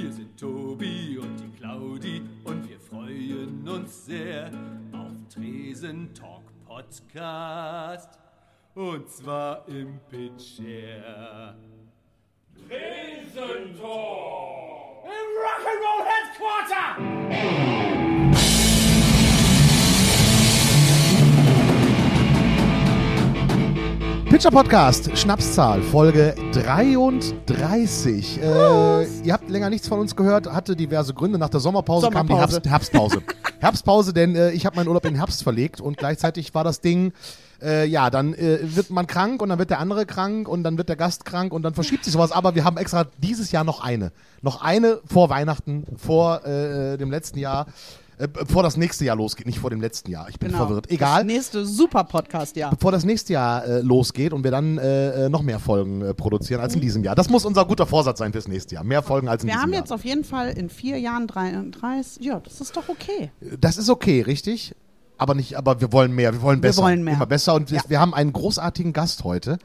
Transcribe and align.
Hier 0.00 0.12
sind 0.12 0.40
Tobi 0.40 1.18
und 1.20 1.36
die 1.36 1.50
Claudi 1.58 2.22
und 2.44 2.66
wir 2.66 2.80
freuen 2.80 3.68
uns 3.68 4.06
sehr 4.06 4.50
auf 4.92 5.12
Tresen 5.28 6.14
Talk 6.14 6.40
Podcast. 6.66 8.18
Und 8.74 9.10
zwar 9.10 9.68
im 9.68 10.00
Pitcher. 10.08 11.54
Tresen 12.66 13.76
Talk! 13.78 15.04
Im 15.04 15.28
Rock'n'Roll 15.44 16.06
Headquarter! 16.08 17.79
Pitcher 24.30 24.52
Podcast, 24.52 25.18
Schnapszahl, 25.18 25.82
Folge 25.82 26.36
33. 26.52 28.40
Äh, 28.40 29.04
ihr 29.24 29.32
habt 29.32 29.50
länger 29.50 29.68
nichts 29.70 29.88
von 29.88 29.98
uns 29.98 30.14
gehört, 30.14 30.46
hatte 30.46 30.76
diverse 30.76 31.12
Gründe. 31.12 31.36
Nach 31.36 31.48
der 31.48 31.58
Sommerpause, 31.58 32.10
kam 32.10 32.28
die 32.28 32.32
Sommerpause. 32.34 32.60
Herbst, 32.62 32.92
Herbstpause. 32.92 33.22
Herbstpause, 33.58 34.12
denn 34.12 34.36
äh, 34.36 34.52
ich 34.52 34.66
habe 34.66 34.76
meinen 34.76 34.86
Urlaub 34.86 35.04
in 35.04 35.14
den 35.14 35.16
Herbst 35.16 35.42
verlegt 35.42 35.80
und 35.80 35.96
gleichzeitig 35.96 36.54
war 36.54 36.62
das 36.62 36.80
Ding, 36.80 37.12
äh, 37.60 37.86
ja, 37.86 38.08
dann 38.08 38.32
äh, 38.34 38.60
wird 38.62 38.90
man 38.90 39.08
krank 39.08 39.42
und 39.42 39.48
dann 39.48 39.58
wird 39.58 39.70
der 39.70 39.80
andere 39.80 40.06
krank 40.06 40.48
und 40.48 40.62
dann 40.62 40.78
wird 40.78 40.88
der 40.88 40.96
Gast 40.96 41.24
krank 41.24 41.52
und 41.52 41.64
dann 41.64 41.74
verschiebt 41.74 42.04
sich 42.04 42.12
sowas. 42.12 42.30
Aber 42.30 42.54
wir 42.54 42.64
haben 42.64 42.76
extra 42.76 43.06
dieses 43.18 43.50
Jahr 43.50 43.64
noch 43.64 43.82
eine. 43.82 44.12
Noch 44.42 44.62
eine 44.62 45.00
vor 45.06 45.28
Weihnachten, 45.28 45.86
vor 45.96 46.46
äh, 46.46 46.96
dem 46.98 47.10
letzten 47.10 47.40
Jahr. 47.40 47.66
Äh, 48.20 48.28
bevor 48.28 48.62
das 48.62 48.76
nächste 48.76 49.04
Jahr 49.04 49.16
losgeht, 49.16 49.46
nicht 49.46 49.58
vor 49.58 49.70
dem 49.70 49.80
letzten 49.80 50.10
Jahr. 50.10 50.28
Ich 50.28 50.38
bin 50.38 50.50
Genau. 50.50 50.66
verwirrt. 50.66 50.90
Egal 50.90 51.24
Das 51.24 51.32
nächste 51.32 51.64
super 51.64 52.04
Podcast, 52.04 52.54
ja. 52.56 52.68
bevor 52.70 52.92
das 52.92 53.04
nächste 53.04 53.32
Jahr 53.32 53.64
äh, 53.64 53.80
losgeht 53.80 54.32
und 54.32 54.44
wir 54.44 54.50
dann 54.50 54.76
äh, 54.78 55.26
äh, 55.26 55.28
noch 55.28 55.42
mehr 55.42 55.58
Folgen 55.58 56.02
äh, 56.02 56.12
produzieren 56.14 56.60
als 56.60 56.74
in 56.74 56.80
diesem 56.80 57.02
Jahr. 57.02 57.14
Das 57.14 57.28
muss 57.30 57.44
unser 57.44 57.64
guter 57.64 57.86
Vorsatz 57.86 58.18
sein 58.18 58.32
fürs 58.32 58.46
nächste 58.48 58.74
Jahr. 58.74 58.84
Mehr 58.84 59.02
Folgen 59.02 59.28
als 59.28 59.42
in 59.42 59.48
Wir 59.48 59.54
diesem 59.54 59.62
haben 59.62 59.72
Jahr. 59.72 59.80
jetzt 59.82 59.92
auf 59.92 60.04
jeden 60.04 60.24
Fall 60.24 60.50
in 60.50 60.68
vier 60.68 60.98
Jahren 60.98 61.26
33. 61.26 62.22
Ja, 62.24 62.40
das 62.40 62.60
ist 62.60 62.76
doch 62.76 62.88
okay. 62.88 63.30
das 63.60 63.78
ist 63.78 63.88
okay, 63.88 64.20
richtig? 64.20 64.74
Aber 65.16 65.34
nicht, 65.34 65.56
aber 65.56 65.80
wir 65.80 65.92
wollen 65.92 66.12
mehr, 66.12 66.32
wir 66.32 66.42
wollen 66.42 66.58
Wir 66.62 66.68
besser. 66.70 66.82
wollen 66.82 67.02
mehr. 67.04 67.14
Immer 67.14 67.26
besser 67.26 67.54
und 67.54 67.70
Ja. 67.70 67.80
wir 67.88 68.00
haben 68.00 68.14
einen 68.14 68.32
großartigen 68.32 68.92
Gast 68.92 69.24
heute. 69.24 69.58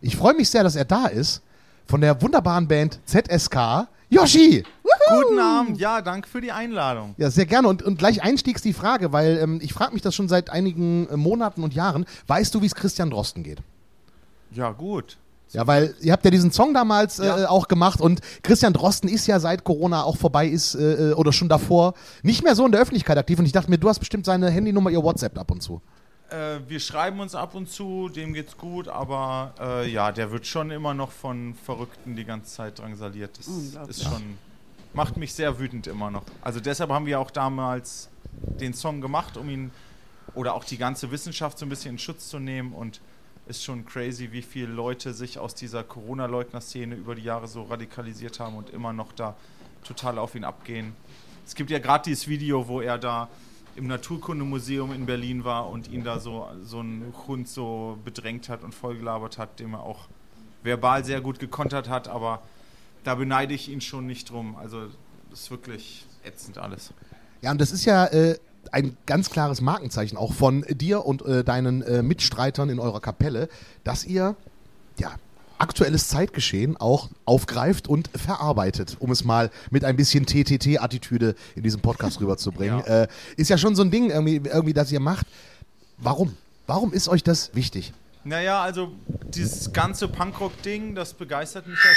Ich 0.00 0.16
freue 0.16 0.34
mich 0.34 0.48
sehr, 0.50 0.62
dass 0.64 0.76
er 0.76 0.84
da 0.84 1.06
ist. 1.06 1.42
Von 1.86 2.00
der 2.00 2.22
wunderbaren 2.22 2.68
Band 2.68 3.00
ZSK. 3.06 3.88
Yoshi! 4.08 4.64
Guten 5.08 5.38
Abend, 5.38 5.78
ja, 5.78 6.02
danke 6.02 6.28
für 6.28 6.40
die 6.40 6.52
Einladung. 6.52 7.14
Ja, 7.16 7.30
sehr 7.30 7.46
gerne. 7.46 7.68
Und, 7.68 7.82
und 7.82 7.98
gleich 7.98 8.22
einstiegs 8.22 8.62
die 8.62 8.72
Frage, 8.72 9.12
weil 9.12 9.38
ähm, 9.38 9.58
ich 9.62 9.72
frage 9.72 9.92
mich 9.92 10.02
das 10.02 10.14
schon 10.14 10.28
seit 10.28 10.50
einigen 10.50 11.08
äh, 11.08 11.16
Monaten 11.16 11.62
und 11.64 11.74
Jahren. 11.74 12.06
Weißt 12.26 12.54
du, 12.54 12.62
wie 12.62 12.66
es 12.66 12.74
Christian 12.74 13.10
Drosten 13.10 13.42
geht? 13.42 13.58
Ja, 14.52 14.70
gut. 14.72 15.16
Ja, 15.52 15.66
weil 15.66 15.94
ihr 16.00 16.12
habt 16.12 16.24
ja 16.24 16.30
diesen 16.30 16.52
Song 16.52 16.74
damals 16.74 17.18
äh, 17.18 17.26
Ja. 17.26 17.48
auch 17.48 17.66
gemacht 17.66 18.00
und 18.00 18.20
Christian 18.42 18.72
Drosten 18.72 19.08
ist 19.08 19.26
ja 19.26 19.40
seit 19.40 19.64
Corona 19.64 20.04
auch 20.04 20.16
vorbei 20.16 20.46
ist 20.46 20.76
äh, 20.76 21.12
oder 21.16 21.32
schon 21.32 21.48
davor 21.48 21.94
nicht 22.22 22.44
mehr 22.44 22.54
so 22.54 22.64
in 22.64 22.70
der 22.70 22.80
Öffentlichkeit 22.80 23.18
aktiv 23.18 23.36
und 23.40 23.46
ich 23.46 23.52
dachte 23.52 23.68
mir, 23.68 23.78
du 23.78 23.88
hast 23.88 23.98
bestimmt 23.98 24.26
seine 24.26 24.48
Handynummer, 24.48 24.90
ihr 24.90 25.02
WhatsApp 25.02 25.36
ab 25.36 25.50
und 25.50 25.60
zu. 25.60 25.80
Äh, 26.30 26.60
wir 26.68 26.78
schreiben 26.78 27.18
uns 27.18 27.34
ab 27.34 27.56
und 27.56 27.68
zu, 27.68 28.08
dem 28.10 28.32
geht's 28.32 28.56
gut, 28.56 28.86
aber 28.86 29.52
äh, 29.60 29.90
ja, 29.90 30.12
der 30.12 30.30
wird 30.30 30.46
schon 30.46 30.70
immer 30.70 30.94
noch 30.94 31.10
von 31.10 31.54
Verrückten 31.64 32.14
die 32.14 32.24
ganze 32.24 32.54
Zeit 32.54 32.78
drangsaliert. 32.78 33.36
Das 33.36 33.48
ist 33.88 34.04
schon, 34.04 34.38
macht 34.92 35.16
mich 35.16 35.34
sehr 35.34 35.58
wütend 35.58 35.86
immer 35.86 36.10
noch. 36.10 36.24
Also 36.42 36.60
deshalb 36.60 36.90
haben 36.90 37.06
wir 37.06 37.20
auch 37.20 37.30
damals 37.30 38.08
den 38.60 38.74
Song 38.74 39.00
gemacht, 39.00 39.36
um 39.36 39.48
ihn 39.48 39.70
oder 40.34 40.54
auch 40.54 40.64
die 40.64 40.78
ganze 40.78 41.10
Wissenschaft 41.10 41.58
so 41.58 41.66
ein 41.66 41.68
bisschen 41.68 41.92
in 41.92 41.98
Schutz 41.98 42.28
zu 42.28 42.38
nehmen 42.38 42.72
und 42.72 43.00
ist 43.46 43.64
schon 43.64 43.84
crazy, 43.84 44.30
wie 44.32 44.42
viele 44.42 44.68
Leute 44.68 45.12
sich 45.12 45.38
aus 45.38 45.54
dieser 45.54 45.82
Corona-Leugner-Szene 45.82 46.94
über 46.94 47.14
die 47.14 47.22
Jahre 47.22 47.48
so 47.48 47.64
radikalisiert 47.64 48.38
haben 48.38 48.56
und 48.56 48.70
immer 48.70 48.92
noch 48.92 49.12
da 49.12 49.34
total 49.82 50.18
auf 50.18 50.34
ihn 50.34 50.44
abgehen. 50.44 50.94
Es 51.44 51.54
gibt 51.54 51.70
ja 51.70 51.80
gerade 51.80 52.04
dieses 52.04 52.28
Video, 52.28 52.68
wo 52.68 52.80
er 52.80 52.96
da 52.98 53.28
im 53.74 53.86
Naturkundemuseum 53.86 54.92
in 54.92 55.06
Berlin 55.06 55.44
war 55.44 55.68
und 55.68 55.88
ihn 55.88 56.04
da 56.04 56.20
so, 56.20 56.46
so 56.62 56.80
ein 56.80 57.12
Hund 57.26 57.48
so 57.48 57.98
bedrängt 58.04 58.48
hat 58.48 58.62
und 58.62 58.74
vollgelabert 58.74 59.38
hat, 59.38 59.58
dem 59.58 59.74
er 59.74 59.82
auch 59.82 60.08
verbal 60.62 61.04
sehr 61.04 61.20
gut 61.20 61.38
gekontert 61.38 61.88
hat, 61.88 62.06
aber 62.06 62.42
da 63.04 63.14
beneide 63.14 63.54
ich 63.54 63.68
ihn 63.68 63.80
schon 63.80 64.06
nicht 64.06 64.30
drum. 64.30 64.56
Also 64.56 64.86
das 65.30 65.40
ist 65.40 65.50
wirklich 65.50 66.06
ätzend 66.24 66.58
alles. 66.58 66.92
Ja, 67.42 67.50
und 67.50 67.60
das 67.60 67.72
ist 67.72 67.84
ja 67.84 68.06
äh, 68.06 68.38
ein 68.72 68.96
ganz 69.06 69.30
klares 69.30 69.60
Markenzeichen 69.60 70.16
auch 70.16 70.32
von 70.32 70.64
dir 70.68 71.06
und 71.06 71.22
äh, 71.22 71.44
deinen 71.44 71.82
äh, 71.82 72.02
Mitstreitern 72.02 72.68
in 72.68 72.78
eurer 72.78 73.00
Kapelle, 73.00 73.48
dass 73.84 74.04
ihr 74.04 74.36
ja 74.98 75.12
aktuelles 75.58 76.08
Zeitgeschehen 76.08 76.76
auch 76.78 77.10
aufgreift 77.26 77.86
und 77.86 78.08
verarbeitet, 78.16 78.96
um 78.98 79.10
es 79.10 79.24
mal 79.24 79.50
mit 79.70 79.84
ein 79.84 79.96
bisschen 79.96 80.24
TTT-Attitüde 80.24 81.34
in 81.54 81.62
diesem 81.62 81.80
Podcast 81.80 82.20
rüberzubringen. 82.20 82.82
Ja. 82.86 83.02
Äh, 83.02 83.08
ist 83.36 83.50
ja 83.50 83.58
schon 83.58 83.74
so 83.76 83.82
ein 83.82 83.90
Ding 83.90 84.10
irgendwie, 84.10 84.36
irgendwie, 84.36 84.72
das 84.72 84.90
ihr 84.90 85.00
macht. 85.00 85.26
Warum? 85.98 86.36
Warum 86.66 86.92
ist 86.92 87.08
euch 87.08 87.22
das 87.22 87.54
wichtig? 87.54 87.92
Naja, 88.24 88.62
also 88.62 88.92
dieses 89.34 89.72
ganze 89.72 90.08
Punkrock-Ding, 90.08 90.94
das 90.94 91.14
begeistert 91.14 91.66
mich 91.66 91.78
ja 91.78 91.90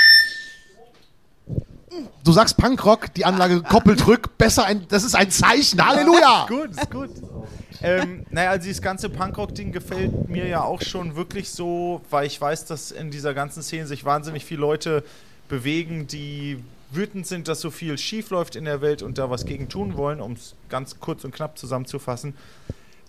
Du 2.24 2.32
sagst 2.32 2.58
Punkrock, 2.58 3.14
die 3.14 3.26
Anlage 3.26 3.62
koppelt 3.62 4.08
rück, 4.08 4.38
besser 4.38 4.66
ein, 4.66 4.88
das 4.88 5.04
ist 5.04 5.16
ein 5.16 5.30
Zeichen, 5.30 5.86
Halleluja! 5.86 6.46
gut, 6.50 6.72
ist 6.72 6.90
gut. 6.90 7.10
ähm, 7.82 8.26
naja, 8.32 8.52
also 8.52 8.64
dieses 8.66 8.82
ganze 8.82 9.10
Punkrock-Ding 9.10 9.72
gefällt 9.72 10.30
mir 10.30 10.48
ja 10.48 10.64
auch 10.64 10.82
schon 10.82 11.16
wirklich 11.16 11.50
so, 11.50 12.02
weil 12.10 12.26
ich 12.26 12.40
weiß, 12.40 12.66
dass 12.66 12.92
in 12.92 13.12
dieser 13.12 13.34
ganzen 13.34 13.62
Szene 13.62 13.86
sich 13.86 14.06
wahnsinnig 14.06 14.46
viele 14.46 14.62
Leute 14.62 15.04
bewegen, 15.50 16.08
die 16.08 16.64
wütend 16.92 17.28
sind, 17.28 17.48
dass 17.48 17.62
so 17.62 17.72
viel 17.72 17.98
schief 17.98 18.30
läuft 18.30 18.56
in 18.56 18.66
der 18.66 18.82
Welt 18.82 19.02
und 19.02 19.18
da 19.18 19.30
was 19.30 19.46
gegen 19.46 19.68
tun 19.70 19.98
wollen, 19.98 20.22
um 20.22 20.34
es 20.34 20.56
ganz 20.70 21.00
kurz 21.00 21.24
und 21.24 21.34
knapp 21.34 21.58
zusammenzufassen. 21.58 22.36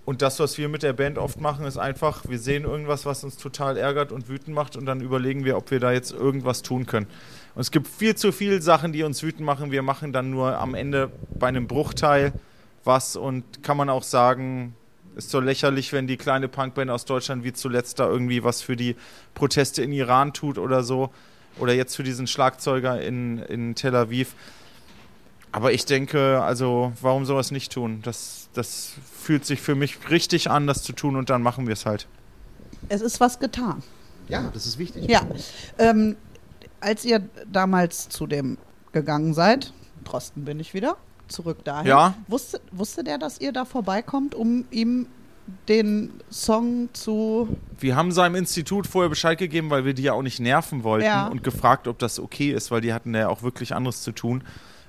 Und 0.04 0.20
das, 0.20 0.38
was 0.38 0.58
wir 0.58 0.68
mit 0.68 0.82
der 0.82 0.92
Band 0.92 1.16
oft 1.18 1.40
machen, 1.40 1.64
ist 1.64 1.78
einfach, 1.78 2.28
wir 2.28 2.38
sehen 2.38 2.64
irgendwas, 2.64 3.06
was 3.06 3.24
uns 3.24 3.36
total 3.38 3.76
ärgert 3.76 4.12
und 4.12 4.28
wütend 4.28 4.54
macht 4.54 4.76
und 4.76 4.84
dann 4.84 5.00
überlegen 5.00 5.44
wir, 5.44 5.56
ob 5.56 5.70
wir 5.70 5.80
da 5.80 5.92
jetzt 5.92 6.12
irgendwas 6.12 6.62
tun 6.62 6.84
können. 6.86 7.06
Und 7.54 7.60
es 7.60 7.70
gibt 7.70 7.86
viel 7.86 8.16
zu 8.16 8.32
viele 8.32 8.60
Sachen, 8.60 8.92
die 8.92 9.02
uns 9.02 9.22
wütend 9.22 9.44
machen. 9.44 9.70
Wir 9.70 9.82
machen 9.82 10.12
dann 10.12 10.30
nur 10.30 10.58
am 10.58 10.74
Ende 10.74 11.10
bei 11.38 11.48
einem 11.48 11.66
Bruchteil 11.66 12.32
was 12.84 13.16
und 13.16 13.62
kann 13.62 13.76
man 13.76 13.88
auch 13.88 14.02
sagen, 14.02 14.74
ist 15.16 15.30
so 15.30 15.40
lächerlich, 15.40 15.92
wenn 15.92 16.06
die 16.06 16.16
kleine 16.16 16.48
Punkband 16.48 16.90
aus 16.90 17.04
Deutschland 17.04 17.44
wie 17.44 17.52
zuletzt 17.52 18.00
da 18.00 18.08
irgendwie 18.08 18.42
was 18.42 18.62
für 18.62 18.76
die 18.76 18.96
Proteste 19.34 19.82
in 19.82 19.92
Iran 19.92 20.32
tut 20.32 20.58
oder 20.58 20.82
so. 20.82 21.10
Oder 21.58 21.72
jetzt 21.72 21.94
für 21.94 22.02
diesen 22.02 22.26
Schlagzeuger 22.26 23.00
in, 23.00 23.38
in 23.38 23.76
Tel 23.76 23.94
Aviv. 23.94 24.34
Aber 25.52 25.72
ich 25.72 25.86
denke, 25.86 26.42
also, 26.42 26.92
warum 27.00 27.24
sowas 27.26 27.52
nicht 27.52 27.70
tun? 27.70 28.00
Das, 28.02 28.48
das 28.54 28.94
fühlt 29.22 29.44
sich 29.44 29.60
für 29.60 29.76
mich 29.76 30.10
richtig 30.10 30.50
an, 30.50 30.66
das 30.66 30.82
zu 30.82 30.92
tun 30.92 31.14
und 31.14 31.30
dann 31.30 31.42
machen 31.42 31.68
wir 31.68 31.74
es 31.74 31.86
halt. 31.86 32.08
Es 32.88 33.02
ist 33.02 33.20
was 33.20 33.38
getan. 33.38 33.84
Ja, 34.28 34.50
das 34.52 34.66
ist 34.66 34.78
wichtig. 34.78 35.08
Ja. 35.08 35.22
Ähm, 35.78 36.16
als 36.84 37.04
ihr 37.04 37.28
damals 37.50 38.08
zu 38.08 38.26
dem 38.26 38.58
gegangen 38.92 39.34
seid, 39.34 39.72
Drosten 40.04 40.44
bin 40.44 40.60
ich 40.60 40.74
wieder, 40.74 40.96
zurück 41.28 41.64
dahin. 41.64 41.86
Ja. 41.88 42.14
Wusste, 42.28 42.60
wusste 42.70 43.02
der, 43.02 43.18
dass 43.18 43.40
ihr 43.40 43.52
da 43.52 43.64
vorbeikommt, 43.64 44.34
um 44.34 44.64
ihm 44.70 45.06
den 45.68 46.10
Song 46.30 46.88
zu. 46.92 47.48
Wir 47.78 47.96
haben 47.96 48.12
seinem 48.12 48.34
Institut 48.34 48.86
vorher 48.86 49.08
Bescheid 49.10 49.38
gegeben, 49.38 49.70
weil 49.70 49.84
wir 49.84 49.94
die 49.94 50.02
ja 50.04 50.12
auch 50.12 50.22
nicht 50.22 50.40
nerven 50.40 50.84
wollten 50.84 51.06
Ja. 51.06 51.26
und 51.26 51.42
gefragt, 51.42 51.88
ob 51.88 51.98
das 51.98 52.18
okay 52.18 52.52
ist, 52.52 52.70
weil 52.70 52.80
die 52.80 52.92
hatten 52.94 53.14
ja 53.14 53.28
auch 53.28 53.42
wirklich 53.42 53.74
anderes 53.74 54.02
zu 54.02 54.12
tun. 54.12 54.44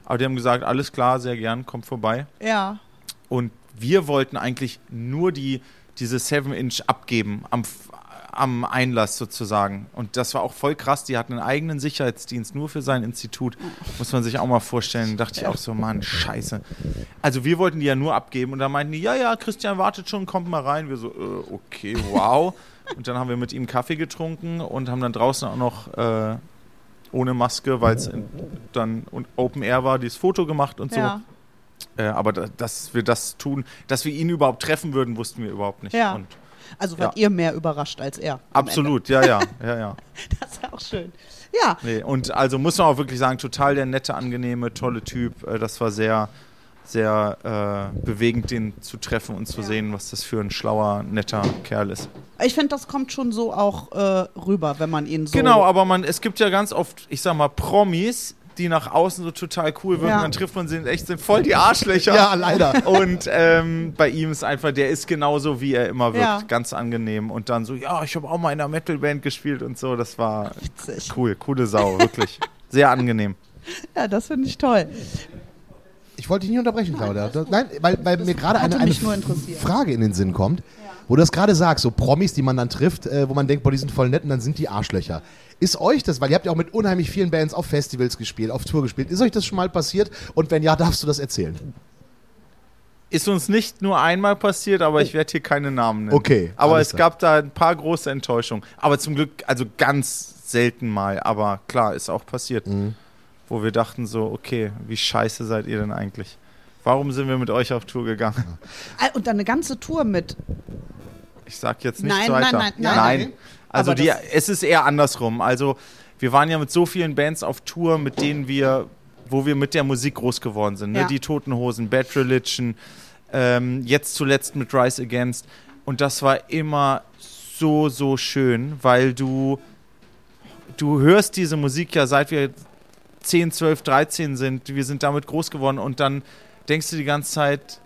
Aber 0.05 0.17
die 0.17 0.25
haben 0.25 0.35
gesagt, 0.35 0.63
alles 0.63 0.91
klar, 0.91 1.19
sehr 1.19 1.35
gern, 1.35 1.65
kommt 1.65 1.85
vorbei. 1.85 2.27
Ja. 2.41 2.79
Und 3.27 3.51
wir 3.77 4.07
wollten 4.07 4.37
eigentlich 4.37 4.79
nur 4.89 5.31
die, 5.31 5.61
diese 5.97 6.17
7-Inch 6.17 6.83
abgeben 6.87 7.43
am, 7.49 7.63
am 8.35 8.65
Einlass 8.65 9.17
sozusagen. 9.17 9.87
Und 9.93 10.17
das 10.17 10.33
war 10.33 10.41
auch 10.41 10.53
voll 10.53 10.75
krass. 10.75 11.03
Die 11.03 11.17
hatten 11.17 11.33
einen 11.33 11.41
eigenen 11.41 11.79
Sicherheitsdienst 11.79 12.55
nur 12.55 12.69
für 12.69 12.81
sein 12.81 13.03
Institut. 13.03 13.57
Muss 13.97 14.11
man 14.11 14.23
sich 14.23 14.39
auch 14.39 14.47
mal 14.47 14.59
vorstellen. 14.59 15.17
Dachte 15.17 15.41
ich 15.41 15.47
auch 15.47 15.57
so, 15.57 15.73
Mann, 15.73 16.01
scheiße. 16.01 16.61
Also 17.21 17.45
wir 17.45 17.57
wollten 17.57 17.79
die 17.79 17.85
ja 17.85 17.95
nur 17.95 18.13
abgeben. 18.13 18.53
Und 18.53 18.59
da 18.59 18.69
meinten 18.69 18.93
die, 18.93 19.01
ja, 19.01 19.15
ja, 19.15 19.35
Christian 19.35 19.77
wartet 19.77 20.09
schon, 20.09 20.25
kommt 20.25 20.47
mal 20.49 20.61
rein. 20.61 20.89
Wir 20.89 20.97
so, 20.97 21.09
äh, 21.09 21.53
okay, 21.53 21.95
wow. 22.11 22.53
Und 22.95 23.07
dann 23.07 23.17
haben 23.17 23.29
wir 23.29 23.37
mit 23.37 23.53
ihm 23.53 23.65
Kaffee 23.67 23.95
getrunken 23.95 24.61
und 24.61 24.89
haben 24.89 25.01
dann 25.01 25.13
draußen 25.13 25.47
auch 25.47 25.55
noch 25.55 25.93
äh, 25.97 26.37
ohne 27.11 27.33
Maske, 27.33 27.81
weil 27.81 27.95
es 27.95 28.09
dann 28.73 29.03
und 29.11 29.27
Open 29.35 29.63
Air 29.63 29.83
war, 29.83 29.97
dieses 29.97 30.17
Foto 30.17 30.45
gemacht 30.45 30.79
und 30.79 30.93
so. 30.93 30.99
Ja. 30.99 31.21
Äh, 31.97 32.03
aber 32.03 32.33
da, 32.33 32.45
dass 32.57 32.93
wir 32.93 33.03
das 33.03 33.37
tun, 33.37 33.65
dass 33.87 34.05
wir 34.05 34.13
ihn 34.13 34.29
überhaupt 34.29 34.61
treffen 34.61 34.93
würden, 34.93 35.17
wussten 35.17 35.43
wir 35.43 35.49
überhaupt 35.49 35.83
nicht. 35.83 35.93
Ja. 35.93 36.15
Und 36.15 36.27
Also 36.77 36.97
wart 36.99 37.15
Ja. 37.17 37.23
ihr 37.23 37.29
mehr 37.29 37.53
überrascht 37.53 38.01
als 38.01 38.17
er. 38.17 38.39
absolut, 38.53 39.09
ja, 39.09 39.23
ja, 39.25 39.39
ja, 39.63 39.77
ja. 39.77 39.95
Das 40.39 40.51
ist 40.53 40.63
ja 40.63 40.73
auch 40.73 40.79
schön. 40.81 41.11
Ja. 41.63 41.77
Nee, 41.83 42.03
und 42.03 42.31
also 42.31 42.59
muss 42.59 42.77
man 42.77 42.87
auch 42.87 42.97
wirklich 42.97 43.19
sagen, 43.19 43.37
total 43.37 43.75
der 43.75 43.85
nette, 43.85 44.13
angenehme, 44.15 44.73
tolle 44.73 45.01
Typ. 45.03 45.47
Äh, 45.47 45.57
das 45.59 45.79
war 45.79 45.89
sehr, 45.91 46.27
sehr 46.83 47.91
äh, 47.93 47.99
bewegend, 48.05 48.51
den 48.51 48.79
zu 48.81 48.97
treffen 48.97 49.35
und 49.35 49.47
zu 49.47 49.61
Ja. 49.61 49.67
sehen, 49.67 49.93
was 49.93 50.09
das 50.11 50.23
für 50.23 50.39
ein 50.39 50.51
schlauer, 50.51 51.03
netter 51.03 51.41
Kerl 51.63 51.89
ist. 51.91 52.09
Ich 52.43 52.53
finde, 52.53 52.69
das 52.69 52.87
kommt 52.87 53.11
schon 53.13 53.31
so 53.31 53.53
auch 53.53 53.91
äh, 53.93 54.27
rüber, 54.37 54.75
wenn 54.79 54.89
man 54.89 55.05
ihn 55.07 55.25
so. 55.27 55.37
Genau, 55.37 55.63
aber 55.63 55.85
man, 55.85 56.03
es 56.03 56.19
gibt 56.21 56.39
ja 56.39 56.49
ganz 56.49 56.73
oft, 56.73 57.07
ich 57.09 57.21
sag 57.21 57.35
mal, 57.35 57.47
Promis, 57.47 58.35
die 58.57 58.69
nach 58.69 58.91
außen 58.91 59.23
so 59.23 59.31
total 59.31 59.73
cool 59.83 59.95
wirken, 60.01 60.09
Ja. 60.15 60.21
dann 60.21 60.31
trifft 60.31 60.55
man 60.55 60.67
sie 60.67 60.77
in 60.77 60.87
echt, 60.87 61.07
sind 61.07 61.19
voll 61.21 61.43
die 61.43 61.55
Arschlöcher. 61.55 62.15
Ja, 62.15 62.33
leider. 62.35 62.87
Und 62.87 63.29
ähm, 63.31 63.93
bei 63.97 64.09
ihm 64.09 64.31
ist 64.31 64.43
einfach, 64.43 64.71
der 64.71 64.89
ist 64.89 65.07
genauso, 65.07 65.61
wie 65.61 65.73
er 65.73 65.87
immer 65.89 66.13
wirkt, 66.13 66.25
Ja. 66.25 66.41
ganz 66.47 66.73
angenehm. 66.73 67.31
Und 67.31 67.49
dann 67.49 67.65
so, 67.65 67.73
ja, 67.75 68.03
ich 68.03 68.15
habe 68.15 68.29
auch 68.29 68.37
mal 68.37 68.51
in 68.51 68.59
einer 68.61 68.67
Metalband 68.67 69.21
gespielt 69.21 69.61
und 69.61 69.77
so. 69.77 69.95
Das 69.95 70.17
war 70.17 70.51
Witzig. 70.61 71.11
cool, 71.17 71.35
coole 71.35 71.67
Sau, 71.67 71.99
wirklich. 71.99 72.39
Sehr 72.69 72.89
angenehm. 72.89 73.35
Ja, 73.95 74.07
das 74.07 74.27
finde 74.27 74.47
ich 74.47 74.57
toll. 74.57 74.87
Ich 76.17 76.29
wollte 76.29 76.41
dich 76.41 76.51
nicht 76.51 76.59
unterbrechen, 76.59 76.95
Claudia. 76.95 77.29
Nein, 77.49 77.65
weil, 77.81 77.97
weil 78.03 78.17
mir 78.19 78.33
gerade 78.35 78.59
eine, 78.59 78.79
eine. 78.79 78.93
Frage 78.93 79.91
in 79.91 79.99
den 80.01 80.13
Sinn 80.13 80.31
kommt, 80.33 80.63
wo 81.07 81.15
du 81.15 81.21
das 81.21 81.31
gerade 81.31 81.55
sagst, 81.55 81.83
so 81.83 81.91
Promis, 81.91 82.33
die 82.33 82.41
man 82.41 82.57
dann 82.57 82.69
trifft, 82.69 83.05
äh, 83.05 83.27
wo 83.29 83.33
man 83.33 83.47
denkt, 83.47 83.63
boah, 83.63 83.71
die 83.71 83.77
sind 83.77 83.91
voll 83.91 84.09
nett 84.09 84.23
und 84.23 84.29
dann 84.29 84.41
sind 84.41 84.57
die 84.57 84.69
Arschlöcher. 84.69 85.21
Ist 85.59 85.79
euch 85.79 86.03
das, 86.03 86.19
weil 86.19 86.29
ihr 86.29 86.35
habt 86.35 86.45
ja 86.45 86.51
auch 86.51 86.57
mit 86.57 86.73
unheimlich 86.73 87.09
vielen 87.09 87.31
Bands 87.31 87.53
auf 87.53 87.65
Festivals 87.65 88.17
gespielt, 88.17 88.51
auf 88.51 88.65
Tour 88.65 88.81
gespielt, 88.81 89.09
ist 89.09 89.21
euch 89.21 89.31
das 89.31 89.45
schon 89.45 89.55
mal 89.55 89.69
passiert? 89.69 90.11
Und 90.33 90.51
wenn 90.51 90.63
ja, 90.63 90.75
darfst 90.75 91.01
du 91.03 91.07
das 91.07 91.19
erzählen? 91.19 91.73
Ist 93.09 93.27
uns 93.27 93.47
nicht 93.47 93.81
nur 93.81 93.99
einmal 93.99 94.35
passiert, 94.35 94.81
aber 94.81 95.01
ich 95.01 95.13
werde 95.13 95.31
hier 95.31 95.39
keine 95.39 95.71
Namen 95.71 96.05
nennen. 96.05 96.17
Okay, 96.17 96.51
Aber 96.57 96.81
es 96.81 96.95
gab 96.95 97.19
da 97.19 97.37
ein 97.37 97.51
paar 97.51 97.75
große 97.75 98.09
Enttäuschungen. 98.09 98.65
Aber 98.77 98.99
zum 98.99 99.15
Glück, 99.15 99.29
also 99.45 99.65
ganz 99.77 100.51
selten 100.51 100.89
mal. 100.89 101.19
Aber 101.19 101.61
klar, 101.67 101.93
ist 101.93 102.09
auch 102.09 102.25
passiert. 102.25 102.67
Mhm. 102.67 102.95
Wo 103.47 103.63
wir 103.63 103.71
dachten 103.71 104.07
so, 104.07 104.31
okay, 104.31 104.71
wie 104.87 104.97
scheiße 104.97 105.45
seid 105.45 105.67
ihr 105.67 105.79
denn 105.79 105.91
eigentlich? 105.91 106.37
Warum 106.85 107.11
sind 107.11 107.27
wir 107.27 107.37
mit 107.39 107.49
euch 107.49 107.73
auf 107.73 107.83
Tour 107.85 108.05
gegangen? 108.05 108.57
Ah, 108.99 109.07
Und 109.13 109.25
dann 109.27 109.35
eine 109.37 109.43
ganze 109.43 109.79
Tour 109.79 110.03
mit. 110.03 110.37
Ich 111.47 111.57
sag 111.57 111.83
jetzt 111.83 112.03
nicht 112.03 112.15
Nein, 112.15 112.31
weiter. 112.31 112.57
nein, 112.57 112.73
nein, 112.77 112.95
nein. 112.95 113.33
Also 113.69 113.91
Aber 113.91 114.01
die, 114.01 114.11
es 114.31 114.47
ist 114.49 114.63
eher 114.63 114.85
andersrum. 114.85 115.41
Also 115.41 115.77
wir 116.19 116.31
waren 116.31 116.49
ja 116.49 116.59
mit 116.59 116.71
so 116.71 116.85
vielen 116.85 117.15
Bands 117.15 117.41
auf 117.43 117.61
Tour, 117.61 117.97
mit 117.97 118.21
denen 118.21 118.47
wir, 118.47 118.87
wo 119.29 119.45
wir 119.47 119.55
mit 119.55 119.73
der 119.73 119.83
Musik 119.83 120.15
groß 120.15 120.39
geworden 120.41 120.77
sind. 120.77 120.91
Ne? 120.91 120.99
Ja. 121.01 121.07
Die 121.07 121.19
Toten 121.19 121.53
Hosen, 121.55 121.89
Bad 121.89 122.15
Religion, 122.15 122.75
ähm, 123.33 123.81
jetzt 123.83 124.13
zuletzt 124.13 124.55
mit 124.55 124.71
Rise 124.73 125.01
Against. 125.01 125.47
Und 125.85 126.01
das 126.01 126.21
war 126.21 126.51
immer 126.51 127.01
so, 127.19 127.89
so 127.89 128.15
schön, 128.15 128.77
weil 128.83 129.13
du, 129.15 129.59
du 130.77 130.99
hörst 130.99 131.35
diese 131.35 131.57
Musik 131.57 131.95
ja 131.95 132.05
seit 132.05 132.29
wir 132.29 132.51
10, 133.21 133.51
12, 133.51 133.81
13 133.81 134.37
sind. 134.37 134.73
Wir 134.73 134.83
sind 134.85 135.01
damit 135.01 135.25
groß 135.25 135.49
geworden 135.49 135.79
und 135.79 135.99
dann 135.99 136.21
denkst 136.69 136.89
du 136.89 136.95
die 136.97 137.03
ganze 137.03 137.31
Zeit, 137.31 137.79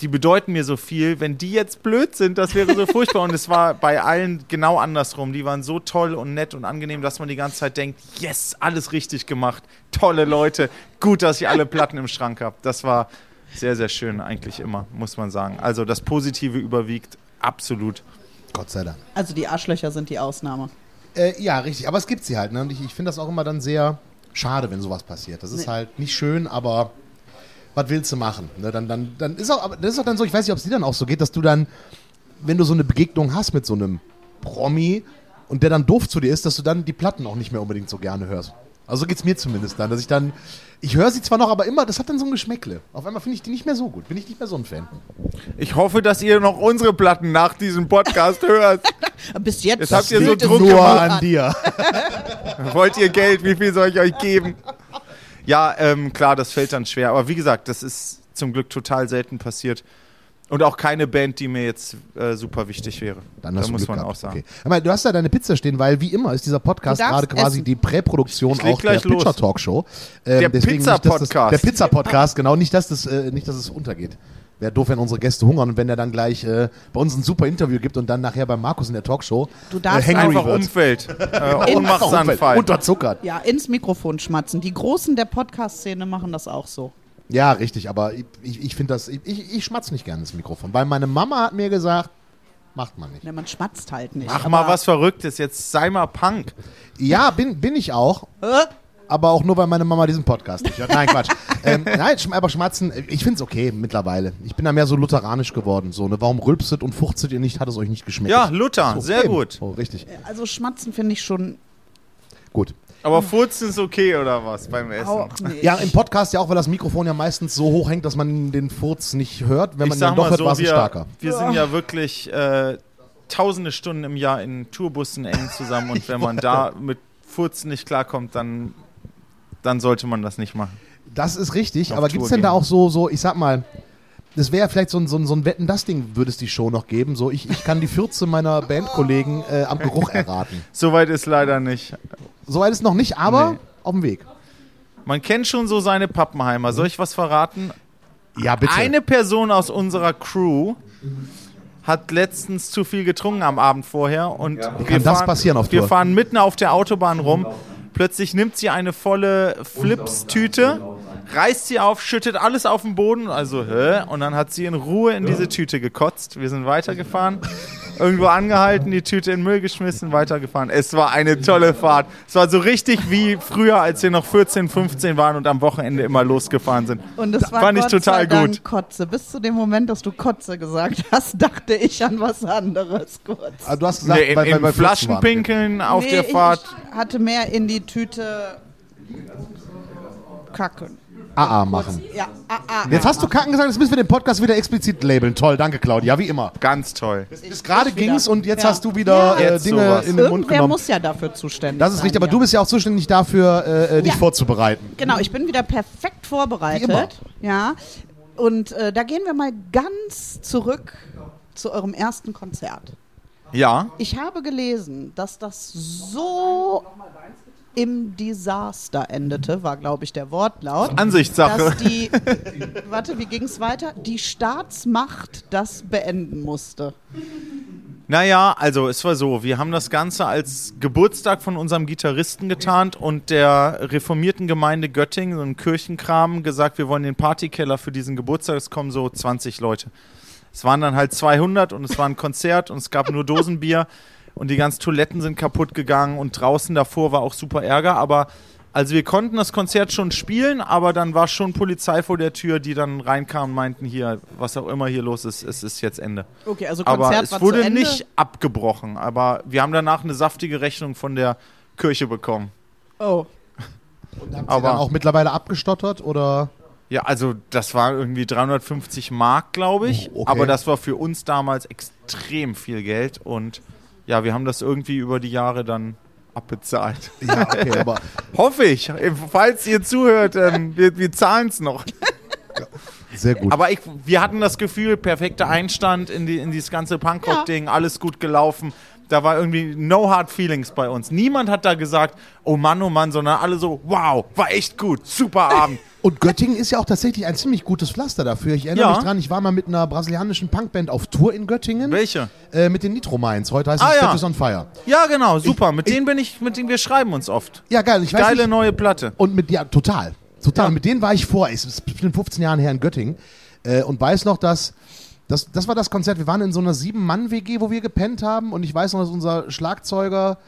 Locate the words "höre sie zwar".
40.96-41.36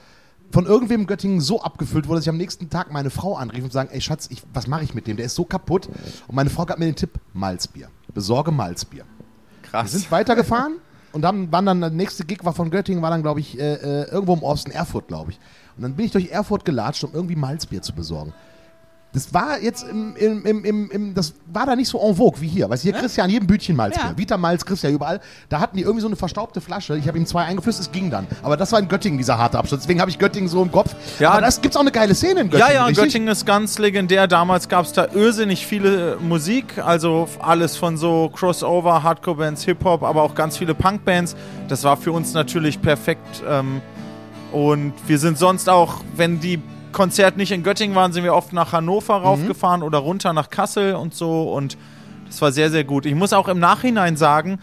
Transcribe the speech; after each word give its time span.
von 0.50 0.66
irgendwem 0.66 1.02
in 1.02 1.06
Göttingen 1.06 1.40
so 1.40 1.60
abgefüllt 1.62 2.06
wurde, 2.06 2.18
dass 2.18 2.24
ich 2.24 2.30
am 2.30 2.36
nächsten 2.36 2.70
Tag 2.70 2.92
meine 2.92 3.10
Frau 3.10 3.36
anrief 3.36 3.64
und 3.64 3.72
sagen: 3.72 3.90
Ey, 3.92 4.00
Schatz, 4.00 4.28
ich, 4.30 4.42
was 4.54 4.66
mache 4.66 4.84
ich 4.84 4.94
mit 4.94 5.06
dem? 5.06 5.16
Der 5.16 5.26
ist 5.26 5.34
so 5.34 5.44
kaputt. 5.44 5.88
Und 6.26 6.34
meine 6.34 6.50
Frau 6.50 6.64
gab 6.64 6.78
mir 6.78 6.86
den 6.86 6.96
Tipp: 6.96 7.10
Malzbier. 7.32 7.88
Besorge 8.14 8.50
Malzbier. 8.50 9.04
Wir 9.04 9.70
Krass. 9.70 9.92
sind 9.92 10.10
weitergefahren 10.10 10.76
und 11.12 11.22
dann 11.22 11.50
waren 11.52 11.66
dann 11.66 11.80
der 11.80 11.90
nächste 11.90 12.24
Gig 12.24 12.44
war 12.44 12.52
von 12.52 12.70
Göttingen, 12.70 13.02
war 13.02 13.10
dann, 13.10 13.22
glaube 13.22 13.40
ich, 13.40 13.58
äh, 13.58 13.74
äh, 13.74 14.10
irgendwo 14.10 14.34
im 14.34 14.42
Osten, 14.42 14.70
Erfurt, 14.70 15.08
glaube 15.08 15.32
ich. 15.32 15.38
Und 15.76 15.82
dann 15.82 15.94
bin 15.94 16.06
ich 16.06 16.12
durch 16.12 16.30
Erfurt 16.30 16.64
gelatscht, 16.64 17.04
um 17.04 17.12
irgendwie 17.12 17.36
Malzbier 17.36 17.82
zu 17.82 17.94
besorgen. 17.94 18.32
Das 19.14 19.32
war 19.32 19.58
jetzt 19.58 19.86
im, 19.88 20.14
im, 20.16 20.44
im, 20.44 20.64
im, 20.64 20.90
im 20.90 21.14
das 21.14 21.32
war 21.50 21.64
da 21.64 21.74
nicht 21.74 21.88
so 21.88 21.98
en 21.98 22.14
vogue 22.16 22.40
wie 22.42 22.46
hier. 22.46 22.68
Weißt 22.68 22.84
du, 22.84 22.90
hier 22.90 22.98
kriegst 22.98 23.16
du 23.16 23.20
ja 23.20 23.24
an 23.24 23.30
jedem 23.30 23.46
Bütchen 23.46 23.74
Malzbier. 23.74 24.10
Ja. 24.10 24.18
Vita 24.18 24.36
Malz 24.36 24.66
kriegst 24.66 24.82
du 24.82 24.88
ja 24.88 24.92
überall. 24.92 25.20
Da 25.48 25.60
hatten 25.60 25.78
die 25.78 25.82
irgendwie 25.82 26.02
so 26.02 26.08
eine 26.08 26.16
verstaubte 26.16 26.60
Flasche. 26.60 26.96
Ich 26.98 27.08
habe 27.08 27.16
ihm 27.16 27.24
zwei 27.24 27.44
eingeflößt, 27.44 27.80
es 27.80 27.90
ging 27.90 28.10
dann. 28.10 28.26
Aber 28.42 28.58
das 28.58 28.70
war 28.70 28.78
in 28.78 28.86
Göttingen, 28.86 29.16
dieser 29.16 29.38
harte 29.38 29.58
Abschluss. 29.58 29.80
Deswegen 29.80 30.00
habe 30.02 30.10
ich 30.10 30.18
Göttingen 30.18 30.48
so 30.48 30.62
im 30.62 30.70
Kopf. 30.70 30.94
Ja. 31.20 31.30
Aber 31.30 31.40
das 31.40 31.60
gibt's 31.62 31.76
auch 31.76 31.80
eine 31.80 31.90
geile 31.90 32.14
Szene 32.14 32.40
in 32.42 32.46
Ja, 32.50 32.58
Göttingen. 32.58 32.74
ja, 32.74 32.84
richtig? 32.84 33.04
Göttingen 33.04 33.28
ist 33.28 33.46
ganz 33.46 33.78
legendär. 33.78 34.28
Damals 34.28 34.68
gab 34.68 34.84
es 34.84 34.92
da 34.92 35.06
irrsinnig 35.14 35.66
viele 35.66 36.18
Musik, 36.20 36.76
also 36.78 37.28
alles 37.40 37.76
von 37.78 37.96
so 37.96 38.28
Crossover, 38.34 39.02
Hardcore-Bands, 39.02 39.64
Hip-Hop, 39.64 40.02
aber 40.02 40.22
auch 40.22 40.34
ganz 40.34 40.58
viele 40.58 40.74
Punk-Bands. 40.74 41.34
Das 41.68 41.82
war 41.82 41.96
für 41.96 42.12
uns 42.12 42.34
natürlich 42.34 42.82
perfekt. 42.82 43.42
Ähm, 43.48 43.80
und 44.52 44.92
wir 45.06 45.18
sind 45.18 45.38
sonst 45.38 45.68
auch, 45.70 46.02
wenn 46.14 46.40
die 46.40 46.60
Konzerte 46.98 47.38
nicht 47.38 47.52
in 47.52 47.62
Göttingen 47.62 47.94
waren, 47.94 48.12
sind 48.12 48.24
wir 48.24 48.34
oft 48.34 48.52
nach 48.52 48.72
Hannover 48.72 49.18
raufgefahren 49.18 49.84
oder 49.84 49.98
runter 49.98 50.32
nach 50.32 50.50
Kassel 50.50 50.96
und 50.96 51.14
so. 51.14 51.52
Und 51.52 51.78
das 52.26 52.42
war 52.42 52.50
sehr, 52.50 52.70
sehr 52.72 52.82
gut. 52.82 53.06
Ich 53.06 53.14
muss 53.14 53.32
auch 53.32 53.46
im 53.46 53.60
Nachhinein 53.60 54.16
sagen, 54.16 54.58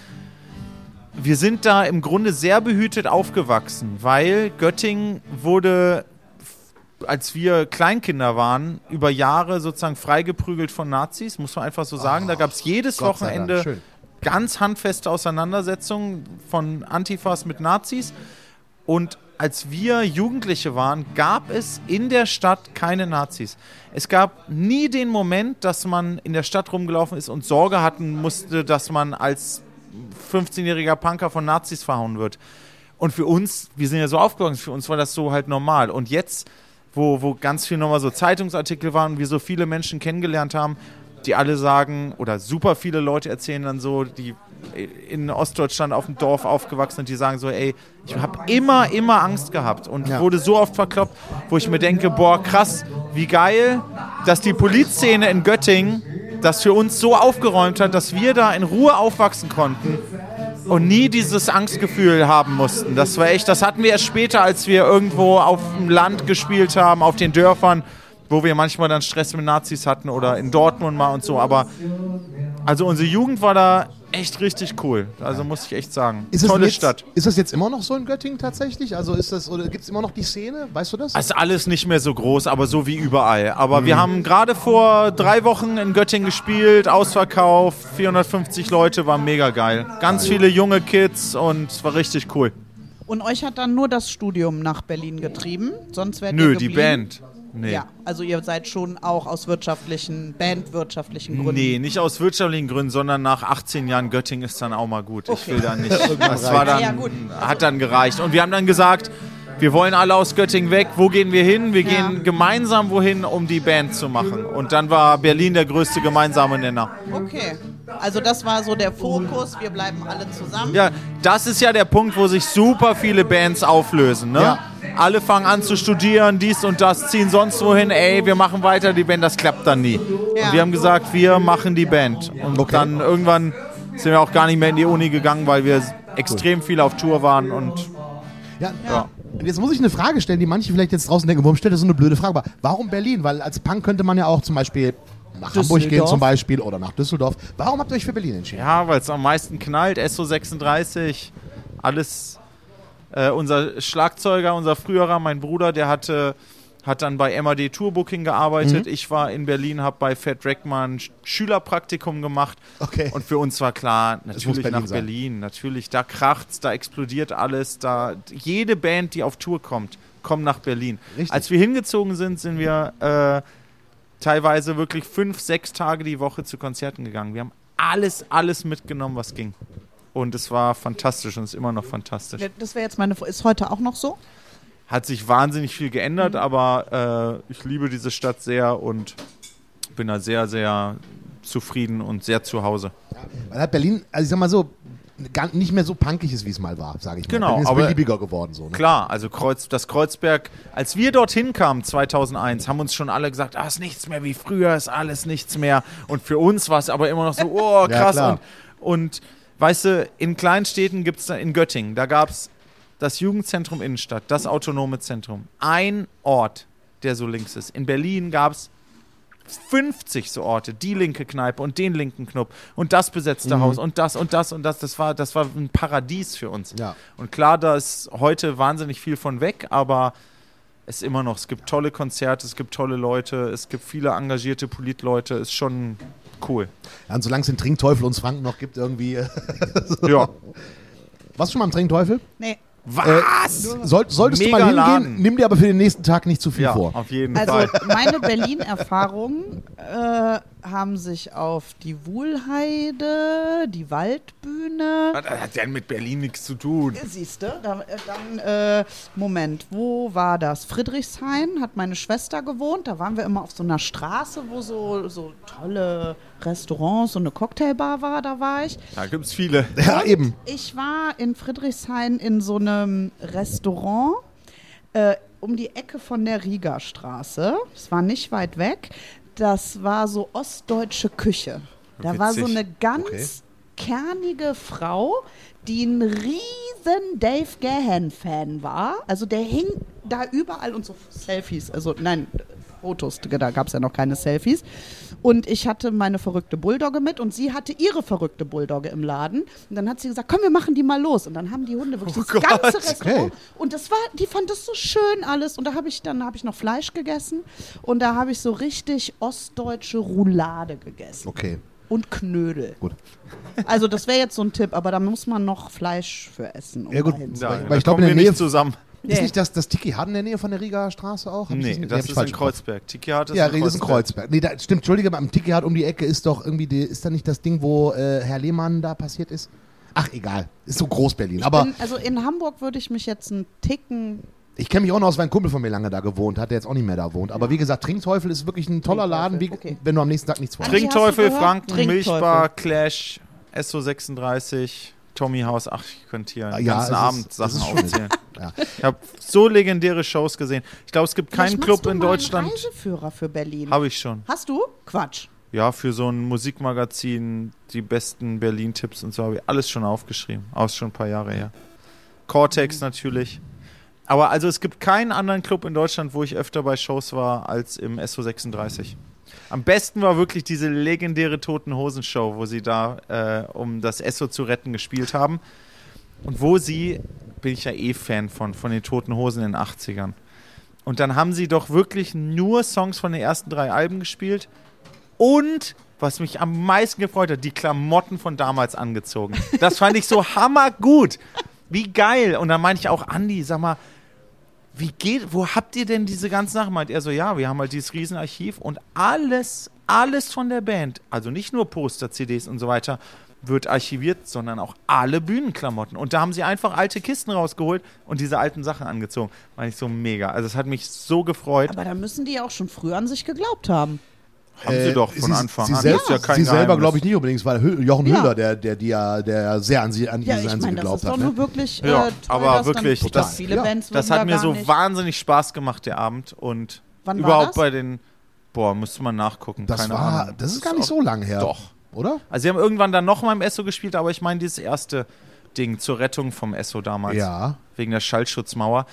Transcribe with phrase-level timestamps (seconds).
[1.13, 6.03] wir sind da im Grunde sehr behütet aufgewachsen, weil Göttingen wurde
[7.07, 12.27] als wir Kleinkinder waren, über Jahre sozusagen freigeprügelt von Nazis, muss man einfach so sagen.
[12.27, 13.79] da gab es jedes Gott Wochenende
[14.21, 18.11] ganz handfeste Auseinandersetzungen von Antifas mit Nazis.
[18.85, 23.57] Und als wir Jugendliche waren, gab es in der Stadt keine Nazis.
[23.93, 28.21] Es gab nie den Moment, dass man in der Stadt rumgelaufen ist und Sorge hatten
[28.21, 29.61] musste, dass man als
[30.31, 32.37] 15-jähriger Punker von Nazis verhauen wird.
[32.97, 35.89] Und für uns, wir sind ja so aufgewachsen, für uns war das so halt normal.
[35.89, 36.49] Und jetzt,
[36.93, 40.77] wo, wo ganz viel nochmal so Zeitungsartikel waren und wir so viele Menschen kennengelernt haben,
[41.27, 44.35] die alle sagen, oder super viele Leute erzählen dann so, die
[45.09, 49.21] in Ostdeutschland auf dem Dorf aufgewachsen sind, die sagen so, ey, ich habe immer, immer
[49.21, 50.19] Angst gehabt und Ja.
[50.19, 51.15] wurde so oft verkloppt,
[51.49, 53.81] wo ich mir denke, boah, krass, wie geil,
[54.25, 56.03] dass die Polizszene in Göttingen
[56.41, 59.99] das für uns so aufgeräumt hat, dass wir da in Ruhe aufwachsen konnten
[60.67, 62.95] und nie dieses Angstgefühl haben mussten.
[62.95, 66.75] Das war echt, das hatten wir erst später, als wir irgendwo auf dem Land gespielt
[66.75, 67.83] haben, auf den Dörfern,
[68.29, 71.39] wo wir manchmal dann Stress mit Nazis hatten oder in Dortmund mal und so.
[71.39, 71.67] Aber
[72.65, 75.07] also unsere Jugend war da echt richtig cool.
[75.19, 76.25] Also muss ich echt sagen.
[76.31, 77.03] Ist es Tolle jetzt, Stadt.
[77.15, 78.95] Ist das jetzt immer noch so in Göttingen tatsächlich?
[78.95, 80.67] Also ist das, oder gibt es immer noch die Szene?
[80.73, 81.13] Weißt du das?
[81.13, 83.51] Es ist alles nicht mehr so groß, aber so wie überall.
[83.51, 83.85] Aber Mhm.
[83.85, 89.85] wir haben gerade vor drei Wochen in Göttingen gespielt, Ausverkauf, 450 Leute, war mega geil.
[89.99, 92.51] Ganz viele junge Kids und es war richtig cool.
[93.05, 96.71] Und euch hat dann nur das Studium nach Berlin getrieben, sonst wärt ihr Nö, geblieben?
[96.71, 97.21] die Band.
[97.55, 97.71] Nee.
[97.73, 101.53] Ja, also ihr seid schon auch aus wirtschaftlichen, bandwirtschaftlichen Gründen.
[101.55, 105.29] Nee, nicht aus wirtschaftlichen Gründen, sondern nach 18 Jahren Göttingen ist dann auch mal gut.
[105.29, 105.51] Ich Okay.
[105.53, 105.91] will da nicht.
[106.19, 107.11] Das war dann, Ja, gut.
[107.39, 108.19] hat dann gereicht.
[108.19, 109.09] Und wir haben dann gesagt,
[109.59, 110.87] wir wollen alle aus Göttingen weg.
[110.95, 111.73] Wo gehen wir hin?
[111.73, 112.07] Wir Ja.
[112.09, 114.45] gehen gemeinsam wohin, um die Band zu machen.
[114.45, 116.89] Und dann war Berlin der größte gemeinsame Nenner.
[117.11, 117.57] Okay,
[117.99, 120.73] also das war so der Fokus, wir bleiben alle zusammen.
[120.73, 120.89] Ja,
[121.21, 124.31] das ist ja der Punkt, wo sich super viele Bands auflösen.
[124.33, 124.41] Ne?
[124.41, 124.59] Ja.
[124.97, 127.91] Alle fangen an zu studieren, dies und das, ziehen sonst wohin.
[127.91, 129.99] Ey, wir machen weiter die Band, das klappt dann nie.
[130.35, 130.47] Ja.
[130.47, 132.31] Und wir haben gesagt, wir machen die Band.
[132.43, 132.71] Und Okay.
[132.73, 133.53] dann irgendwann
[133.95, 135.81] sind wir auch gar nicht mehr in die Uni gegangen, weil wir
[136.17, 137.73] extrem viel auf Tour waren und
[138.59, 139.09] Ja, Ja.
[139.39, 141.73] Und jetzt muss ich eine Frage stellen, die manche vielleicht jetzt draußen denken, warum stellt
[141.73, 142.39] er so eine blöde Frage?
[142.39, 143.23] Aber warum Berlin?
[143.23, 144.93] Weil als Punk könnte man ja auch zum Beispiel
[145.39, 147.35] nach Hamburg gehen zum Beispiel oder nach Düsseldorf.
[147.57, 148.61] Warum habt ihr euch für Berlin entschieden?
[148.61, 149.99] Ja, weil es am meisten knallt.
[149.99, 151.31] SO36,
[151.81, 152.39] alles.
[153.11, 156.35] Äh, unser Schlagzeuger, unser früherer, mein Bruder, der hatte,
[156.85, 158.85] hat dann bei MAD Tourbooking gearbeitet.
[158.87, 162.57] Ich war in Berlin, habe bei Fat Dreckmann Sch- Schülerpraktikum gemacht.
[162.79, 163.09] Okay.
[163.13, 165.05] Und für uns war klar, natürlich Berlin nach sein.
[165.05, 165.39] Berlin.
[165.39, 167.79] Natürlich, da kracht's, da explodiert alles.
[167.79, 170.99] Da, jede Band, die auf Tour kommt, kommt nach Berlin.
[171.17, 171.33] Richtig.
[171.33, 173.41] Als wir hingezogen sind, sind wir äh,
[174.23, 177.33] teilweise wirklich fünf, sechs Tage die Woche zu Konzerten gegangen.
[177.33, 179.53] Wir haben alles, alles mitgenommen, was ging.
[180.13, 182.41] Und es war fantastisch und ist immer noch fantastisch.
[182.57, 183.15] Das wäre jetzt meine.
[183.25, 184.17] Ist heute auch noch so?
[184.87, 186.39] Hat sich wahnsinnig viel geändert, Mhm.
[186.39, 189.15] aber äh, ich liebe diese Stadt sehr und
[189.95, 190.97] bin da sehr, sehr
[191.41, 192.91] zufrieden und sehr zu Hause.
[193.49, 194.69] Weil halt Berlin, also ich sag mal so,
[195.31, 197.31] gar nicht mehr so punkig ist, wie es mal war, sage ich mal.
[197.31, 198.53] Genau, ist aber- beliebiger geworden.
[198.53, 198.71] So, ne?
[198.71, 203.55] Klar, also Kreuz, das Kreuzberg, als wir dorthin kamen 2001, haben uns schon alle gesagt,
[203.55, 205.83] ah, ist nichts mehr wie früher, ist alles nichts mehr.
[206.09, 208.15] Und für uns war es aber immer noch so, oh, Ja, krass.
[208.17, 208.39] klar.
[208.81, 209.21] und, und
[209.59, 212.49] weißt du, in kleinen Städten gibt es da, in Göttingen, da gab es
[212.99, 215.47] das Jugendzentrum Innenstadt, das autonome Zentrum.
[215.59, 216.67] Ein Ort,
[217.03, 217.71] der so links ist.
[217.71, 218.69] In Berlin gab es
[219.69, 223.97] 50 so Orte, die linke Kneipe und den linken Club und das besetzte Haus und
[223.99, 224.79] das und das und das.
[224.79, 226.73] Das war, das war ein Paradies für uns.
[226.79, 226.95] Ja.
[227.17, 230.13] Und klar, da ist heute wahnsinnig viel von weg, aber
[230.87, 234.09] es ist immer noch, es gibt tolle Konzerte, es gibt tolle Leute, es gibt viele
[234.09, 235.97] engagierte Politleute, ist schon
[236.47, 236.67] cool.
[237.07, 239.15] Ja, und solange es den Trinkteufel uns Franken noch gibt, irgendwie.
[239.15, 239.27] äh,
[240.07, 240.29] Ja.
[241.37, 242.19] Warst du schon mal am Trinkteufel?
[242.39, 242.57] Nee.
[242.85, 243.63] Was?
[243.83, 245.21] Soll, solltest Mega du mal hingehen, Laden.
[245.21, 246.91] nimm dir aber für den nächsten Tag nicht zu viel ja, vor.
[246.95, 247.69] auf jeden Also Fall.
[247.87, 250.39] meine Berlin-Erfahrungen äh,
[250.69, 255.11] haben sich auf die Wuhlheide, die Waldbühne.
[255.13, 256.97] Das hat ja mit Berlin nichts zu tun.
[257.05, 260.65] Siehst du, da, äh, dann, äh, Moment, wo war das?
[260.65, 262.87] Friedrichshain hat meine Schwester gewohnt.
[262.87, 267.31] Da waren wir immer auf so einer Straße, wo so, so tolle Restaurants und eine
[267.31, 268.21] Cocktailbar war.
[268.21, 268.77] Da war ich.
[268.95, 269.65] Da gibt es viele.
[269.85, 270.33] Ja, eben.
[270.45, 274.15] Ich war in Friedrichshain in so einem Restaurant
[274.93, 277.55] äh, um die Ecke von der Riegerstraße.
[277.75, 278.89] Es war nicht weit weg.
[279.35, 281.61] Das war so ostdeutsche Küche.
[282.01, 282.57] Da war so Witzig.
[282.57, 283.27] eine ganz Okay.
[283.77, 285.13] kernige Frau,
[285.67, 288.97] die ein riesen Dave Gahan-Fan war.
[289.07, 289.65] Also der hing
[290.07, 291.71] da überall und so Selfies.
[291.71, 292.27] Also nein,
[292.81, 294.63] Fotos, da gab es ja noch keine Selfies.
[295.25, 299.41] Und ich hatte meine verrückte Bulldogge mit und sie hatte ihre verrückte Bulldogge im Laden.
[299.69, 301.25] Und dann hat sie gesagt, komm, wir machen die mal los.
[301.25, 303.31] Und dann haben die Hunde wirklich das ganze Restaurant.
[303.31, 303.31] Okay.
[303.57, 305.57] Und das war, die fand das so schön alles.
[305.57, 307.43] Und da habe ich dann habe ich noch Fleisch gegessen
[307.81, 311.57] und da habe ich so richtig ostdeutsche Roulade gegessen Okay,
[311.89, 312.75] und Knödel.
[312.79, 312.91] gut.
[313.65, 316.85] Also das wäre jetzt so ein Tipp, aber da muss man noch Fleisch für essen.
[316.85, 317.15] Um Ja, gut.
[317.39, 318.37] Ja, Weil- weil ich da glaub, in der wir Nähe- nicht
[319.09, 319.11] zusammen.
[319.17, 321.49] Ist nicht das, das Tiki Hart in der Nähe von der Rieger Straße auch?
[321.49, 322.31] Hab Nee, nee, das hab ich ist in.
[322.33, 322.87] Kreuzberg.
[322.87, 324.31] Tiki Hart ist Ja, in das ist ein Kreuzberg.
[324.31, 327.03] Nee, da, stimmt, Entschuldige, am Tiki Hart um die Ecke ist doch irgendwie, die, ist
[327.05, 329.49] da nicht das Ding, wo äh, Herr Lehmann da passiert ist?
[329.93, 330.49] Ach, egal.
[330.65, 331.41] Ist so Groß-Berlin.
[331.43, 334.19] Aber Bin, also in Hamburg würde ich mich jetzt einen Ticken.
[334.57, 336.51] ich kenne mich auch noch aus, weil ein Kumpel von mir lange da gewohnt hat,
[336.51, 337.31] der jetzt auch nicht mehr da wohnt.
[337.31, 339.77] Aber wie gesagt, Trinkteufel ist wirklich ein toller Laden, wie, okay.
[339.83, 340.73] wenn du am nächsten Tag nichts vorhast.
[340.73, 341.31] Trink- Trinkteufel?
[341.31, 341.95] Franken, Trinkteufel.
[341.95, 343.21] Milchbar, Clash,
[343.55, 344.71] SO36,
[345.15, 345.67] Tommy House.
[345.67, 348.09] Ach, ich könnte hier den Ja, ganzen ist- Abend Sachen ist schon- aufzählen.
[348.39, 348.53] Ja.
[348.77, 350.61] Ich habe so legendäre Shows gesehen.
[350.85, 352.51] Ich glaube, es gibt keinen Club du in mal einen Deutschland.
[352.51, 353.69] Reiseführer für Berlin.
[353.71, 354.23] Habe ich schon.
[354.27, 354.61] Hast du?
[354.85, 355.27] Quatsch.
[355.51, 360.45] Ja, für so ein Musikmagazin, die besten Berlin-Tipps und so habe ich alles schon aufgeschrieben.
[360.53, 361.51] Auch schon ein paar Jahre her.
[362.27, 363.39] Cortex natürlich.
[364.07, 367.47] Aber also es gibt keinen anderen Club in Deutschland, wo ich öfter bei Shows war
[367.49, 368.95] als im SO36.
[369.49, 373.97] Am besten war wirklich diese legendäre Toten Hosen Show, wo sie da, äh, um das
[373.97, 375.39] SO zu retten, gespielt haben.
[376.23, 376.99] Und wo sie,
[377.41, 380.13] bin ich ja eh Fan von, von den Toten Hosen in den 80ern.
[380.83, 384.47] Und dann haben sie doch wirklich nur Songs von den ersten drei Alben gespielt
[385.17, 389.35] und was mich am meisten gefreut hat, die Klamotten von damals angezogen.
[389.59, 391.17] Das fand ich so hammergut.
[391.69, 392.35] Wie geil.
[392.35, 393.77] Und dann meinte ich auch, Andi, sag mal,
[394.77, 396.73] wie geht, wo habt ihr denn diese ganzen Sachen?
[396.73, 401.01] Meint er so, ja, wir haben halt dieses Riesenarchiv und alles, alles von der Band,
[401.09, 402.99] also nicht nur Poster, CDs und so weiter,
[403.47, 405.97] wird archiviert, sondern auch alle Bühnenklamotten.
[405.97, 409.31] Und da haben sie einfach alte Kisten rausgeholt und diese alten Sachen angezogen.
[409.55, 410.29] Fand ich so mega.
[410.29, 411.69] Also es hat mich so gefreut.
[411.69, 413.99] Aber da müssen die ja auch schon früh an sich geglaubt haben.
[414.63, 415.81] Haben sie doch von sie, Anfang sie an.
[415.81, 418.21] Selbst, ja kein sie selber glaube ich nicht unbedingt, es war Hü- Jochen Ja.
[418.21, 420.95] Hüller, der, der, ja, der sehr an sie, an Ja, an sie meine, das geglaubt
[420.97, 421.19] ist doch hat.
[421.19, 421.37] nur Ne?
[421.37, 423.63] wirklich äh, Ja, toll, aber dass wirklich, dann das- viele ja.
[423.63, 424.67] Bands Das hat da mir so nicht.
[424.67, 426.33] wahnsinnig Spaß gemacht, der Abend.
[426.33, 427.55] Und Wann war überhaupt das?
[427.55, 427.99] bei den.
[428.53, 429.65] Boah, müsste man nachgucken.
[429.67, 430.35] Das keine war, Ahnung.
[430.37, 431.39] das ist gar nicht so lange her.
[431.41, 431.59] Doch.
[431.91, 432.19] Oder?
[432.29, 435.05] Also, sie haben irgendwann dann noch mal im Esso gespielt, aber ich meine, dieses erste
[435.57, 437.17] Ding zur Rettung vom Esso damals.
[437.17, 437.55] Ja.
[437.75, 438.85] Wegen der Schallschutzmauer.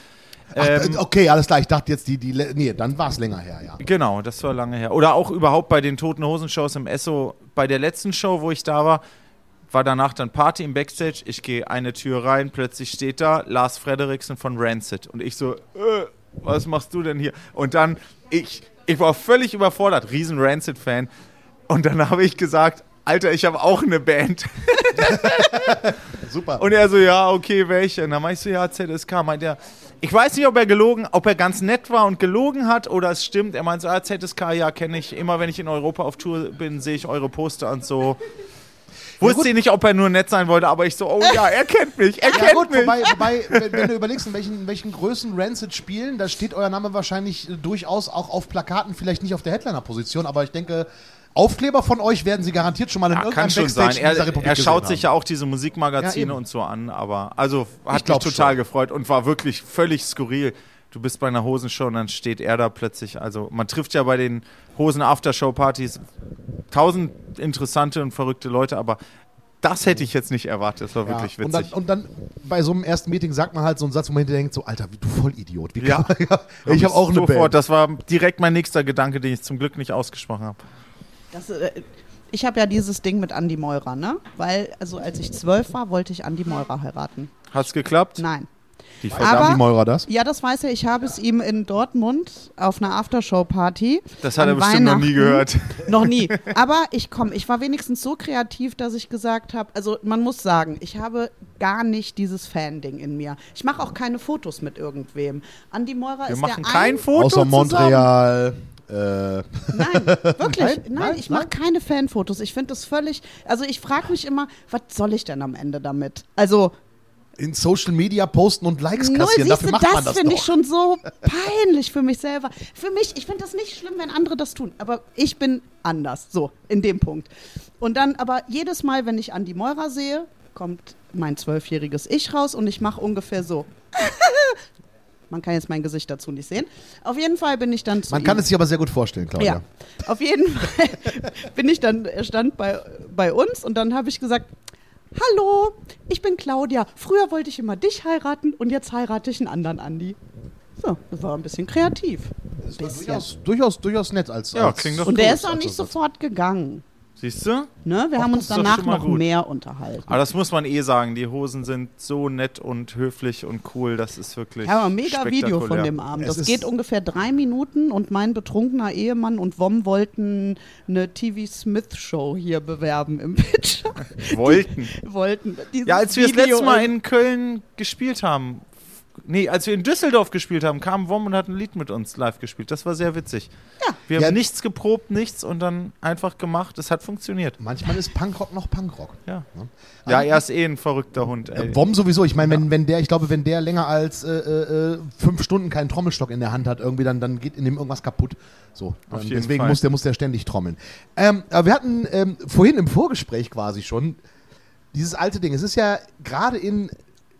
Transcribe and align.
Ach, 0.56 0.66
Ähm, 0.68 0.94
äh, 0.94 0.96
okay, 0.96 1.28
alles 1.28 1.46
klar. 1.46 1.60
Ich 1.60 1.66
dachte 1.66 1.92
jetzt 1.92 2.06
die, 2.08 2.18
die, 2.18 2.32
nee, 2.32 2.72
dann 2.72 2.96
war 2.98 3.08
es 3.08 3.18
länger 3.18 3.38
her, 3.38 3.60
ja. 3.64 3.76
Genau, 3.78 4.22
das 4.22 4.42
war 4.42 4.52
lange 4.52 4.76
her. 4.76 4.92
Oder 4.92 5.14
auch 5.14 5.30
überhaupt 5.30 5.68
bei 5.68 5.80
den 5.80 5.96
Toten 5.96 6.24
Hosen 6.24 6.48
Shows 6.48 6.76
im 6.76 6.86
Esso. 6.86 7.34
Bei 7.54 7.66
der 7.66 7.78
letzten 7.78 8.12
Show, 8.12 8.40
wo 8.40 8.50
ich 8.50 8.62
da 8.62 8.84
war, 8.84 9.02
war 9.70 9.84
danach 9.84 10.12
dann 10.12 10.30
Party 10.30 10.64
im 10.64 10.74
Backstage. 10.74 11.22
Ich 11.24 11.42
gehe 11.42 11.68
eine 11.68 11.92
Tür 11.92 12.24
rein, 12.24 12.50
plötzlich 12.50 12.90
steht 12.90 13.20
da 13.20 13.42
Lars 13.46 13.78
Frederiksen 13.78 14.36
von 14.36 14.56
Rancid. 14.58 15.06
Und 15.06 15.22
ich 15.22 15.36
so, 15.36 15.54
äh, 15.54 16.06
was 16.34 16.66
machst 16.66 16.92
du 16.94 17.02
denn 17.02 17.18
hier? 17.18 17.32
Und 17.54 17.74
dann, 17.74 17.96
ich, 18.30 18.62
ich 18.86 18.98
war 18.98 19.14
völlig 19.14 19.54
überfordert, 19.54 20.10
riesen 20.10 20.38
Rancid-Fan. 20.38 21.08
Und 21.68 21.86
dann 21.86 22.10
habe 22.10 22.24
ich 22.24 22.36
gesagt, 22.36 22.84
Alter, 23.04 23.32
ich 23.32 23.44
habe 23.44 23.60
auch 23.60 23.82
eine 23.82 23.98
Band. 23.98 24.44
Super. 26.30 26.60
Und 26.60 26.72
er 26.72 26.88
so, 26.88 26.98
ja, 26.98 27.30
okay, 27.30 27.68
welche? 27.68 28.04
Und 28.04 28.10
dann 28.10 28.30
ich 28.30 28.38
so, 28.38 28.50
ja, 28.50 28.70
ZSK. 28.70 29.24
Meint 29.24 29.42
er, 29.42 29.58
ich 30.02 30.12
weiß 30.12 30.36
nicht, 30.36 30.48
ob 30.48 30.56
er 30.56 30.66
gelogen, 30.66 31.06
ob 31.12 31.26
er 31.26 31.36
ganz 31.36 31.62
nett 31.62 31.88
war 31.88 32.06
und 32.06 32.18
gelogen 32.18 32.66
hat 32.66 32.90
oder 32.90 33.12
es 33.12 33.24
stimmt. 33.24 33.54
Er 33.54 33.62
meint 33.62 33.82
so, 33.82 33.88
ah, 33.88 34.02
ZSK, 34.02 34.52
ja, 34.52 34.72
kenne 34.72 34.98
ich. 34.98 35.16
Immer 35.16 35.38
wenn 35.38 35.48
ich 35.48 35.60
in 35.60 35.68
Europa 35.68 36.02
auf 36.02 36.16
Tour 36.16 36.50
bin, 36.50 36.80
sehe 36.80 36.96
ich 36.96 37.06
eure 37.06 37.28
Poster 37.28 37.70
und 37.70 37.84
so. 37.84 38.16
Wusste 39.20 39.54
nicht, 39.54 39.70
ob 39.70 39.84
er 39.84 39.94
nur 39.94 40.08
nett 40.08 40.28
sein 40.28 40.48
wollte, 40.48 40.66
aber 40.66 40.86
ich 40.86 40.96
so, 40.96 41.08
oh 41.08 41.22
ja, 41.32 41.46
er 41.46 41.64
kennt 41.64 41.96
mich, 41.96 42.20
er 42.20 42.30
ja 42.30 42.36
kennt 42.36 42.54
gut, 42.54 42.70
mich. 42.72 42.80
wobei, 42.80 43.02
wobei 43.12 43.44
wenn, 43.48 43.72
wenn 43.72 43.88
du 43.88 43.94
überlegst, 43.94 44.26
in 44.26 44.32
welchen, 44.32 44.54
in 44.62 44.66
welchen 44.66 44.90
Größen 44.90 45.40
Rancid 45.40 45.72
spielen, 45.72 46.18
da 46.18 46.28
steht 46.28 46.52
euer 46.54 46.68
Name 46.68 46.92
wahrscheinlich 46.92 47.48
äh, 47.48 47.52
durchaus 47.56 48.08
auch 48.08 48.28
auf 48.30 48.48
Plakaten, 48.48 48.94
vielleicht 48.94 49.22
nicht 49.22 49.34
auf 49.34 49.42
der 49.42 49.52
Headliner-Position, 49.52 50.26
aber 50.26 50.42
ich 50.42 50.50
denke, 50.50 50.88
Aufkleber 51.34 51.82
von 51.82 52.00
euch 52.00 52.24
werden 52.24 52.42
sie 52.42 52.52
garantiert 52.52 52.90
schon 52.90 53.00
mal 53.00 53.06
in 53.06 53.12
Ja, 53.14 53.18
irgendeinem 53.20 53.42
kann 53.44 53.50
schon 53.50 53.62
Backstage 53.64 53.94
sein. 53.94 54.02
Er, 54.16 54.26
Republik 54.26 54.46
er 54.50 54.56
schaut 54.56 54.86
sich 54.86 55.02
ja 55.02 55.10
auch 55.12 55.24
diese 55.24 55.46
Musikmagazine 55.46 56.32
Ja, 56.32 56.36
und 56.36 56.46
so 56.46 56.60
an, 56.60 56.90
aber 56.90 57.32
also 57.36 57.66
hat 57.86 58.06
mich 58.08 58.18
total 58.18 58.50
schon. 58.50 58.56
gefreut 58.58 58.90
und 58.92 59.08
war 59.08 59.24
wirklich 59.24 59.62
völlig 59.62 60.04
skurril. 60.04 60.52
Du 60.90 61.00
bist 61.00 61.20
bei 61.20 61.28
einer 61.28 61.42
Hosenshow 61.42 61.86
und 61.86 61.94
dann 61.94 62.08
steht 62.08 62.38
er 62.42 62.58
da 62.58 62.68
plötzlich. 62.68 63.18
Also 63.20 63.48
man 63.50 63.66
trifft 63.66 63.94
ja 63.94 64.02
bei 64.02 64.18
den 64.18 64.42
Hosen-Aftershow-Partys 64.76 66.00
tausend 66.70 67.12
interessante 67.38 68.02
und 68.02 68.12
verrückte 68.12 68.48
Leute, 68.48 68.76
aber 68.76 68.98
das 69.62 69.86
hätte 69.86 70.02
ich 70.02 70.12
jetzt 70.12 70.30
nicht 70.32 70.46
erwartet. 70.46 70.88
Das 70.88 70.96
war 70.96 71.04
Ja, 71.04 71.10
wirklich 71.10 71.38
und, 71.38 71.52
dann, 71.54 71.62
witzig. 71.62 71.76
und 71.76 71.88
dann 71.88 72.08
bei 72.44 72.62
so 72.62 72.72
einem 72.72 72.82
ersten 72.84 73.10
Meeting 73.10 73.32
sagt 73.32 73.54
man 73.54 73.64
halt 73.64 73.78
so 73.78 73.84
einen 73.86 73.92
Satz, 73.92 74.08
wo 74.08 74.12
man 74.12 74.20
hinterher 74.22 74.40
denkt, 74.40 74.54
so, 74.54 74.64
Alter, 74.64 74.88
wie 74.90 74.98
du 74.98 75.08
Vollidiot. 75.08 75.74
Wie 75.74 75.86
Ja. 75.86 76.04
man, 76.08 76.16
ich 76.76 76.84
habe 76.84 76.92
auch 76.94 77.06
eine 77.08 77.14
Sofort, 77.20 77.38
Band. 77.38 77.54
Das 77.54 77.68
war 77.70 77.88
direkt 78.10 78.40
mein 78.40 78.52
nächster 78.52 78.82
Gedanke, 78.84 79.20
den 79.20 79.32
ich 79.32 79.42
zum 79.42 79.58
Glück 79.58 79.78
nicht 79.78 79.92
ausgesprochen 79.92 80.44
habe. 80.44 80.58
Das, 81.32 81.50
äh, 81.50 81.70
ich 82.30 82.44
habe 82.44 82.60
ja 82.60 82.66
dieses 82.66 83.02
Ding 83.02 83.20
mit 83.20 83.32
Andy 83.32 83.56
Meurer, 83.56 83.96
ne? 83.96 84.16
Weil, 84.36 84.72
also 84.80 84.98
als 84.98 85.18
ich 85.18 85.32
zwölf 85.32 85.72
war, 85.74 85.90
wollte 85.90 86.12
ich 86.12 86.24
Andy 86.24 86.44
Meurer 86.44 86.80
heiraten. 86.82 87.30
Hat's 87.52 87.72
geklappt? 87.72 88.18
Nein. 88.20 88.46
Die 89.02 89.10
Weiß 89.10 89.20
Aber- 89.20 89.46
Andi 89.46 89.56
Meurer 89.58 89.84
das? 89.84 90.06
Ja, 90.08 90.22
das 90.22 90.42
weiß 90.42 90.64
er. 90.64 90.70
Ich 90.70 90.86
habe 90.86 91.04
es 91.06 91.18
ihm 91.18 91.40
in 91.40 91.66
Dortmund 91.66 92.52
auf 92.56 92.80
einer 92.80 92.94
Aftershow-Party. 92.94 94.00
Das 94.22 94.38
hat 94.38 94.46
er 94.48 94.54
bestimmt 94.54 94.84
noch 94.84 94.98
nie 94.98 95.12
gehört. 95.12 95.58
Noch 95.88 96.04
nie. 96.06 96.28
Aber 96.54 96.84
ich 96.92 97.10
komm, 97.10 97.32
ich 97.32 97.48
war 97.48 97.60
wenigstens 97.60 98.00
so 98.02 98.14
kreativ, 98.16 98.74
dass 98.76 98.94
ich 98.94 99.08
gesagt 99.08 99.54
habe, 99.54 99.70
also 99.74 99.98
man 100.02 100.20
muss 100.20 100.42
sagen, 100.42 100.76
ich 100.80 100.98
habe 100.98 101.30
gar 101.58 101.82
nicht 101.84 102.16
dieses 102.18 102.46
Fan-Ding 102.46 102.98
in 102.98 103.16
mir. 103.16 103.36
Ich 103.54 103.64
mache 103.64 103.82
auch 103.82 103.92
keine 103.92 104.18
Fotos 104.20 104.62
mit 104.62 104.78
irgendwem. 104.78 105.42
Andi 105.70 105.94
Meurer 105.94 106.28
Wir 106.28 106.34
ist 106.34 106.40
machen 106.40 106.62
der 106.62 106.72
kein 106.72 106.94
ein 106.94 106.98
Foto 106.98 107.26
Außer 107.26 107.34
zusammen. 107.44 107.50
Montreal. 107.50 108.54
Äh, 108.88 108.92
Nein, 108.92 109.44
wirklich. 110.22 110.58
Nein? 110.58 110.84
Nein, 110.88 111.16
ich 111.18 111.30
mache 111.30 111.46
keine 111.48 111.80
Fanfotos. 111.80 112.40
Ich 112.40 112.52
finde 112.52 112.68
das 112.68 112.84
völlig. 112.84 113.22
Also 113.44 113.64
ich 113.64 113.80
frage 113.80 114.10
mich 114.10 114.26
immer, 114.26 114.48
was 114.70 114.82
soll 114.92 115.12
ich 115.12 115.24
denn 115.24 115.42
am 115.42 115.54
Ende 115.54 115.80
damit? 115.80 116.24
Also 116.36 116.72
in 117.38 117.54
Social 117.54 117.92
Media 117.92 118.26
posten 118.26 118.66
und 118.66 118.80
Likes 118.80 119.08
Null, 119.08 119.18
kassieren, 119.18 119.48
dafür 119.48 119.70
macht 119.70 119.82
man 119.82 119.94
das 119.94 120.04
das 120.04 120.18
finde 120.18 120.34
ich 120.34 120.42
schon 120.42 120.64
so 120.64 120.98
peinlich 121.22 121.90
für 121.90 122.02
mich 122.02 122.18
selber. 122.18 122.50
Für 122.74 122.90
mich, 122.90 123.16
ich 123.16 123.26
finde 123.26 123.42
das 123.42 123.54
nicht 123.54 123.76
schlimm, 123.76 123.94
wenn 123.96 124.10
andere 124.10 124.36
das 124.36 124.54
tun, 124.54 124.72
aber 124.78 125.02
ich 125.14 125.38
bin 125.38 125.62
anders, 125.82 126.26
so, 126.30 126.52
in 126.68 126.82
dem 126.82 127.00
Punkt. 127.00 127.28
Und 127.80 127.96
dann 127.96 128.16
aber 128.16 128.42
jedes 128.48 128.82
Mal, 128.82 129.06
wenn 129.06 129.18
ich 129.18 129.32
Andi 129.32 129.54
Meurer 129.54 129.90
sehe, 129.90 130.26
kommt 130.54 130.94
mein 131.14 131.36
zwölfjähriges 131.36 132.06
Ich 132.08 132.34
raus 132.34 132.54
und 132.54 132.66
ich 132.66 132.80
mache 132.80 133.00
ungefähr 133.00 133.42
so. 133.42 133.64
Man 135.32 135.40
kann 135.42 135.54
jetzt 135.54 135.70
mein 135.70 135.82
Gesicht 135.82 136.10
dazu 136.10 136.30
nicht 136.30 136.46
sehen. 136.46 136.66
Auf 137.04 137.18
jeden 137.18 137.38
Fall 137.38 137.56
bin 137.56 137.72
ich 137.72 137.82
dann 137.84 138.02
zu 138.02 138.10
Man 138.12 138.20
ihm. 138.20 138.24
kann 138.24 138.38
es 138.38 138.46
sich 138.48 138.54
aber 138.54 138.66
sehr 138.66 138.76
gut 138.76 138.90
vorstellen, 138.90 139.28
Claudia. 139.28 139.62
Ja, 140.06 140.12
auf 140.12 140.20
jeden 140.20 140.46
Fall 140.46 140.88
bin 141.56 141.68
ich 141.70 141.80
dann, 141.80 142.04
er 142.04 142.22
stand 142.22 142.58
bei, 142.58 142.78
bei 143.16 143.32
uns 143.32 143.64
und 143.64 143.74
dann 143.74 143.94
habe 143.94 144.10
ich 144.10 144.20
gesagt, 144.20 144.44
hallo, 145.14 145.72
ich 146.10 146.20
bin 146.20 146.36
Claudia. 146.36 146.86
Früher 146.94 147.30
wollte 147.30 147.48
ich 147.48 147.58
immer 147.58 147.76
dich 147.76 148.04
heiraten 148.04 148.52
und 148.52 148.70
jetzt 148.70 148.92
heirate 148.92 149.30
ich 149.30 149.40
einen 149.40 149.48
anderen 149.48 149.80
Andi. 149.80 150.14
So, 150.82 150.98
das 151.10 151.22
war 151.22 151.34
ein 151.34 151.42
bisschen 151.42 151.66
kreativ. 151.66 152.20
Das 152.66 152.78
war 152.78 152.88
durchaus, 152.88 153.38
durchaus, 153.42 153.80
durchaus 153.80 154.12
nett 154.12 154.28
als. 154.28 154.52
Ja, 154.52 154.66
als 154.66 154.78
klingt 154.78 154.98
doch 154.98 155.06
Und 155.06 155.18
der 155.18 155.32
ist 155.32 155.46
auch 155.46 155.56
nicht 155.56 155.72
sofort 155.74 156.20
gegangen. 156.20 156.84
Siehst 157.22 157.46
du? 157.46 157.68
Ne? 157.84 158.08
Wir 158.10 158.18
Ach, 158.18 158.24
haben 158.24 158.32
das 158.32 158.40
uns 158.40 158.48
danach 158.48 158.84
noch 158.84 159.04
gut. 159.04 159.16
mehr 159.16 159.46
unterhalten. 159.46 160.02
Aber 160.06 160.16
das 160.18 160.34
muss 160.34 160.50
man 160.50 160.64
eh 160.64 160.80
sagen. 160.80 161.14
Die 161.14 161.28
Hosen 161.28 161.62
sind 161.62 161.90
so 161.96 162.28
nett 162.28 162.58
und 162.58 162.96
höflich 162.96 163.44
und 163.44 163.60
cool. 163.76 163.96
Das 163.96 164.18
ist 164.18 164.36
wirklich. 164.36 164.64
Ich 164.64 164.70
habe 164.72 164.86
ein 164.86 164.94
mega 164.96 165.24
Video 165.24 165.60
von 165.60 165.84
dem 165.84 166.00
Abend. 166.00 166.26
Es 166.26 166.38
Das 166.38 166.46
geht 166.48 166.64
ungefähr 166.64 167.00
drei 167.00 167.30
Minuten 167.30 167.92
und 167.92 168.10
mein 168.10 168.34
betrunkener 168.34 168.90
Ehemann 168.90 169.38
und 169.38 169.60
Wom 169.60 169.86
wollten 169.86 170.56
eine 170.88 171.14
TV 171.14 171.46
Smith 171.46 171.94
Show 171.96 172.36
hier 172.36 172.58
bewerben 172.58 173.20
im 173.20 173.36
Pitch. 173.36 173.84
Wollten. 174.34 174.88
wollten. 175.06 175.56
Dieses 175.72 175.86
Ja, 175.86 175.98
als 175.98 176.16
wir 176.16 176.24
das 176.24 176.32
Video 176.32 176.56
letzte 176.56 176.64
Mal 176.64 176.84
in 176.84 177.02
Köln 177.02 177.62
gespielt 177.76 178.24
haben. 178.24 178.62
Nee, 179.26 179.48
als 179.48 179.66
wir 179.66 179.74
in 179.74 179.82
Düsseldorf 179.82 180.30
gespielt 180.30 180.64
haben, 180.64 180.80
kam 180.80 181.08
Wom 181.08 181.26
und 181.26 181.34
hat 181.34 181.46
ein 181.48 181.54
Lied 181.56 181.76
mit 181.76 181.90
uns 181.90 182.16
live 182.16 182.38
gespielt. 182.38 182.70
Das 182.70 182.86
war 182.86 182.94
sehr 182.94 183.14
witzig. 183.14 183.50
Ja. 183.86 183.94
Wir 184.08 184.16
haben 184.16 184.24
Ja. 184.24 184.30
nichts 184.30 184.62
geprobt, 184.62 185.10
nichts 185.10 185.44
und 185.44 185.60
dann 185.60 185.92
einfach 186.00 186.38
gemacht. 186.38 186.78
Es 186.78 186.90
hat 186.90 187.02
funktioniert. 187.02 187.60
Manchmal 187.60 187.96
ist 187.96 188.14
Punkrock 188.14 188.54
noch 188.54 188.70
Punkrock. 188.70 189.10
Ja. 189.26 189.44
Ne? 189.54 189.68
Ja, 190.08 190.22
er 190.22 190.38
ist 190.38 190.48
eh 190.50 190.64
ein 190.64 190.76
verrückter 190.78 191.26
Hund. 191.26 191.50
Ey. 191.50 191.68
Äh, 191.68 191.76
Wom 191.76 191.94
sowieso. 191.94 192.24
Ich 192.24 192.34
meine, 192.34 192.54
wenn, 192.54 192.70
wenn 192.70 192.86
der, 192.86 193.00
ich 193.00 193.08
glaube, 193.08 193.28
wenn 193.28 193.44
der 193.44 193.60
länger 193.60 193.86
als 193.86 194.24
äh, 194.24 194.30
äh, 194.30 194.98
fünf 195.18 195.42
Stunden 195.42 195.68
keinen 195.68 195.88
Trommelstock 195.90 196.30
in 196.30 196.40
der 196.40 196.50
Hand 196.50 196.66
hat, 196.66 196.80
irgendwie, 196.80 197.04
dann, 197.04 197.20
dann 197.20 197.38
geht 197.38 197.56
in 197.56 197.64
dem 197.66 197.74
irgendwas 197.76 198.02
kaputt. 198.02 198.32
So. 198.72 198.94
Auf 199.10 199.22
Ähm, 199.22 199.28
jeden 199.28 199.42
deswegen 199.42 199.60
Fall. 199.60 199.68
muss 199.68 199.80
der, 199.82 199.90
muss 199.90 200.02
der 200.02 200.14
ständig 200.14 200.46
trommeln. 200.46 200.78
Ähm, 201.16 201.42
aber 201.50 201.66
wir 201.66 201.74
hatten 201.74 202.06
ähm, 202.10 202.36
vorhin 202.46 202.76
im 202.78 202.86
Vorgespräch 202.88 203.50
quasi 203.50 203.82
schon 203.82 204.16
dieses 204.94 205.14
alte 205.14 205.38
Ding. 205.38 205.52
Es 205.54 205.62
ist 205.62 205.74
ja 205.74 205.98
gerade 206.24 206.56
in 206.56 206.90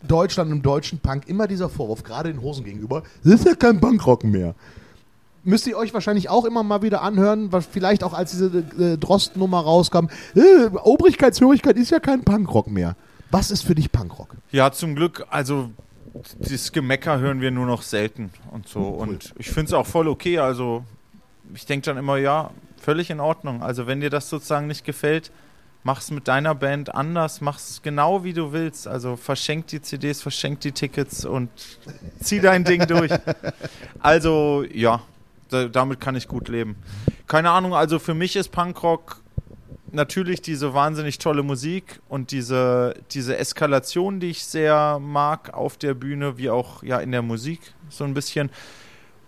Deutschland, 0.07 0.51
im 0.51 0.63
deutschen 0.63 0.99
Punk, 0.99 1.29
immer 1.29 1.47
dieser 1.47 1.69
Vorwurf, 1.69 2.03
gerade 2.03 2.33
den 2.33 2.43
Hosen 2.43 2.65
gegenüber, 2.65 3.03
das 3.25 3.35
ist 3.35 3.47
ja 3.47 3.55
kein 3.55 3.81
Punkrock 3.81 4.25
mehr. 4.25 4.55
Müsst 5.45 5.67
ihr 5.67 5.77
euch 5.77 5.93
wahrscheinlich 5.93 6.29
auch 6.29 6.45
immer 6.45 6.63
mal 6.63 6.83
wieder 6.83 7.03
anhören, 7.03 7.51
was 7.51 7.67
vielleicht 7.67 8.05
auch 8.05 8.13
als 8.13 8.31
diese 8.31 8.65
äh, 8.79 8.97
Drost-Nummer 8.97 9.61
rauskam, 9.61 10.07
äh, 10.37 10.67
Obrigkeitshörigkeit 10.83 11.77
ist 11.77 11.91
ja 11.91 11.99
kein 11.99 12.23
Punkrock 12.23 12.71
mehr. 12.71 12.97
Was 13.31 13.51
ist 13.51 13.63
für 13.63 13.75
dich 13.75 13.91
Punkrock? 13.91 14.37
Ja, 14.53 14.71
zum 14.73 14.95
Glück, 14.95 15.27
also 15.31 15.71
das 16.39 16.73
Gemecker 16.73 17.19
hören 17.19 17.41
wir 17.41 17.51
nur 17.51 17.67
noch 17.67 17.83
selten 17.83 18.31
und 18.51 18.69
so. 18.69 18.81
Und 18.81 19.33
ich 19.39 19.51
finde 19.51 19.69
es 19.69 19.73
auch 19.73 19.87
voll 19.87 20.09
okay. 20.09 20.39
Also 20.39 20.85
ich 21.55 21.67
denke 21.67 21.87
dann 21.87 21.97
immer, 21.97 22.19
ja, 22.19 22.51
völlig 22.81 23.11
in 23.11 23.21
Ordnung. 23.21 23.63
Also 23.63 23.87
wenn 23.87 24.01
dir 24.01 24.11
das 24.11 24.29
sozusagen 24.29 24.67
nicht 24.67 24.85
gefällt, 24.85 25.31
mach's 25.85 26.11
mit 26.11 26.29
deiner 26.29 26.55
Band 26.55 26.95
anders, 26.95 27.41
mach's 27.41 27.81
genau 27.83 28.25
wie 28.25 28.33
du 28.33 28.53
willst. 28.53 28.87
Also 28.87 29.17
verschenk 29.17 29.67
die 29.69 29.81
CDs, 29.81 30.23
verschenk 30.23 30.61
die 30.61 30.73
Tickets 30.73 31.25
und 31.25 31.51
zieh 32.21 32.41
dein 32.41 32.65
Ding 32.65 32.87
durch. 32.87 33.13
Also 34.01 34.65
ja, 34.73 35.03
da, 35.49 35.69
damit 35.69 36.01
kann 36.01 36.17
ich 36.17 36.29
gut 36.29 36.49
leben. 36.49 36.77
Keine 37.27 37.51
Ahnung, 37.51 37.75
also 37.75 37.99
für 37.99 38.15
mich 38.15 38.37
ist 38.37 38.51
Punkrock 38.51 39.21
natürlich 39.93 40.41
diese 40.41 40.75
wahnsinnig 40.75 41.19
tolle 41.19 41.43
Musik 41.43 42.01
und 42.09 42.31
diese, 42.31 42.95
diese 43.11 43.37
Eskalation, 43.37 44.21
die 44.21 44.31
ich 44.31 44.45
sehr 44.45 44.99
mag 44.99 45.53
auf 45.55 45.77
der 45.77 45.95
Bühne, 45.95 46.39
wie 46.39 46.51
auch 46.51 46.83
ja 46.83 46.99
in 46.99 47.13
der 47.13 47.23
Musik 47.23 47.61
so 47.89 48.05
ein 48.05 48.15
bisschen. 48.15 48.51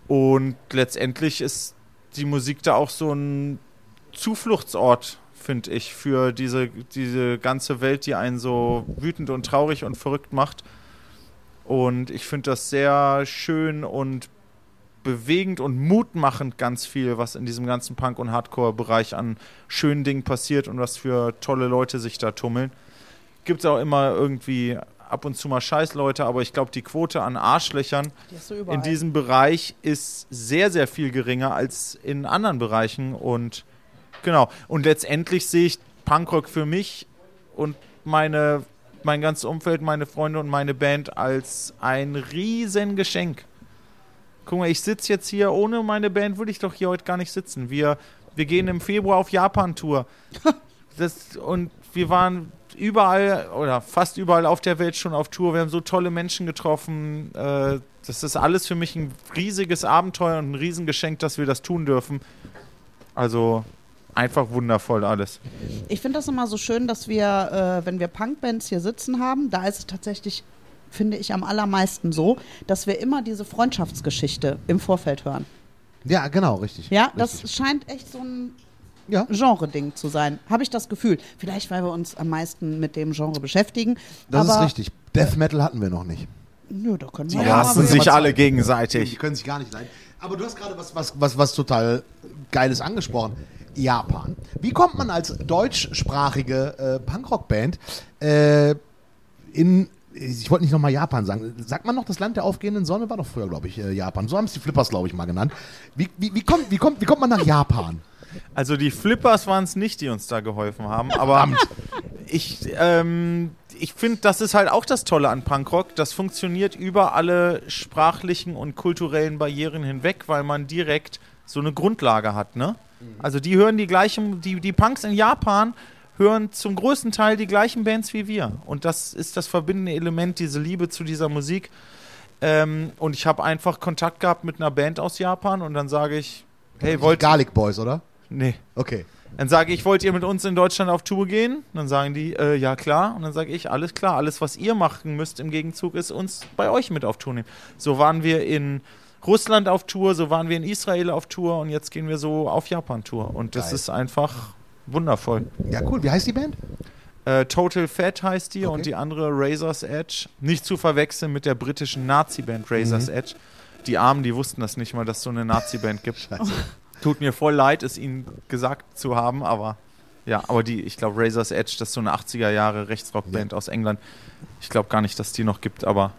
Und 0.07 0.55
letztendlich 0.71 1.41
ist 1.41 1.75
die 2.15 2.25
Musik 2.25 2.63
da 2.63 2.75
auch 2.75 2.89
so 2.89 3.13
ein 3.13 3.59
Zufluchtsort, 4.11 5.19
finde 5.45 5.71
ich, 5.71 5.93
für 5.93 6.31
diese, 6.31 6.67
diese 6.67 7.37
ganze 7.37 7.79
Welt, 7.79 8.05
die 8.05 8.15
einen 8.15 8.39
so 8.39 8.85
wütend 8.97 9.29
und 9.29 9.45
traurig 9.45 9.83
und 9.83 9.95
verrückt 9.95 10.33
macht. 10.33 10.63
Und 11.63 12.09
ich 12.09 12.25
finde 12.25 12.51
das 12.51 12.69
sehr 12.69 13.25
schön 13.25 13.83
und 13.83 14.29
bewegend 15.03 15.59
und 15.59 15.79
mutmachend 15.79 16.57
ganz 16.57 16.87
viel, 16.87 17.19
was 17.19 17.35
in 17.35 17.45
diesem 17.45 17.67
ganzen 17.67 17.95
Punk- 17.95 18.17
und 18.17 18.31
Hardcore-Bereich 18.31 19.15
an 19.15 19.37
schönen 19.67 20.03
Dingen 20.03 20.23
passiert 20.23 20.67
und 20.67 20.79
was 20.79 20.97
für 20.97 21.39
tolle 21.41 21.67
Leute 21.67 21.99
sich 21.99 22.17
da 22.17 22.31
tummeln. 22.31 22.71
Gibt 23.43 23.59
es 23.59 23.65
auch 23.67 23.79
immer 23.79 24.15
irgendwie 24.15 24.79
ab 25.07 25.25
und 25.25 25.37
zu 25.37 25.47
mal 25.47 25.61
Scheißleute, 25.61 26.25
aber 26.25 26.41
ich 26.41 26.53
glaube, 26.53 26.71
die 26.71 26.81
Quote 26.81 27.21
an 27.21 27.37
Arschlöchern 27.37 28.11
Die 28.31 28.71
in 28.71 28.81
diesem 28.81 29.13
Bereich 29.13 29.75
ist 29.83 30.25
sehr, 30.31 30.71
sehr 30.71 30.87
viel 30.87 31.11
geringer 31.11 31.53
als 31.53 31.93
in 31.93 32.25
anderen 32.25 32.57
Bereichen. 32.57 33.13
Und 33.13 33.63
genau. 34.25 34.49
Und 34.67 34.85
letztendlich 34.85 35.47
sehe 35.47 35.67
ich 35.67 35.79
Punkrock 36.03 36.49
für 36.49 36.65
mich 36.65 37.07
und 37.55 37.77
meine 38.03 38.63
mein 39.05 39.21
ganzes 39.21 39.45
Umfeld, 39.45 39.81
meine 39.81 40.07
Freunde 40.07 40.39
und 40.39 40.49
meine 40.49 40.73
Band 40.73 41.15
als 41.15 41.73
ein 41.79 42.15
Riesengeschenk. 42.15 43.45
Guck 44.45 44.59
mal, 44.59 44.69
ich 44.69 44.81
sitze 44.81 45.13
jetzt 45.13 45.27
hier, 45.27 45.51
ohne 45.51 45.83
meine 45.83 46.09
Band 46.09 46.37
würde 46.37 46.51
ich 46.51 46.59
doch 46.59 46.73
hier 46.73 46.89
heute 46.89 47.05
gar 47.05 47.17
nicht 47.17 47.31
sitzen. 47.31 47.69
Wir, 47.69 47.97
wir 48.35 48.45
gehen 48.45 48.67
im 48.67 48.81
Februar 48.81 49.17
auf 49.17 49.29
Japan-Tour. 49.29 50.07
Und 51.45 51.71
wir 51.93 52.09
waren 52.09 52.51
überall 52.77 53.49
oder 53.55 53.81
fast 53.81 54.17
überall 54.17 54.45
auf 54.45 54.61
der 54.61 54.79
Welt 54.79 54.95
schon 54.95 55.13
auf 55.13 55.29
Tour. 55.29 55.53
Wir 55.53 55.61
haben 55.61 55.69
so 55.69 55.81
tolle 55.81 56.09
Menschen 56.09 56.45
getroffen. 56.45 57.31
Äh, 57.35 57.79
das 58.05 58.23
ist 58.23 58.35
alles 58.35 58.67
für 58.67 58.75
mich 58.75 58.95
ein 58.95 59.11
riesiges 59.35 59.83
Abenteuer 59.85 60.39
und 60.39 60.51
ein 60.51 60.55
Riesengeschenk, 60.55 61.19
dass 61.19 61.37
wir 61.37 61.45
das 61.45 61.61
tun 61.61 61.85
dürfen. 61.85 62.21
Also 63.13 63.65
einfach 64.15 64.49
wundervoll 64.49 65.03
alles. 65.05 65.39
Ich 65.87 66.01
finde 66.01 66.17
das 66.19 66.27
immer 66.27 66.47
so 66.47 66.57
schön, 66.57 66.87
dass 66.87 67.07
wir, 67.07 67.81
äh, 67.81 67.85
wenn 67.85 67.99
wir 67.99 68.07
Punkbands 68.07 68.67
hier 68.69 68.79
sitzen 68.79 69.19
haben, 69.19 69.49
da 69.49 69.65
ist 69.67 69.79
es 69.79 69.85
tatsächlich, 69.85 70.43
finde 70.89 71.17
ich, 71.17 71.33
am 71.33 71.43
allermeisten 71.43 72.11
so, 72.11 72.37
dass 72.67 72.87
wir 72.87 72.99
immer 72.99 73.21
diese 73.21 73.45
Freundschaftsgeschichte 73.45 74.57
im 74.67 74.79
Vorfeld 74.79 75.25
hören. 75.25 75.45
Ja, 76.05 76.27
genau, 76.27 76.55
richtig. 76.55 76.89
Ja, 76.89 77.11
das 77.15 77.33
richtig. 77.35 77.51
scheint 77.55 77.89
echt 77.89 78.11
so 78.11 78.19
ein 78.19 78.51
Ja. 79.07 79.25
Genre-Ding 79.29 79.95
zu 79.95 80.07
sein. 80.07 80.39
Habe 80.49 80.63
ich 80.63 80.69
das 80.69 80.87
Gefühl. 80.89 81.17
Vielleicht, 81.37 81.69
weil 81.71 81.83
wir 81.83 81.91
uns 81.91 82.15
am 82.15 82.29
meisten 82.29 82.79
mit 82.79 82.95
dem 82.95 83.11
Genre 83.11 83.39
beschäftigen. 83.39 83.97
Das 84.29 84.47
aber, 84.49 84.59
ist 84.59 84.65
richtig. 84.65 84.91
Death 85.15 85.35
Metal 85.37 85.61
hatten 85.63 85.81
wir 85.81 85.89
noch 85.89 86.03
nicht. 86.03 86.27
Nö, 86.69 86.97
da 86.97 87.07
können 87.07 87.29
Die 87.29 87.37
wir 87.37 87.43
Die 87.43 87.51
hassen 87.51 87.85
sich 87.85 88.11
alle 88.11 88.33
gegenseitig. 88.33 89.11
Die 89.11 89.15
können 89.15 89.35
sich 89.35 89.45
gar 89.45 89.59
nicht 89.59 89.71
leiden. 89.71 89.87
Aber 90.19 90.35
du 90.37 90.45
hast 90.45 90.55
gerade 90.55 90.75
was, 90.77 90.95
was, 90.95 91.13
was, 91.19 91.37
was 91.37 91.53
total 91.53 92.01
Geiles 92.51 92.81
angesprochen. 92.81 93.35
Japan. 93.75 94.35
Wie 94.59 94.71
kommt 94.71 94.97
man 94.97 95.09
als 95.09 95.37
deutschsprachige 95.37 96.77
äh, 96.77 96.99
Punkrock-Band 96.99 97.79
äh, 98.19 98.75
in, 99.53 99.89
ich 100.13 100.49
wollte 100.49 100.63
nicht 100.63 100.71
nochmal 100.71 100.91
Japan 100.91 101.25
sagen, 101.25 101.53
sagt 101.65 101.85
man 101.85 101.95
noch, 101.95 102.05
das 102.05 102.19
Land 102.19 102.37
der 102.37 102.43
aufgehenden 102.43 102.85
Sonne 102.85 103.09
war 103.09 103.17
doch 103.17 103.25
früher, 103.25 103.47
glaube 103.47 103.67
ich, 103.67 103.77
äh, 103.77 103.91
Japan. 103.91 104.27
So 104.27 104.37
haben 104.37 104.45
es 104.45 104.53
die 104.53 104.59
Flippers, 104.59 104.89
glaube 104.89 105.07
ich, 105.07 105.13
mal 105.13 105.25
genannt. 105.25 105.51
Wie, 105.95 106.09
wie, 106.17 106.33
wie, 106.33 106.41
kommt, 106.41 106.71
wie, 106.71 106.77
kommt, 106.77 107.01
wie 107.01 107.05
kommt 107.05 107.21
man 107.21 107.29
nach 107.29 107.45
Japan? 107.45 108.01
Also 108.53 108.75
die 108.75 108.91
Flippers 108.91 109.47
waren 109.47 109.63
es 109.63 109.75
nicht, 109.75 110.01
die 110.01 110.09
uns 110.09 110.27
da 110.27 110.41
geholfen 110.41 110.87
haben, 110.87 111.11
aber 111.11 111.47
ich, 112.27 112.67
ähm, 112.77 113.51
ich 113.79 113.93
finde, 113.93 114.17
das 114.21 114.41
ist 114.41 114.53
halt 114.53 114.69
auch 114.69 114.85
das 114.85 115.03
Tolle 115.03 115.29
an 115.29 115.43
Punkrock. 115.43 115.95
Das 115.95 116.13
funktioniert 116.13 116.75
über 116.75 117.13
alle 117.13 117.61
sprachlichen 117.67 118.55
und 118.55 118.75
kulturellen 118.75 119.37
Barrieren 119.37 119.83
hinweg, 119.83 120.23
weil 120.27 120.43
man 120.43 120.67
direkt 120.67 121.19
so 121.45 121.59
eine 121.59 121.73
Grundlage 121.73 122.33
hat, 122.33 122.55
ne? 122.55 122.75
Also 123.19 123.39
die 123.39 123.55
hören 123.55 123.77
die 123.77 123.87
gleichen, 123.87 124.41
die, 124.41 124.59
die 124.59 124.73
Punks 124.73 125.03
in 125.03 125.13
Japan 125.13 125.73
hören 126.17 126.51
zum 126.51 126.75
größten 126.75 127.11
Teil 127.11 127.37
die 127.37 127.47
gleichen 127.47 127.83
Bands 127.83 128.13
wie 128.13 128.27
wir. 128.27 128.53
Und 128.65 128.85
das 128.85 129.13
ist 129.13 129.37
das 129.37 129.47
verbindende 129.47 129.93
Element, 129.93 130.39
diese 130.39 130.59
Liebe 130.59 130.89
zu 130.89 131.03
dieser 131.03 131.29
Musik. 131.29 131.69
Ähm, 132.41 132.91
und 132.97 133.15
ich 133.15 133.25
habe 133.25 133.43
einfach 133.43 133.79
Kontakt 133.79 134.19
gehabt 134.19 134.43
mit 134.43 134.57
einer 134.57 134.71
Band 134.71 134.99
aus 134.99 135.19
Japan 135.19 135.61
und 135.61 135.73
dann 135.73 135.89
sage 135.89 136.17
ich, 136.17 136.45
hey, 136.79 136.99
wollt 137.01 137.19
Garlic 137.19 137.53
Boys, 137.53 137.79
oder? 137.79 138.01
Nee. 138.29 138.55
Okay. 138.75 139.05
Dann 139.37 139.49
sage 139.49 139.73
ich, 139.73 139.83
wollt 139.83 140.03
ihr 140.03 140.13
mit 140.13 140.23
uns 140.23 140.45
in 140.45 140.55
Deutschland 140.55 140.89
auf 140.89 141.03
Tour 141.03 141.27
gehen? 141.27 141.63
Dann 141.73 141.89
sagen 141.89 142.13
die, 142.13 142.33
äh, 142.33 142.55
ja 142.55 142.75
klar. 142.75 143.15
Und 143.15 143.23
dann 143.23 143.33
sage 143.33 143.51
ich, 143.51 143.69
alles 143.69 143.93
klar, 143.93 144.15
alles, 144.15 144.39
was 144.39 144.55
ihr 144.55 144.75
machen 144.75 145.15
müsst 145.17 145.39
im 145.41 145.51
Gegenzug, 145.51 145.95
ist 145.95 146.11
uns 146.11 146.41
bei 146.55 146.69
euch 146.69 146.89
mit 146.89 147.03
auf 147.03 147.17
Tour 147.17 147.33
nehmen. 147.33 147.47
So 147.77 147.97
waren 147.97 148.23
wir 148.23 148.45
in 148.45 148.81
Russland 149.27 149.67
auf 149.67 149.85
Tour, 149.85 150.15
so 150.15 150.29
waren 150.29 150.49
wir 150.49 150.57
in 150.57 150.63
Israel 150.63 151.09
auf 151.09 151.25
Tour 151.27 151.59
und 151.59 151.69
jetzt 151.69 151.91
gehen 151.91 152.07
wir 152.07 152.17
so 152.17 152.49
auf 152.49 152.67
Japan-Tour. 152.67 153.33
Und 153.35 153.55
das 153.55 153.65
Geil. 153.67 153.75
ist 153.75 153.89
einfach 153.89 154.53
wundervoll. 154.87 155.45
Ja, 155.69 155.81
cool. 155.83 156.03
Wie 156.03 156.11
heißt 156.11 156.27
die 156.27 156.33
Band? 156.33 156.55
Äh, 157.25 157.45
Total 157.45 157.87
Fat 157.87 158.21
heißt 158.21 158.53
die 158.53 158.67
Okay. 158.67 158.75
und 158.75 158.85
die 158.85 158.93
andere 158.95 159.29
Razor's 159.31 159.81
Edge. 159.83 160.29
Nicht 160.41 160.63
zu 160.65 160.77
verwechseln 160.77 161.33
mit 161.33 161.45
der 161.45 161.55
britischen 161.55 162.05
Nazi-Band 162.05 162.69
Razor's 162.69 163.07
Edge. 163.07 163.33
Die 163.87 163.97
Armen, 163.97 164.21
die 164.23 164.35
wussten 164.35 164.61
das 164.61 164.77
nicht 164.77 164.93
mal, 164.93 165.05
dass 165.05 165.17
es 165.17 165.23
so 165.23 165.29
eine 165.31 165.43
Nazi-Band 165.45 166.03
gibt. 166.03 166.29
Tut 167.01 167.19
mir 167.19 167.33
voll 167.33 167.53
leid, 167.53 167.83
es 167.83 167.97
ihnen 167.97 168.25
gesagt 168.47 168.97
zu 168.97 169.15
haben, 169.15 169.43
aber 169.43 169.77
ja, 170.27 170.43
aber 170.47 170.63
die, 170.63 170.81
ich 170.81 170.97
glaube, 170.97 171.21
Razor's 171.21 171.51
Edge, 171.51 171.75
das 171.77 171.89
ist 171.89 171.93
so 171.93 171.99
eine 171.99 172.13
80er 172.15 172.49
Jahre 172.49 172.89
Rechtsrockband 172.89 173.53
aus 173.53 173.67
England. 173.67 173.99
Ich 174.59 174.69
glaube 174.69 174.89
gar 174.89 175.01
nicht, 175.01 175.19
dass 175.19 175.33
die 175.33 175.43
noch 175.43 175.61
gibt, 175.61 175.85
aber 175.85 176.13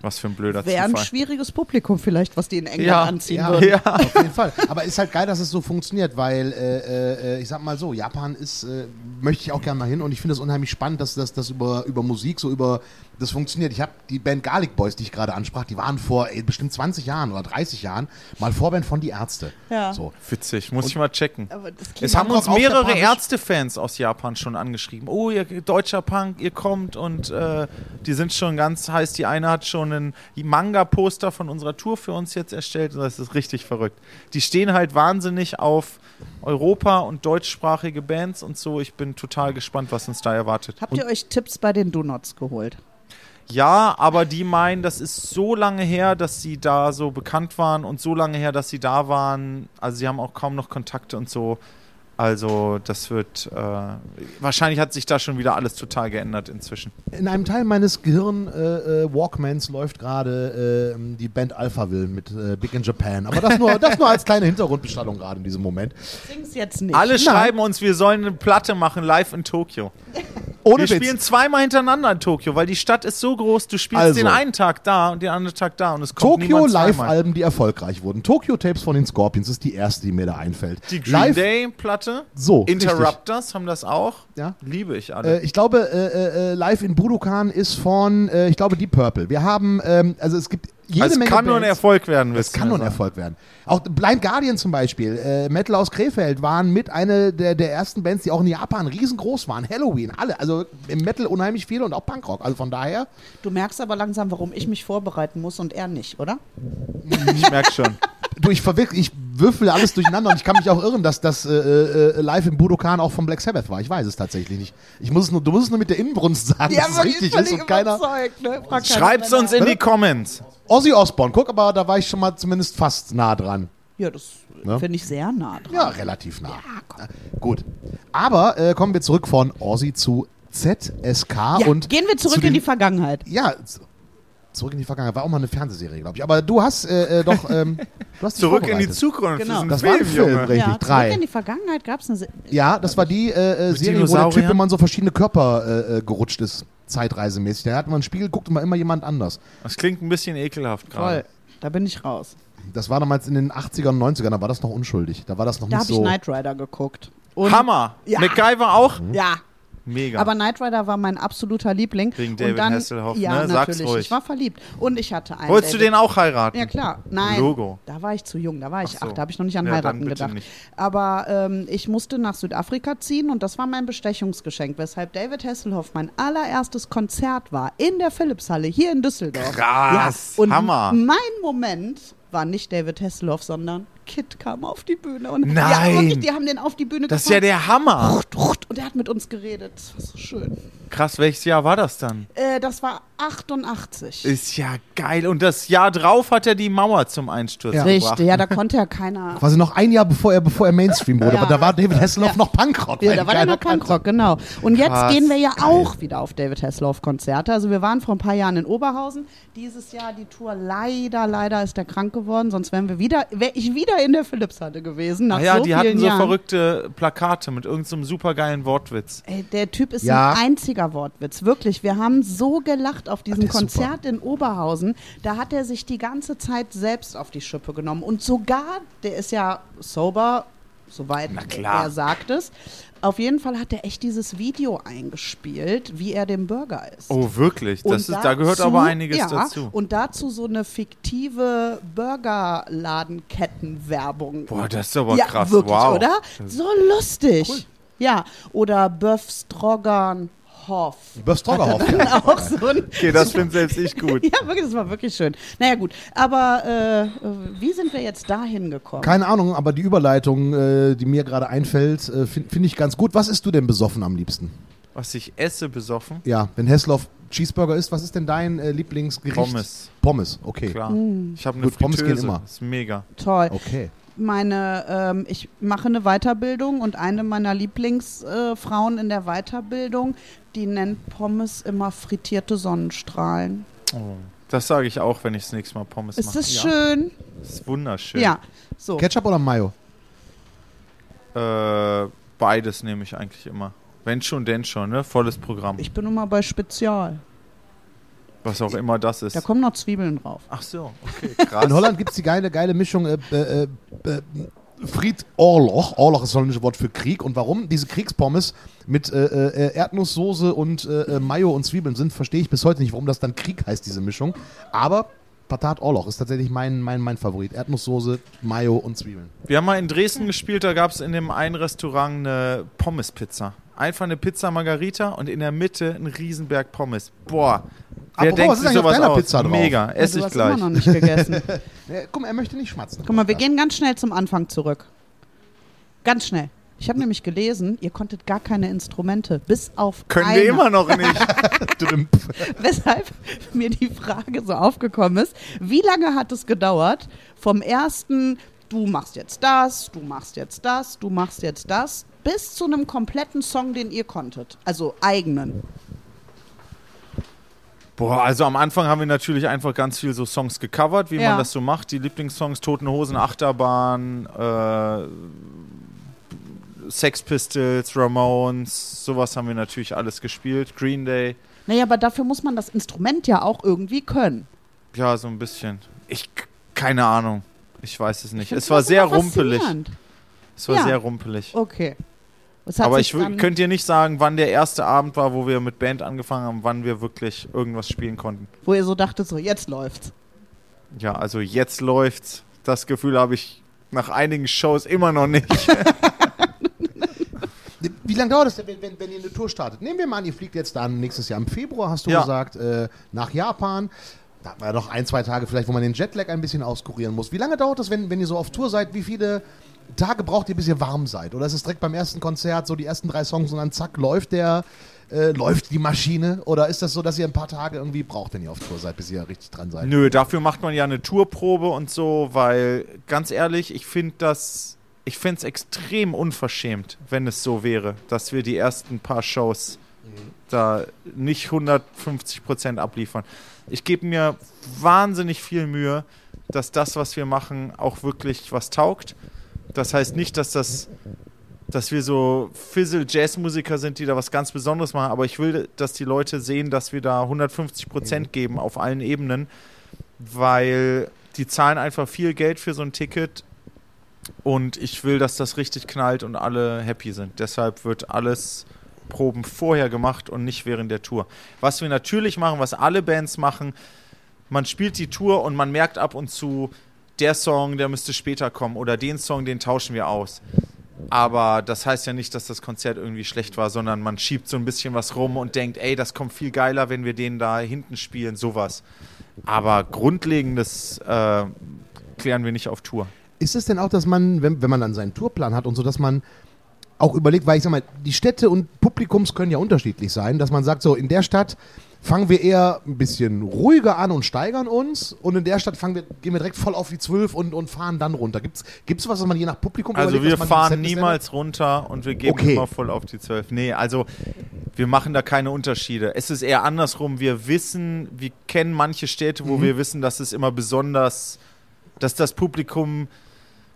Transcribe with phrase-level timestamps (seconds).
[0.00, 3.36] was für ein blöder Wäre ein schwieriges Publikum vielleicht, was die in England Ja, anziehen
[3.36, 3.50] ja.
[3.50, 3.68] würden.
[3.68, 3.94] Ja.
[3.94, 4.52] Auf jeden Fall.
[4.68, 7.92] Aber ist halt geil, dass es so funktioniert, weil äh, äh, ich sag mal so,
[7.92, 8.86] Japan ist, äh,
[9.20, 11.50] möchte ich auch gerne mal hin und ich finde es unheimlich spannend, dass das dass
[11.50, 12.80] über, über Musik so über
[13.18, 13.72] das funktioniert.
[13.72, 16.72] Ich habe die Band Garlic Boys, die ich gerade ansprach, die waren vor ey, bestimmt
[16.72, 18.08] 20 Jahren oder 30 Jahren
[18.38, 19.52] mal Vorband von die Ärzte.
[19.70, 19.92] Ja.
[19.92, 20.12] So.
[20.30, 21.48] Witzig, muss ich mal checken.
[21.50, 22.92] Aber das klingt Es haben uns mehrere.
[22.92, 25.08] Ärztefans aus Japan schon angeschrieben.
[25.08, 27.66] Oh, ihr deutscher Punk, ihr kommt und äh,
[28.06, 29.12] die sind schon ganz heiß.
[29.14, 32.94] Die eine hat schon ein Manga-Poster von unserer Tour für uns jetzt erstellt.
[32.94, 33.98] Das ist richtig verrückt.
[34.34, 36.00] Die stehen halt wahnsinnig auf
[36.42, 38.80] Europa und deutschsprachige Bands und so.
[38.80, 40.76] Ich bin total gespannt, was uns da erwartet.
[40.80, 42.76] Habt ihr euch Tipps bei den Donuts geholt?
[43.50, 47.84] Ja, aber die meinen, das ist so lange her, dass sie da so bekannt waren
[47.84, 49.70] und so lange her, dass sie da waren.
[49.80, 51.58] Also sie haben auch kaum noch Kontakte und so.
[52.18, 53.60] Also das wird, äh,
[54.40, 56.90] wahrscheinlich hat sich da schon wieder alles total geändert inzwischen.
[57.12, 62.32] In einem Teil meines Gehirn äh, äh, Walkmans läuft gerade äh, die Band Alphaville mit
[62.32, 63.24] äh, Big in Japan.
[63.26, 65.94] Aber das nur, das nur als kleine Hintergrundbestattung gerade in diesem Moment.
[66.28, 66.96] Sing's jetzt nicht.
[66.96, 69.92] Alle schreiben uns, wir sollen eine Platte machen, live in Tokio.
[70.64, 70.96] Ohne wir Witz.
[70.96, 74.18] spielen zweimal hintereinander in Tokio, weil die Stadt ist so groß, du spielst Also.
[74.20, 76.68] den einen Tag da und den anderen Tag da und es kommt zweimal.
[76.68, 78.22] Live-Alben, die erfolgreich wurden.
[78.22, 80.80] Tokyo Tapes von den Scorpions ist die erste, die mir da einfällt.
[80.90, 81.36] Die Green Live,
[82.08, 82.82] Day-Platte, so, richtig.
[82.90, 84.14] Interrupters haben das auch.
[84.36, 84.54] Ja.
[84.64, 85.40] Liebe ich alle.
[85.40, 89.28] Äh, ich glaube, äh, äh, Live in Budokan ist von, äh, ich glaube, Deep Purple.
[89.30, 91.76] Wir haben, ähm, also es gibt jede Also es Menge kann nur ein Bands.
[91.76, 92.32] Erfolg werden.
[92.32, 92.82] Du kann nur ein.
[92.82, 93.36] Erfolg werden.
[93.66, 98.02] Auch Blind Guardian zum Beispiel, äh, Metal aus Krefeld, waren mit einer der, der ersten
[98.02, 99.68] Bands, die auch in Japan riesengroß waren.
[99.68, 100.40] Halloween, alle.
[100.40, 102.42] Also im Metal unheimlich viele und auch Punkrock.
[102.42, 103.06] Also von daher,
[103.42, 106.38] Du merkst aber langsam, warum ich mich vorbereiten muss und er nicht, oder?
[107.36, 107.98] Ich merke schon.
[108.40, 111.44] du, ich, verwirk- ich würfel alles durcheinander und ich kann mich auch irren, dass das
[111.46, 113.80] äh, äh, live im Budokan auch von Black Sabbath war.
[113.80, 114.74] Ich weiß es tatsächlich nicht.
[115.00, 117.34] Ich muss es nur, du musst es nur mit der Inbrunst sagen, dass es richtig
[117.34, 117.98] ist und keiner.
[118.42, 118.62] ne?
[118.84, 120.42] Schreibt's uns in die Comments.
[120.66, 123.68] Ozzy Osbourne, guck, aber da war ich schon mal zumindest fast nah dran.
[123.96, 124.22] Ja, das
[124.64, 124.78] Ne?
[124.80, 125.72] finde ich sehr nah dran.
[125.72, 126.58] Ja, relativ nah.
[127.40, 127.64] Gut.
[128.10, 132.46] Aber äh, kommen wir zurück von Ozzy zu ZSK Ja, und gehen wir zurück zu
[132.46, 133.20] in die Vergangenheit.
[133.26, 133.54] Ja,
[134.52, 135.14] zurück in die Vergangenheit.
[135.14, 136.22] War auch mal eine Fernsehserie, glaube ich.
[136.22, 137.76] Aber du hast äh, äh, doch ähm,
[138.20, 138.90] du hast dich Zurück in die.
[138.90, 139.42] Zukunft.
[139.42, 139.64] Genau.
[139.64, 140.40] Das ein war ein Film, Film, Junge.
[140.48, 140.58] richtig.
[140.58, 141.10] ja, zurück drei.
[141.10, 142.16] in die Vergangenheit gab es eine.
[142.18, 145.10] Se Ja, das war die äh, äh, Serie, wo der Typ immer in so verschiedene
[145.10, 147.64] Körper äh, äh, gerutscht ist, zeitreisemäßig.
[147.64, 149.38] Da hat man ein Spiel geguckt und war immer jemand anders.
[149.62, 151.24] Das klingt ein bisschen ekelhaft Toll, gerade.
[151.60, 152.36] da bin ich raus.
[152.74, 155.24] Das war damals in den 80ern und 90ern, da war das noch unschuldig.
[155.26, 156.02] Da war das noch Da nicht habe ich so.
[156.02, 157.10] Knight Rider geguckt.
[157.34, 157.94] Und Hammer.
[158.04, 158.20] Ja.
[158.20, 159.00] MacGyver auch?
[159.00, 159.14] Mhm.
[159.14, 159.36] Ja,
[159.88, 160.20] Mega.
[160.20, 162.12] Aber Knight Rider war mein absoluter Liebling.
[162.16, 163.48] Wegen Und David dann, Hasselhoff, ja, ne?
[163.48, 163.86] Sag's natürlich.
[163.92, 164.00] ruhig.
[164.06, 164.60] Ich war verliebt.
[164.78, 165.48] Und ich hatte einen.
[165.48, 166.58] Wolltest du David- den auch heiraten?
[166.58, 167.02] Ja, klar.
[167.10, 167.40] Nein.
[167.40, 167.78] Logo.
[167.86, 168.60] Da war ich zu jung.
[168.60, 169.06] Da war ich Ach so.
[169.08, 169.18] acht.
[169.18, 170.34] Da habe ich noch nicht an Ja, Heiraten gedacht.
[170.34, 170.46] nicht.
[170.76, 175.94] Aber ähm, ich musste nach Südafrika ziehen und das war mein Bestechungsgeschenk, weshalb David Hasselhoff
[175.94, 179.52] mein allererstes Konzert war in der Philipshalle hier in Düsseldorf.
[179.52, 180.34] Krass.
[180.36, 180.92] Ja, und Hammer.
[180.92, 185.30] mein Moment war nicht David Hasselhoff, sondern Kid kam auf die Bühne.
[185.30, 185.94] Und Ja, Nein.
[185.94, 188.20] wirklich, die haben den auf die Bühne Das ist ja der Hammer.
[188.68, 189.72] Und er hat mit uns geredet.
[189.76, 190.56] Das war so schön.
[190.88, 192.26] Krass, welches Jahr war das dann?
[192.34, 194.24] Äh, das war 88.
[194.24, 195.26] Ist ja geil.
[195.26, 197.84] Und das Jahr drauf hat er die Mauer zum Einsturz Ja.
[197.84, 198.10] gebracht.
[198.12, 199.34] Richtig, ja, da konnte ja keiner.
[199.38, 201.34] Quasi noch ein Jahr bevor er, bevor er Mainstream wurde.
[201.34, 201.42] Ja.
[201.42, 202.36] Aber da war David Hasselhoff Ja.
[202.36, 203.02] noch Punkrock.
[203.02, 204.36] Ja, da war der keiner noch Punkrock, genau.
[204.62, 205.12] Und jetzt Krass.
[205.12, 207.52] gehen wir ja auch wieder auf David Hasselhoff-Konzerte.
[207.52, 209.26] Also wir waren vor ein paar Jahren in Oberhausen.
[209.56, 212.50] Dieses Jahr die Tour leider, leider ist er krank geworden.
[212.50, 215.26] Sonst wären wir wieder, wäre ich wieder in der Philipshalle gewesen.
[215.26, 216.18] Nach Ah ja, so die vielen hatten so Jahren.
[216.18, 219.22] verrückte Plakate mit irgendeinem supergeilen Wortwitz.
[219.26, 220.30] Ey, der Typ ist Ja.
[220.32, 221.82] ein einziger Wortwitz, wirklich.
[221.82, 224.94] Wir haben so gelacht auf diesem Konzert in Oberhausen.
[225.22, 228.02] Da hat er sich die ganze Zeit selbst auf die Schippe genommen.
[228.02, 230.46] Und sogar, der ist ja sober,
[230.88, 231.84] soweit klar.
[231.84, 232.52] er sagt es.
[233.00, 237.08] Auf jeden Fall hat er echt dieses Video eingespielt, wie er dem Burger ist.
[237.10, 237.84] Oh, wirklich?
[237.84, 239.68] Das ist, da gehört dazu- aber einiges ja, dazu.
[239.70, 244.46] Und dazu so eine fiktive Burgerladenkettenwerbung.
[244.46, 245.48] Boah, das ist aber ja, krass.
[245.50, 245.94] Wirklich, wow.
[245.94, 246.18] oder?
[246.46, 247.68] So lustig.
[248.00, 249.28] Ja, oder Böff
[250.68, 250.96] Strogan Hoff.
[251.24, 251.82] Böff Stroggerhoff.
[252.26, 254.24] auch so ein Okay, das finde selbst ich gut.
[254.24, 255.34] ja, wirklich, das war wirklich schön.
[255.58, 255.92] Naja, gut.
[256.14, 259.02] Aber äh, wie sind wir jetzt dahin gekommen?
[259.02, 262.96] Keine Ahnung, aber die Überleitung, äh, die mir gerade einfällt, äh, finde find ich ganz
[262.96, 263.14] gut.
[263.14, 264.50] Was isst du denn besoffen am liebsten?
[264.94, 266.20] Was ich esse, besoffen?
[266.24, 269.36] Ja, wenn Hasselhoff Cheeseburger isst, was ist denn dein äh, Lieblingsgericht?
[269.36, 269.90] Pommes.
[270.00, 270.68] Pommes, okay.
[270.68, 270.90] Klar.
[270.90, 271.34] Mm.
[271.34, 272.26] Ich habe eine Gut, Pommes gehen Fritteuse.
[272.26, 272.42] immer.
[272.44, 273.04] Ist mega.
[273.16, 273.48] Toll.
[273.52, 273.90] Okay.
[274.16, 280.16] Meine, ähm, ich mache eine Weiterbildung und eine meiner Lieblingsfrauen äh, in der Weiterbildung,
[280.58, 283.64] die nennt Pommes immer frittierte Sonnenstrahlen.
[283.94, 284.16] Oh.
[284.48, 286.38] Das sage ich auch, wenn ich das nächste Mal Pommes Ist mache.
[286.38, 286.62] das ja.
[286.62, 287.10] schön?
[287.38, 288.20] Das ist wunderschön.
[288.20, 288.40] Ja.
[288.76, 288.96] So.
[288.96, 289.72] Ketchup oder Mayo?
[291.34, 293.72] Äh, beides nehme ich eigentlich immer.
[294.04, 295.04] Wenn schon, denn schon, ne?
[295.04, 295.78] Volles Programm.
[295.78, 297.20] Ich bin immer bei Spezial.
[298.42, 299.36] Was auch immer das ist.
[299.36, 300.42] Da kommen noch Zwiebeln drauf.
[300.48, 301.64] Ach so, okay, krass.
[301.66, 303.68] In Holland gibt es die geile, geile Mischung äh, äh, äh,
[304.86, 305.96] Fried Orloch.
[305.96, 307.22] Orloch ist das holländische Wort für Krieg.
[307.22, 308.54] Und warum diese Kriegspommes
[308.86, 312.82] mit äh, äh, Erdnusssoße und äh, äh, Mayo und Zwiebeln sind, verstehe ich bis heute
[312.82, 314.34] nicht, warum das dann Krieg heißt, diese Mischung.
[314.72, 315.06] Aber
[315.48, 317.52] Patat Orloch ist tatsächlich mein, mein, mein Favorit.
[317.52, 319.30] Erdnusssoße, Mayo und Zwiebeln.
[319.46, 323.54] Wir haben mal in Dresden gespielt, da gab es in dem einen Restaurant eine Pommes-Pizza.
[323.76, 327.12] Einfach eine Pizza Margarita und in der Mitte ein Riesenberg Pommes.
[327.26, 327.64] Boah,
[328.20, 329.18] wer Apropos, denkt was ist sich eigentlich auf sowas deiner aus?
[329.18, 329.52] Pizza drauf?
[329.52, 330.56] Mega, esse ich gleich.
[330.56, 331.42] immer noch nicht gegessen.
[332.12, 333.02] Guck mal, er möchte nicht schmatzen.
[333.06, 334.84] Guck mal, wir gehen ganz schnell zum Anfang zurück.
[336.04, 336.50] Ganz schnell.
[336.80, 340.42] Ich habe nämlich gelesen, ihr konntet gar keine Instrumente, bis auf Können eine.
[340.42, 341.26] wir immer noch nicht.
[342.60, 343.06] Weshalb
[343.52, 349.16] mir die Frage so aufgekommen ist, wie lange hat es gedauert vom ersten, du machst
[349.16, 353.72] jetzt das, du machst jetzt das, du machst jetzt das, bis zu einem kompletten Song,
[353.72, 355.62] den ihr konntet, also eigenen.
[357.98, 361.30] Boah, also am Anfang haben wir natürlich einfach ganz viel so Songs gecovert, wie Ja.
[361.30, 361.90] man das so macht.
[361.90, 365.08] Die Lieblingssongs Toten Hosen, Achterbahn, äh,
[366.90, 370.74] Sex Pistols, Ramones, sowas haben wir natürlich alles gespielt.
[370.76, 374.46] Green Day, Naja, aber dafür muss man das Instrument ja auch irgendwie können.
[374.94, 375.80] ja, so ein bisschen.
[376.06, 376.30] Ich,
[376.74, 377.42] keine Ahnung.
[377.82, 378.52] Ich weiß es nicht.
[378.52, 379.60] Es war sehr rumpelig.
[380.56, 380.82] Es war Ja.
[380.84, 381.54] sehr rumpelig.
[381.54, 381.94] Okay.
[382.78, 385.60] Aber ich wü- dann- könnt dir nicht sagen, wann der erste Abend war, wo wir
[385.60, 388.46] mit Band angefangen haben, wann wir wirklich irgendwas spielen konnten.
[388.64, 390.12] wo ihr so dachtet, so jetzt läuft's.
[390.98, 392.42] Ja, also jetzt läuft's.
[392.64, 395.46] Das Gefühl habe ich nach einigen Shows immer noch nicht.
[398.04, 399.80] Wie lange dauert es denn, wenn, wenn, wenn ihr eine Tour startet?
[399.82, 402.20] Nehmen wir mal an, ihr fliegt jetzt dann nächstes Jahr im Februar, hast du Ja.
[402.22, 403.90] gesagt, äh, nach Japan.
[404.42, 406.62] Da hat man ja noch ein, zwei Tage vielleicht, wo man den Jetlag ein bisschen
[406.62, 407.30] auskurieren muss.
[407.32, 408.94] Wie lange dauert das, wenn, wenn ihr so auf Tour seid?
[408.94, 409.42] Wie viele
[409.96, 411.34] Tage braucht ihr, bis ihr warm seid?
[411.34, 413.96] Oder ist es direkt beim ersten Konzert so die ersten drei Songs und dann zack,
[413.96, 414.64] läuft der,
[415.10, 416.42] äh, läuft die Maschine?
[416.44, 418.78] Oder ist das so, dass ihr ein paar Tage irgendwie braucht, wenn ihr auf Tour
[418.78, 419.88] seid, bis ihr richtig dran seid?
[419.88, 424.76] Nö, dafür macht man ja eine Tourprobe und so, weil ganz ehrlich, ich finde das,
[425.04, 429.78] ich finde es extrem unverschämt, wenn es so wäre, dass wir die ersten paar Shows
[430.48, 430.84] da
[431.14, 433.24] nicht 150 Prozent abliefern.
[433.68, 434.36] Ich gebe mir
[434.80, 436.04] wahnsinnig viel Mühe,
[436.48, 439.14] dass das, was wir machen, auch wirklich was taugt.
[439.74, 440.88] Das heißt nicht, dass das
[441.70, 445.92] dass wir so Fizzle-Jazz-Musiker sind, die da was ganz Besonderes machen, aber ich will, dass
[445.92, 449.48] die Leute sehen, dass wir da 150 Prozent geben auf allen Ebenen,
[450.18, 453.44] weil die zahlen einfach viel Geld für so ein Ticket
[454.44, 457.38] und ich will, dass das richtig knallt und alle happy sind.
[457.38, 458.64] Deshalb wird alles
[459.10, 461.26] Proben vorher gemacht und nicht während der Tour.
[461.60, 463.74] Was wir natürlich machen, was alle Bands machen,
[464.48, 466.70] man spielt die Tour und man merkt ab und zu,
[467.20, 470.40] der Song, der müsste später kommen oder den Song, den tauschen wir aus.
[471.10, 474.56] Aber das heißt ja nicht, dass das Konzert irgendwie schlecht war, sondern man schiebt so
[474.56, 477.60] ein bisschen was rum und denkt, ey, das kommt viel geiler, wenn wir den da
[477.60, 478.82] hinten spielen, sowas.
[479.46, 481.44] Aber grundlegendes äh,
[482.18, 483.06] klären wir nicht auf Tour.
[483.38, 485.82] Ist es denn auch, dass man, wenn, wenn man dann seinen Tourplan hat und so,
[485.82, 486.22] dass man
[486.98, 490.50] auch überlegt, weil ich sag mal, die Städte und Publikums können ja unterschiedlich sein, dass
[490.50, 491.56] man sagt, so in der Stadt
[492.00, 495.96] fangen wir eher ein bisschen ruhiger an und steigern uns und in der Stadt fangen
[495.96, 498.40] wir, gehen wir direkt voll auf die 12 und, und fahren dann runter.
[498.40, 502.04] Gibt es was, was man je nach Publikum Also überlegt, wir fahren niemals runter und
[502.04, 502.54] wir gehen Okay.
[502.54, 503.50] immer voll auf die 12.
[503.50, 504.06] Nee, also
[504.76, 506.14] wir machen da keine Unterschiede.
[506.14, 507.18] Es ist eher andersrum.
[507.18, 509.48] Wir wissen, wir kennen manche Städte, Mhm.
[509.48, 511.38] wo wir wissen, dass es immer besonders,
[511.98, 513.08] dass das Publikum,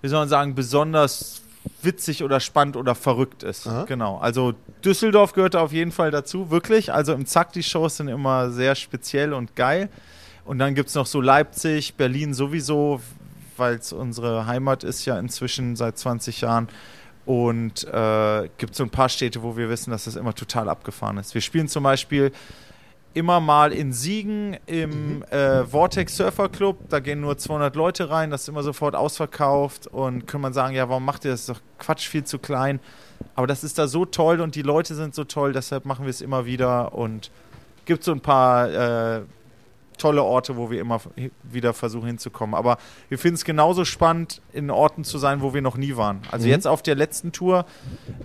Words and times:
wie 0.01 0.09
soll 0.09 0.20
man 0.20 0.29
sagen, 0.29 0.55
besonders 0.55 1.41
witzig 1.83 2.23
oder 2.25 2.41
spannend 2.41 2.77
oder 2.77 2.95
verrückt 2.95 3.43
ist. 3.43 3.67
Aha. 3.67 3.85
Genau. 3.85 4.19
Also 4.19 4.55
Düsseldorf 4.85 5.33
gehört 5.33 5.57
auf 5.57 5.73
jeden 5.73 5.93
Fall 5.93 6.11
dazu, 6.11 6.51
wirklich. 6.51 6.93
Also 6.93 7.13
im 7.13 7.27
Zack, 7.27 7.53
die 7.53 7.63
Shows 7.63 7.97
sind 7.97 8.09
immer 8.09 8.51
sehr 8.51 8.75
speziell 8.75 9.33
und 9.33 9.57
geil. 9.57 9.89
Und 10.45 10.59
dann 10.59 10.75
gibt 10.75 10.89
es 10.89 10.95
noch 10.95 11.07
so 11.07 11.21
Leipzig, 11.21 11.95
Berlin 11.95 12.35
sowieso, 12.35 13.01
weil 13.57 13.77
es 13.77 13.93
unsere 13.93 14.47
Heimat 14.47 14.83
ist 14.83 15.05
ja 15.05 15.19
inzwischen 15.19 15.77
seit 15.77 15.99
20 15.99 16.41
Jahren. 16.41 16.69
Und 17.25 17.85
äh, 17.85 18.49
gibt 18.59 18.75
so 18.75 18.83
ein 18.83 18.91
paar 18.91 19.09
Städte, 19.09 19.45
wo 19.45 19.57
wir 19.57 19.69
wissen, 19.69 19.93
dass 19.93 20.05
das 20.05 20.17
immer 20.17 20.35
total 20.35 20.69
abgefahren 20.69 21.19
ist. 21.19 21.35
Wir 21.35 21.41
spielen 21.41 21.69
zum 21.69 21.85
Beispiel 21.85 22.33
immer 23.15 23.41
mal 23.41 23.73
in 23.73 23.93
Siegen 23.93 24.57
im 24.67 25.23
äh, 25.25 25.65
Vortex 25.65 26.17
Surfer 26.17 26.49
Club. 26.49 26.79
Da 26.89 27.01
gehen 27.01 27.21
nur 27.21 27.37
200 27.37 27.77
Leute 27.77 28.11
rein. 28.11 28.31
Das 28.31 28.43
ist 28.43 28.49
immer 28.49 28.63
sofort 28.63 28.95
ausverkauft. 28.95 29.87
Und 29.87 30.27
kann 30.27 30.41
man 30.41 30.53
sagen, 30.53 30.75
ja, 30.75 30.89
warum 30.89 31.05
macht 31.05 31.25
ihr 31.25 31.31
das? 31.31 31.47
Das 31.47 31.57
ist 31.57 31.63
doch 31.63 31.85
Quatsch, 31.85 32.09
viel 32.09 32.25
zu 32.25 32.39
klein. 32.39 32.81
Aber 33.35 33.47
das 33.47 33.65
ist 33.65 33.79
da 33.79 33.87
so 33.87 34.05
toll 34.05 34.41
und 34.41 34.55
die 34.55 34.63
Leute 34.63 34.95
sind 34.95 35.15
so 35.15 35.25
toll. 35.25 35.53
Deshalb 35.53 35.85
machen 35.85 36.05
wir 36.05 36.11
es 36.11 36.21
immer 36.21 36.47
wieder. 36.47 36.95
Und 36.95 37.31
gibt 37.85 38.05
so 38.05 38.13
ein 38.13 38.21
paar 38.21 38.71
äh, 38.71 39.23
tolle 39.99 40.22
Orte, 40.22 40.57
wo 40.57 40.70
wir 40.70 40.80
immer 40.80 41.01
wieder 41.43 41.72
versuchen 41.74 42.07
hinzukommen. 42.07 42.55
Aber 42.55 42.78
wir 43.09 43.18
finden 43.18 43.36
es 43.36 43.45
genauso 43.45 43.84
spannend, 43.84 44.40
in 44.53 44.70
Orten 44.70 45.05
zu 45.05 45.18
sein, 45.18 45.40
wo 45.43 45.55
wir 45.55 45.62
noch 45.62 45.76
nie 45.76 45.97
waren. 45.97 46.22
Also 46.30 46.47
Mhm. 46.47 46.51
jetzt 46.53 46.66
auf 46.66 46.82
der 46.82 46.95
letzten 46.95 47.32
Tour 47.32 47.66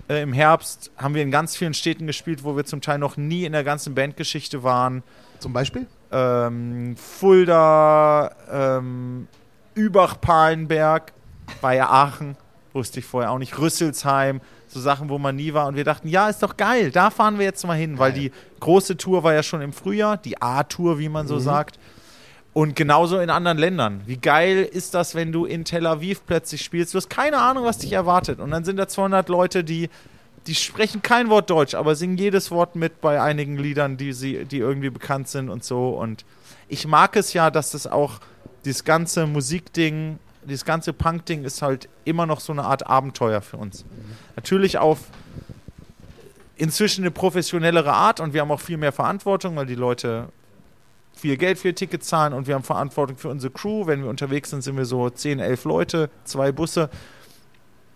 äh, 0.08 0.22
im 0.22 0.32
Herbst 0.32 0.90
haben 0.96 1.14
wir 1.14 1.22
in 1.22 1.30
ganz 1.30 1.56
vielen 1.56 1.74
Städten 1.74 2.06
gespielt, 2.06 2.44
wo 2.44 2.56
wir 2.56 2.64
zum 2.64 2.80
Teil 2.80 2.98
noch 2.98 3.16
nie 3.16 3.44
in 3.44 3.52
der 3.52 3.64
ganzen 3.64 3.94
Bandgeschichte 3.94 4.62
waren. 4.62 5.02
Zum 5.38 5.52
Beispiel? 5.52 5.86
Ähm, 6.10 6.96
Fulda, 6.96 8.30
ähm, 8.50 9.28
Übach-Palenberg, 9.74 11.12
bei 11.60 11.82
Aachen, 11.82 12.36
wusste 12.72 12.98
ich 13.00 13.06
vorher 13.06 13.30
auch 13.30 13.38
nicht, 13.38 13.58
Rüsselsheim, 13.58 14.40
so 14.78 14.82
Sachen, 14.82 15.08
wo 15.08 15.18
man 15.18 15.36
nie 15.36 15.52
war. 15.54 15.66
Und 15.66 15.76
wir 15.76 15.84
dachten, 15.84 16.08
ja, 16.08 16.28
ist 16.28 16.42
doch 16.42 16.56
geil, 16.56 16.90
da 16.90 17.10
fahren 17.10 17.38
wir 17.38 17.44
jetzt 17.44 17.66
mal 17.66 17.76
hin, 17.76 17.98
weil 17.98 18.12
die 18.12 18.30
große 18.60 18.96
Tour 18.96 19.24
war 19.24 19.34
ja 19.34 19.42
schon 19.42 19.60
im 19.60 19.72
Frühjahr, 19.72 20.16
die 20.16 20.40
A-Tour, 20.40 20.98
wie 20.98 21.08
man 21.08 21.26
so 21.26 21.38
sagt. 21.38 21.78
Und 22.52 22.74
genauso 22.74 23.18
in 23.18 23.30
anderen 23.30 23.58
Ländern. 23.58 24.00
Wie 24.06 24.16
geil 24.16 24.68
ist 24.70 24.94
das, 24.94 25.14
wenn 25.14 25.32
du 25.32 25.44
in 25.44 25.64
Tel 25.64 25.86
Aviv 25.86 26.22
plötzlich 26.26 26.62
spielst? 26.62 26.94
Du 26.94 26.96
hast 26.96 27.08
keine 27.08 27.38
Ahnung, 27.38 27.64
was 27.64 27.78
dich 27.78 27.92
erwartet. 27.92 28.40
Und 28.40 28.50
dann 28.50 28.64
sind 28.64 28.76
da 28.76 28.88
200 28.88 29.28
Leute, 29.28 29.62
die, 29.62 29.90
die 30.46 30.54
sprechen 30.54 31.02
kein 31.02 31.28
Wort 31.28 31.50
Deutsch, 31.50 31.74
aber 31.74 31.94
singen 31.94 32.16
jedes 32.16 32.50
Wort 32.50 32.74
mit 32.74 33.00
bei 33.00 33.20
einigen 33.20 33.58
Liedern, 33.58 33.96
die, 33.96 34.12
sie, 34.12 34.44
die 34.44 34.58
irgendwie 34.58 34.90
bekannt 34.90 35.28
sind 35.28 35.50
und 35.50 35.62
so. 35.62 35.90
Und 35.90 36.24
ich 36.68 36.86
mag 36.86 37.16
es 37.16 37.32
ja, 37.32 37.50
dass 37.50 37.70
das 37.70 37.86
auch, 37.86 38.20
dieses 38.64 38.84
ganze 38.84 39.26
Musikding, 39.26 40.18
dieses 40.44 40.64
ganze 40.64 40.92
Punk-Ding 40.92 41.44
ist 41.44 41.62
halt 41.62 41.88
immer 42.04 42.26
noch 42.26 42.40
so 42.40 42.52
eine 42.52 42.64
Art 42.64 42.86
Abenteuer 42.86 43.40
für 43.40 43.56
uns. 43.56 43.84
Natürlich 44.36 44.78
auf 44.78 44.98
inzwischen 46.56 47.04
eine 47.04 47.10
professionellere 47.10 47.92
Art 47.92 48.20
und 48.20 48.32
wir 48.34 48.40
haben 48.40 48.50
auch 48.50 48.60
viel 48.60 48.76
mehr 48.76 48.92
Verantwortung, 48.92 49.56
weil 49.56 49.66
die 49.66 49.74
Leute 49.74 50.28
viel 51.14 51.36
Geld 51.36 51.58
für 51.58 51.68
ihr 51.68 51.74
Ticket 51.74 52.04
zahlen 52.04 52.32
und 52.32 52.46
wir 52.46 52.54
haben 52.54 52.64
Verantwortung 52.64 53.16
für 53.16 53.28
unsere 53.28 53.52
Crew. 53.52 53.86
Wenn 53.86 54.02
wir 54.02 54.10
unterwegs 54.10 54.50
sind, 54.50 54.62
sind 54.62 54.76
wir 54.76 54.84
so 54.84 55.08
10, 55.10 55.40
11 55.40 55.64
Leute, 55.64 56.10
zwei 56.24 56.52
Busse. 56.52 56.90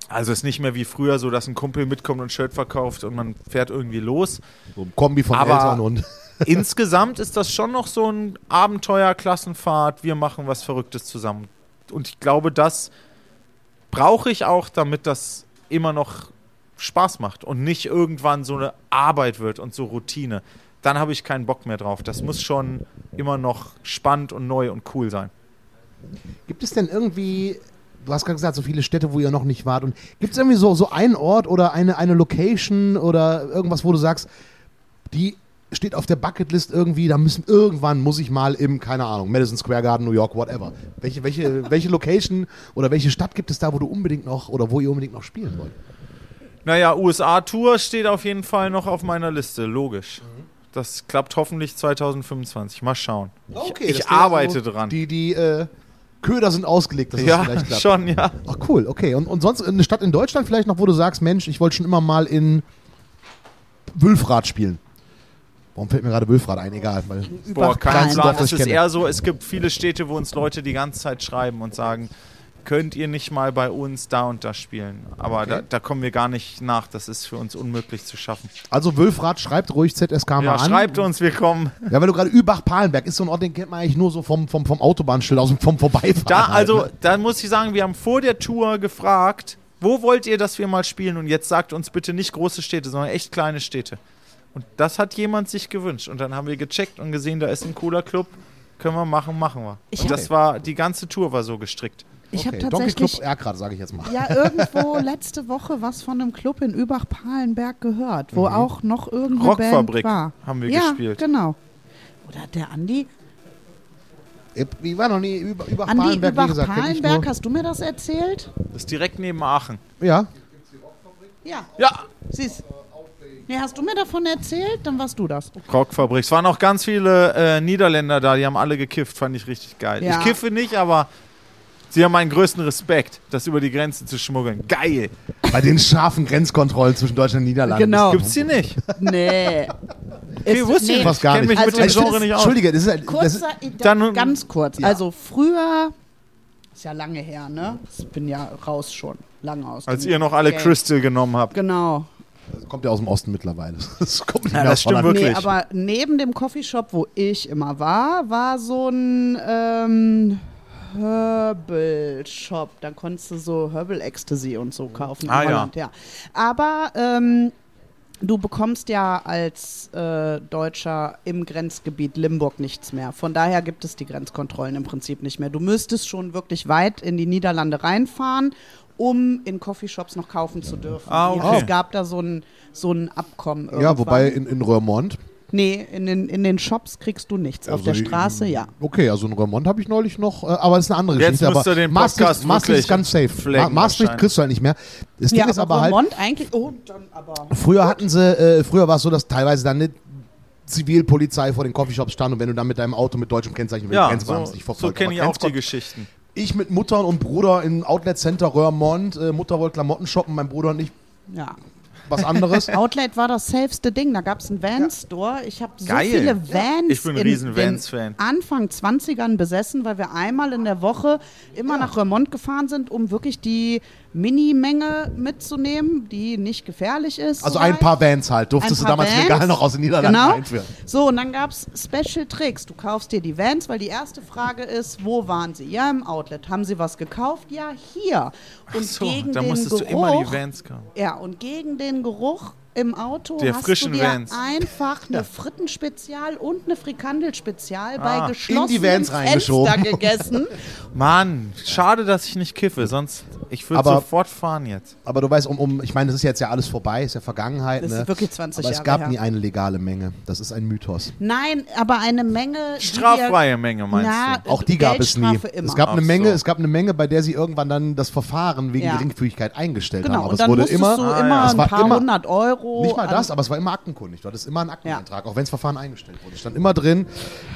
Also 0.08 0.32
es 0.32 0.40
ist 0.40 0.44
nicht 0.44 0.60
mehr 0.60 0.74
wie 0.74 0.84
früher 0.84 1.18
so, 1.18 1.30
dass 1.30 1.46
ein 1.48 1.54
Kumpel 1.54 1.86
mitkommt 1.86 2.20
und 2.20 2.26
ein 2.26 2.30
Shirt 2.30 2.52
verkauft 2.52 3.04
und 3.04 3.14
man 3.14 3.34
fährt 3.48 3.70
irgendwie 3.70 4.00
los. 4.00 4.40
So 4.74 4.82
ein 4.82 4.92
Kombi 4.94 5.22
von 5.22 5.36
Aber- 5.36 5.54
Eltern 5.54 5.80
und. 5.80 6.04
Insgesamt 6.46 7.20
ist 7.20 7.36
das 7.36 7.52
schon 7.52 7.70
noch 7.70 7.86
so 7.86 8.10
ein 8.10 8.36
Abenteuer, 8.48 9.14
Klassenfahrt. 9.14 10.02
Wir 10.02 10.16
machen 10.16 10.48
was 10.48 10.64
Verrücktes 10.64 11.04
zusammen. 11.04 11.46
Und 11.92 12.08
ich 12.08 12.20
glaube, 12.20 12.50
das 12.50 12.90
brauche 13.90 14.30
ich 14.30 14.44
auch, 14.44 14.68
damit 14.68 15.06
das 15.06 15.46
immer 15.68 15.92
noch 15.92 16.30
Spaß 16.76 17.20
macht 17.20 17.44
und 17.44 17.62
nicht 17.62 17.86
irgendwann 17.86 18.44
so 18.44 18.56
eine 18.56 18.74
Arbeit 18.90 19.38
wird 19.38 19.58
und 19.58 19.74
so 19.74 19.84
Routine. 19.84 20.42
Dann 20.82 20.98
habe 20.98 21.12
ich 21.12 21.22
keinen 21.22 21.46
Bock 21.46 21.64
mehr 21.64 21.76
drauf. 21.76 22.02
Das 22.02 22.22
muss 22.22 22.42
schon 22.42 22.80
immer 23.16 23.38
noch 23.38 23.72
spannend 23.84 24.32
und 24.32 24.48
neu 24.48 24.72
und 24.72 24.82
cool 24.94 25.10
sein. 25.10 25.30
Gibt 26.48 26.64
es 26.64 26.70
denn 26.70 26.88
irgendwie, 26.88 27.60
du 28.04 28.12
hast 28.12 28.24
gerade 28.24 28.34
gesagt, 28.34 28.56
so 28.56 28.62
viele 28.62 28.82
Städte, 28.82 29.12
wo 29.12 29.20
ihr 29.20 29.30
noch 29.30 29.44
nicht 29.44 29.64
wart, 29.64 29.84
und 29.84 29.94
gibt 30.18 30.32
es 30.32 30.38
irgendwie 30.38 30.56
so, 30.56 30.74
so 30.74 30.90
einen 30.90 31.14
Ort 31.14 31.46
oder 31.46 31.72
eine, 31.72 31.98
eine 31.98 32.14
Location 32.14 32.96
oder 32.96 33.48
irgendwas, 33.48 33.84
wo 33.84 33.92
du 33.92 33.98
sagst, 33.98 34.28
die 35.12 35.36
steht 35.72 35.94
auf 35.94 36.06
der 36.06 36.16
Bucketlist 36.16 36.70
irgendwie, 36.72 37.08
da 37.08 37.18
müssen 37.18 37.44
irgendwann 37.46 38.00
muss 38.00 38.18
ich 38.18 38.30
mal 38.30 38.54
im, 38.54 38.78
keine 38.78 39.04
Ahnung, 39.04 39.30
Madison 39.30 39.56
Square 39.56 39.82
Garden, 39.82 40.04
New 40.04 40.12
York, 40.12 40.34
whatever. 40.34 40.72
Welche, 40.98 41.22
welche, 41.22 41.70
welche 41.70 41.88
Location 41.88 42.46
oder 42.74 42.90
welche 42.90 43.10
Stadt 43.10 43.34
gibt 43.34 43.50
es 43.50 43.58
da, 43.58 43.72
wo 43.72 43.78
du 43.78 43.86
unbedingt 43.86 44.26
noch 44.26 44.48
oder 44.48 44.70
wo 44.70 44.80
ihr 44.80 44.90
unbedingt 44.90 45.14
noch 45.14 45.22
spielen 45.22 45.58
wollt? 45.58 45.72
Naja, 46.64 46.94
USA-Tour 46.94 47.78
steht 47.78 48.06
auf 48.06 48.24
jeden 48.24 48.44
Fall 48.44 48.70
noch 48.70 48.86
auf 48.86 49.02
meiner 49.02 49.30
Liste, 49.30 49.64
logisch. 49.64 50.22
Das 50.72 51.06
klappt 51.06 51.36
hoffentlich 51.36 51.76
2025. 51.76 52.82
Mal 52.82 52.94
schauen. 52.94 53.30
Okay, 53.52 53.84
ich 53.84 53.98
wäre 53.98 54.10
arbeite 54.10 54.62
so, 54.62 54.70
dran. 54.70 54.88
Die, 54.88 55.06
die 55.06 55.34
äh, 55.34 55.66
Köder 56.22 56.50
sind 56.50 56.64
ausgelegt, 56.64 57.12
dass 57.12 57.20
es 57.20 57.26
ja, 57.26 57.42
vielleicht 57.42 57.66
klappt. 57.66 57.82
schon, 57.82 58.08
ja. 58.08 58.30
Ach 58.46 58.56
cool, 58.68 58.86
okay. 58.86 59.14
Und, 59.14 59.26
und 59.26 59.42
sonst 59.42 59.60
eine 59.60 59.84
Stadt 59.84 60.02
in 60.02 60.12
Deutschland 60.12 60.46
vielleicht 60.46 60.68
noch, 60.68 60.78
wo 60.78 60.86
du 60.86 60.92
sagst, 60.92 61.20
Mensch, 61.20 61.48
ich 61.48 61.60
wollte 61.60 61.76
schon 61.76 61.86
immer 61.86 62.00
mal 62.00 62.26
in 62.26 62.62
Wülfrath 63.94 64.46
spielen. 64.46 64.78
Warum 65.74 65.88
fällt 65.88 66.02
mir 66.02 66.10
gerade 66.10 66.28
Wülfrath 66.28 66.58
ein? 66.58 66.72
Egal. 66.74 67.02
Weil 67.08 67.24
Boah, 67.54 67.78
kein 67.78 68.12
Plan. 68.12 68.36
Es 68.38 68.52
ist 68.52 68.66
eher 68.66 68.90
so, 68.90 69.06
es 69.06 69.22
gibt 69.22 69.42
viele 69.42 69.70
Städte, 69.70 70.08
wo 70.08 70.16
uns 70.16 70.34
Leute 70.34 70.62
die 70.62 70.72
ganze 70.72 71.00
Zeit 71.00 71.22
schreiben 71.22 71.62
und 71.62 71.74
sagen, 71.74 72.10
könnt 72.64 72.94
ihr 72.94 73.08
nicht 73.08 73.30
mal 73.30 73.52
bei 73.52 73.70
uns 73.70 74.08
da 74.08 74.22
und 74.22 74.44
da 74.44 74.54
spielen? 74.54 75.06
Aber 75.16 75.46
da, 75.46 75.62
da 75.62 75.80
kommen 75.80 76.02
wir 76.02 76.10
gar 76.10 76.28
nicht 76.28 76.60
nach. 76.60 76.86
Das 76.86 77.08
ist 77.08 77.26
für 77.26 77.36
uns 77.36 77.54
unmöglich 77.54 78.04
zu 78.04 78.16
schaffen. 78.16 78.50
also 78.70 78.96
Wülfrath, 78.96 79.40
schreibt 79.40 79.74
ruhig 79.74 79.94
ZSK 79.94 80.30
mal 80.30 80.44
Ja, 80.44 80.54
an. 80.56 80.70
schreibt 80.70 80.98
uns, 80.98 81.20
wir 81.20 81.30
kommen. 81.30 81.72
Ja, 81.90 82.00
weil 82.00 82.06
du 82.06 82.12
gerade 82.12 82.30
Übach-Palenberg 82.30 83.06
ist 83.06 83.16
so 83.16 83.24
ein 83.24 83.28
Ort, 83.28 83.42
den 83.42 83.54
kennt 83.54 83.70
man 83.70 83.80
eigentlich 83.80 83.96
nur 83.96 84.10
so 84.10 84.22
vom, 84.22 84.48
vom, 84.48 84.66
vom 84.66 84.80
Autobahnschild 84.80 85.40
aus 85.40 85.52
vom 85.58 85.78
Vorbeifahren. 85.78 86.24
Da, 86.26 86.48
halt, 86.48 86.56
also, 86.56 86.82
ne? 86.82 86.90
da 87.00 87.16
muss 87.16 87.42
ich 87.42 87.48
sagen, 87.48 87.74
wir 87.74 87.82
haben 87.82 87.94
vor 87.94 88.20
der 88.20 88.38
Tour 88.38 88.78
gefragt, 88.78 89.56
wo 89.80 90.02
wollt 90.02 90.26
ihr, 90.26 90.38
dass 90.38 90.58
wir 90.58 90.68
mal 90.68 90.84
spielen? 90.84 91.16
Und 91.16 91.26
jetzt 91.26 91.48
sagt 91.48 91.72
uns 91.72 91.90
bitte 91.90 92.12
nicht 92.12 92.32
große 92.32 92.62
Städte, 92.62 92.90
sondern 92.90 93.10
echt 93.10 93.32
kleine 93.32 93.58
Städte. 93.60 93.98
Und 94.54 94.64
das 94.76 94.98
hat 94.98 95.14
jemand 95.14 95.48
sich 95.48 95.68
gewünscht. 95.68 96.08
Und 96.08 96.20
dann 96.20 96.34
haben 96.34 96.46
wir 96.46 96.56
gecheckt 96.56 96.98
und 96.98 97.12
gesehen, 97.12 97.40
da 97.40 97.48
ist 97.48 97.64
ein 97.64 97.74
cooler 97.74 98.02
Club. 98.02 98.26
Können 98.78 98.96
wir 98.96 99.04
machen, 99.04 99.38
machen 99.38 99.62
wir. 99.62 99.78
Ich 99.90 100.02
und 100.02 100.10
das 100.10 100.28
war, 100.28 100.58
die 100.58 100.74
ganze 100.74 101.08
Tour 101.08 101.32
war 101.32 101.42
so 101.42 101.56
gestrickt. 101.56 102.04
Ich 102.32 102.46
habe 102.46 102.56
okay. 102.56 102.68
Donkey 102.68 102.86
tatsächlich 102.86 103.12
Club 103.12 103.24
Erkrad, 103.24 103.58
sage 103.58 103.74
ich 103.74 103.80
jetzt 103.80 103.92
mal. 103.92 104.06
ja 104.12 104.34
irgendwo 104.34 104.96
letzte 105.04 105.48
Woche 105.48 105.80
was 105.82 106.02
von 106.02 106.20
einem 106.20 106.32
Club 106.32 106.62
in 106.62 106.72
Übach-Palenberg 106.72 107.80
gehört, 107.80 108.34
wo 108.34 108.46
auch 108.46 108.82
noch 108.82 109.12
irgendeine 109.12 109.56
Band 109.56 109.60
Rockfabrik 109.60 110.04
war. 110.04 110.32
haben 110.46 110.62
wir 110.62 110.70
ja, 110.70 110.80
gespielt. 110.80 111.18
genau. 111.18 111.54
Oder 112.26 112.46
der 112.54 112.70
Andi? 112.70 113.06
Ich 114.54 114.98
war 114.98 115.08
noch 115.08 115.20
nie 115.20 115.36
über, 115.38 115.66
über 115.66 115.88
Andi 115.88 116.02
Palenberg, 116.02 116.36
wie 116.36 116.46
gesagt. 116.48 117.02
nur. 117.02 117.24
hast 117.24 117.44
du 117.44 117.50
mir 117.50 117.62
das 117.62 117.80
erzählt? 117.80 118.50
Das 118.56 118.82
ist 118.82 118.90
direkt 118.90 119.18
neben 119.18 119.42
Aachen. 119.42 119.78
Ja. 120.00 120.26
Ja. 121.44 121.64
Ja, 121.76 121.90
Siehst 122.30 122.64
Nee, 123.48 123.58
hast 123.58 123.76
du 123.76 123.82
mir 123.82 123.94
davon 123.94 124.24
erzählt? 124.26 124.80
Dann 124.84 124.98
warst 124.98 125.18
du 125.18 125.26
das. 125.28 125.50
Rockfabrik. 125.72 126.24
Es 126.24 126.30
waren 126.30 126.46
auch 126.46 126.58
ganz 126.58 126.84
viele 126.84 127.34
äh, 127.34 127.60
Niederländer 127.60 128.20
da, 128.20 128.36
die 128.36 128.46
haben 128.46 128.56
alle 128.56 128.76
gekifft, 128.78 129.16
fand 129.16 129.34
ich 129.36 129.46
richtig 129.46 129.78
geil. 129.78 130.02
Ja. 130.02 130.18
Ich 130.18 130.24
kiffe 130.24 130.50
nicht, 130.50 130.74
aber 130.74 131.08
Sie 131.90 132.02
haben 132.02 132.12
meinen 132.12 132.30
größten 132.30 132.64
Respekt, 132.64 133.20
das 133.28 133.46
über 133.46 133.60
die 133.60 133.70
Grenze 133.70 134.06
zu 134.06 134.18
schmuggeln. 134.18 134.64
Geil. 134.66 135.10
Bei 135.52 135.60
den 135.60 135.78
scharfen 135.78 136.24
Grenzkontrollen 136.24 136.96
zwischen 136.96 137.14
Deutschland 137.14 137.42
und 137.42 137.48
Niederlanden. 137.50 137.84
Genau. 137.84 138.12
Gibt's 138.12 138.32
hier 138.32 138.46
nicht. 138.46 138.76
Nee. 139.00 139.68
Okay, 139.68 139.68
Ist- 140.46 140.66
wusste 140.66 140.92
ich 140.92 140.98
nee. 140.98 141.04
Fast 141.04 141.20
gar 141.20 141.34
nicht. 141.34 141.48
mich 141.48 141.58
mit 141.58 141.66
Also, 141.66 141.76
dem 141.76 141.84
das 141.84 141.92
Genre 141.94 142.16
ist- 142.16 142.22
nicht 142.22 142.32
aus. 142.32 142.40
Entschuldige, 142.40 142.72
das 142.72 142.86
ist, 142.86 142.96
das 142.98 143.04
Kurzer, 143.06 143.48
ist 143.60 143.84
Dann- 143.84 144.14
ganz 144.14 144.48
kurz. 144.48 144.78
Ja. 144.78 144.86
Also 144.88 145.10
früher, 145.10 145.90
ist 146.74 146.84
ja 146.84 146.92
lange 146.92 147.20
her, 147.20 147.50
ne? 147.50 147.78
Ich 147.98 148.08
bin 148.08 148.26
ja 148.26 148.50
raus 148.66 148.90
schon, 148.94 149.18
lange 149.42 149.66
aus. 149.68 149.86
Als 149.86 150.06
ihr 150.06 150.18
noch 150.18 150.32
alle. 150.32 150.52
Crystal 150.54 150.98
genommen 151.02 151.36
habt. 151.36 151.52
Genau. 151.52 152.06
Kommt 152.68 152.84
ja 152.84 152.90
aus 152.90 152.98
dem 152.98 153.08
Osten 153.08 153.32
mittlerweile. 153.32 153.76
Das 153.98 154.26
kommt 154.26 154.44
nicht 154.44 154.52
Ja, 154.54 154.60
mehr 154.62 154.70
das 154.70 154.72
aus 154.72 154.80
stimmt 154.80 154.96
Holland. 154.98 155.16
wirklich. 155.16 155.32
Nee, 155.36 155.46
aber 155.46 155.66
neben 155.72 156.18
dem 156.18 156.34
Coffeeshop, 156.34 156.92
wo 156.92 157.06
ich 157.14 157.48
immer 157.48 157.78
war, 157.78 158.28
war 158.28 158.58
so 158.58 158.88
ein 158.88 159.38
ähm, 159.46 160.40
Herbal 160.96 162.22
Shop. 162.26 162.70
Da 162.80 162.90
konntest 162.90 163.30
du 163.30 163.38
so 163.38 163.70
Herbal 163.72 164.00
Ecstasy 164.00 164.56
und 164.56 164.74
so 164.74 164.88
kaufen. 164.88 165.24
in 165.26 165.30
Ah, 165.30 165.42
ja. 165.42 165.48
Holland, 165.48 165.76
ja. 165.76 165.90
Aber 166.34 166.92
ähm, 166.94 167.52
du 168.20 168.38
bekommst 168.38 168.88
ja 168.88 169.20
als 169.24 169.88
äh, 169.94 170.40
Deutscher 170.40 171.18
im 171.24 171.44
Grenzgebiet 171.46 172.16
Limburg 172.16 172.60
nichts 172.60 172.92
mehr. 172.92 173.12
Von 173.12 173.34
daher 173.34 173.62
gibt 173.62 173.84
es 173.84 173.96
die 173.96 174.06
Grenzkontrollen 174.06 174.76
im 174.76 174.84
Prinzip 174.84 175.22
nicht 175.22 175.40
mehr. 175.40 175.50
Du 175.50 175.60
müsstest 175.60 176.08
schon 176.08 176.34
wirklich 176.34 176.68
weit 176.68 177.00
in 177.00 177.16
die 177.16 177.26
Niederlande 177.26 177.82
reinfahren, 177.82 178.54
um 179.02 179.40
in 179.44 179.58
Coffeeshops 179.58 180.14
noch 180.14 180.28
kaufen 180.28 180.62
zu 180.62 180.76
dürfen. 180.76 181.10
Ah, 181.10 181.34
Ja, 181.36 181.42
okay. 181.44 181.58
Es 181.62 181.66
gab 181.66 181.90
da 181.90 182.04
so 182.04 182.20
ein, 182.20 182.44
so 182.72 182.92
ein 182.92 183.08
Abkommen. 183.10 183.66
Ja, 183.66 183.72
irgendwann. 183.72 183.98
wobei 183.98 184.28
in, 184.28 184.46
in 184.46 184.62
Röhrmond. 184.62 185.18
Nee, 185.50 185.86
in 185.92 186.06
den, 186.06 186.28
in 186.28 186.44
den 186.44 186.58
Shops 186.58 186.98
kriegst 187.00 187.30
du 187.30 187.36
nichts. 187.36 187.68
Auf 187.68 187.80
Also 187.80 187.84
der 187.86 187.94
die- 187.94 188.06
Straße, 188.06 188.46
ja. 188.46 188.66
Okay, 188.80 189.10
also 189.10 189.26
in 189.26 189.32
Röhrmond 189.32 189.66
habe 189.66 189.80
ich 189.82 189.88
neulich 189.88 190.18
noch, 190.18 190.44
äh, 190.44 190.46
aber 190.46 190.76
das 190.76 190.86
ist 190.86 190.92
eine 190.92 191.00
andere 191.00 191.18
Jetzt 191.18 191.40
Geschichte. 191.40 191.52
musst 191.52 191.66
aber 191.66 191.74
du 191.74 191.80
den 191.82 191.92
Maastricht- 191.92 192.26
Podcast 192.28 192.46
Maastricht 192.46 192.78
ist 192.78 192.88
ganz 192.88 193.10
safe. 193.10 193.68
Maastricht 193.70 194.16
kriegst 194.18 194.36
du 194.38 194.40
halt 194.40 194.50
nicht 194.50 194.62
mehr. 194.62 194.76
Das 195.18 195.30
Ding 195.30 195.40
ja, 195.40 195.48
ist 195.50 195.58
aber 195.58 195.80
halt, 195.80 195.92
Vermont 195.92 196.18
eigentlich. 196.18 196.48
Oh, 196.52 196.72
dann 196.86 197.02
aber. 197.12 197.34
früher 197.56 197.86
hatten 197.88 198.08
sie, 198.08 198.20
äh, 198.38 198.62
früher 198.64 198.86
war 198.86 198.96
es 198.96 199.02
so, 199.02 199.10
dass 199.10 199.26
teilweise 199.26 199.64
dann 199.64 199.76
eine 199.82 199.90
Zivilpolizei 200.64 201.52
vor 201.52 201.64
den 201.64 201.72
Coffeeshops 201.72 202.12
stand 202.12 202.32
und 202.34 202.40
wenn 202.40 202.48
du 202.48 202.54
dann 202.54 202.66
mit 202.68 202.78
deinem 202.78 202.94
Auto 202.94 203.18
mit 203.18 203.30
deutschem 203.30 203.52
Kennzeichen 203.52 203.92
Ja, 203.92 204.08
Grenze 204.08 204.26
so, 204.26 204.44
so 204.46 204.54
verfolgt. 204.60 204.96
kenne 204.96 205.12
ich 205.14 205.20
auch 205.22 205.36
die 205.36 205.52
Geschichten. 205.52 206.06
Ich 206.34 206.54
mit 206.54 206.70
Mutter 206.70 207.04
und 207.04 207.20
Bruder 207.20 207.62
im 207.62 207.84
Outlet 207.84 208.16
Center 208.18 208.54
Röhrmond. 208.54 209.16
Äh, 209.16 209.32
Mutter 209.32 209.58
wollte 209.58 209.74
Klamotten 209.74 210.06
shoppen, 210.06 210.34
mein 210.34 210.48
Bruder 210.48 210.70
und 210.70 210.80
ich 210.80 210.90
Ja. 211.34 211.54
was 212.08 212.24
anderes. 212.24 212.68
Outlet 212.74 213.16
war 213.18 213.28
das 213.28 213.46
safeste 213.46 213.92
Ding. 213.92 214.14
Da 214.14 214.22
gab 214.22 214.40
es 214.40 214.50
einen 214.50 214.62
Van-Store. 214.62 215.40
Ich 215.46 215.62
habe 215.62 215.72
so 215.76 215.86
Geil. 215.86 216.06
viele 216.10 216.36
Vans 216.48 216.88
Ich 216.88 217.02
bin 217.02 217.12
ein 217.12 217.16
in 217.18 217.22
riesen 217.22 217.54
Vans-Fan. 217.56 218.14
Anfang 218.16 218.66
20ern 218.68 219.36
besessen, 219.36 219.84
weil 219.84 219.98
wir 219.98 220.12
einmal 220.12 220.52
in 220.54 220.64
der 220.64 220.80
Woche 220.80 221.20
immer 221.54 221.76
nach 221.78 221.96
Remont 221.98 222.30
gefahren 222.30 222.68
sind, 222.68 222.90
um 222.90 223.10
wirklich 223.10 223.38
die 223.40 223.82
Mini-Menge 224.14 225.12
mitzunehmen, 225.16 226.08
die 226.08 226.36
nicht 226.38 226.64
gefährlich 226.66 227.18
ist. 227.18 227.42
Also 227.44 227.58
so 227.58 227.64
ein 227.64 227.78
paar 227.78 228.00
Vans 228.00 228.30
halt. 228.30 228.52
Durftest 228.52 228.82
du 228.82 228.86
damals 228.86 229.10
Vans. 229.10 229.22
legal 229.22 229.46
noch 229.46 229.60
aus 229.62 229.72
den 229.72 229.80
Niederlanden 229.82 230.20
Genau. 230.20 230.34
einführen. 230.34 230.64
So, 230.84 231.08
und 231.08 231.16
dann 231.16 231.32
gab 231.32 231.50
es 231.50 231.66
Special 231.74 232.26
Tricks. 232.26 232.66
Du 232.66 232.74
kaufst 232.74 233.12
dir 233.12 233.20
die 233.20 233.36
Vans, 233.38 233.68
weil 233.68 233.78
die 233.78 233.86
erste 233.88 234.20
Frage 234.22 234.62
ist, 234.62 235.04
wo 235.04 235.26
waren 235.28 235.54
sie? 235.54 235.64
Ja, 235.64 235.90
im 235.90 236.06
Outlet. 236.06 236.48
Haben 236.48 236.64
sie 236.64 236.78
was 236.78 236.96
gekauft? 236.98 237.50
Ja, 237.50 237.70
hier. 237.94 238.32
Und 238.74 238.84
So, 238.84 239.04
gegen 239.06 239.32
da 239.32 239.40
den 239.40 239.48
musstest 239.48 239.70
Geruch, 239.70 239.86
du 239.86 239.92
immer 239.96 240.24
die 240.24 240.32
Vans 240.32 240.64
kaufen. 240.64 240.82
Ja, 240.94 241.14
und 241.14 241.40
gegen 241.40 241.78
den 241.78 242.02
Geruch 242.02 242.54
im 242.74 242.94
Auto 242.94 243.38
Der 243.38 243.54
hast 243.54 243.64
frischen 243.64 243.92
du 243.92 243.98
dir 243.98 244.04
Vans. 244.04 244.32
einfach 244.32 245.00
eine 245.08 245.24
Frittenspezial 245.24 246.36
und 246.36 246.64
eine 246.66 246.76
Frikandelspezial 246.76 247.96
Ah, 247.98 248.02
bei 248.02 248.18
in 248.18 248.26
geschlossenem 248.28 248.68
die 248.68 248.82
Vans 248.82 249.10
Fenster 249.10 249.14
reingeschoben. 249.18 249.82
gegessen. 249.82 250.46
Mann, 250.94 251.52
schade, 251.64 252.04
dass 252.04 252.26
ich 252.26 252.36
nicht 252.36 252.54
kiffe, 252.54 252.86
sonst 252.86 253.24
ich 253.50 253.68
würde 253.68 253.80
Aber- 253.80 253.94
sofort 253.96 254.26
fahren 254.28 254.66
jetzt. 254.66 254.96
Aber 255.04 255.20
du 255.20 255.28
weißt, 255.30 255.46
um, 255.46 255.58
um, 255.58 255.82
ich 255.82 255.94
meine, 255.94 256.06
das 256.08 256.16
ist 256.16 256.22
jetzt 256.22 256.40
ja 256.40 256.48
alles 256.50 256.66
vorbei, 256.68 257.02
ist 257.04 257.14
ja 257.14 257.20
Vergangenheit. 257.20 257.82
Das 257.84 257.90
ne? 257.92 258.00
ist 258.02 258.08
wirklich 258.08 258.30
20 258.30 258.64
Aber 258.64 258.70
es 258.70 258.76
Jahre 258.78 258.84
gab 258.86 259.00
her. 259.00 259.08
nie 259.08 259.18
eine 259.18 259.38
legale 259.38 259.78
Menge. 259.78 260.12
Das 260.26 260.40
ist 260.40 260.52
ein 260.52 260.64
Mythos. 260.66 261.12
Nein, 261.18 261.64
aber 261.78 261.98
eine 262.00 262.24
Menge. 262.24 262.58
die 262.80 262.86
Straffreie 262.86 263.56
Menge 263.58 263.86
meinst 263.86 264.10
Na, 264.10 264.38
du? 264.38 264.50
Auch 264.50 264.62
die 264.62 264.78
gab 264.78 264.98
es 265.00 265.16
nie. 265.16 265.38
Immer. 265.52 265.68
Es 265.68 265.74
gab 265.74 265.90
eine 265.90 266.00
Ach 266.00 266.04
Menge, 266.06 266.28
so. 266.28 266.34
es 266.34 266.44
gab 266.44 266.58
eine 266.58 266.68
Menge, 266.68 266.94
bei 266.94 267.06
der 267.06 267.22
sie 267.22 267.32
irgendwann 267.32 267.68
dann 267.68 267.96
das 267.96 268.10
Verfahren 268.10 268.72
wegen 268.72 268.86
Ja. 268.86 268.92
Geringfügigkeit 268.94 269.56
eingestellt 269.56 270.04
Genau, 270.04 270.14
haben. 270.16 270.22
Aber 270.22 270.28
und 270.30 270.34
es 270.34 270.38
dann 270.38 270.50
wurde 270.50 270.60
musstest 270.62 270.80
immer 270.80 270.96
du 270.96 271.02
Ah, 271.02 271.20
immer 271.20 271.28
ja. 271.28 271.46
Es 271.46 271.52
ein 271.52 271.58
war 271.58 271.68
paar 271.68 271.84
immer- 271.84 271.96
hundert 271.96 272.26
Euro. 272.26 272.61
Nicht 272.62 272.96
mal 272.96 273.04
an- 273.04 273.10
das, 273.10 273.30
aber 273.30 273.40
es 273.40 273.50
war 273.50 273.56
immer 273.58 273.72
aktenkundig. 273.72 274.20
Du 274.20 274.28
hattest 274.28 274.46
immer 274.46 274.60
einen 274.62 274.70
Akteneintrag, 274.70 275.26
auch 275.26 275.34
wenn 275.36 275.42
das 275.42 275.50
Verfahren 275.50 275.76
eingestellt 275.76 276.18
wurde. 276.24 276.36
Stand 276.36 276.56
immer 276.56 276.72
drin. 276.74 277.06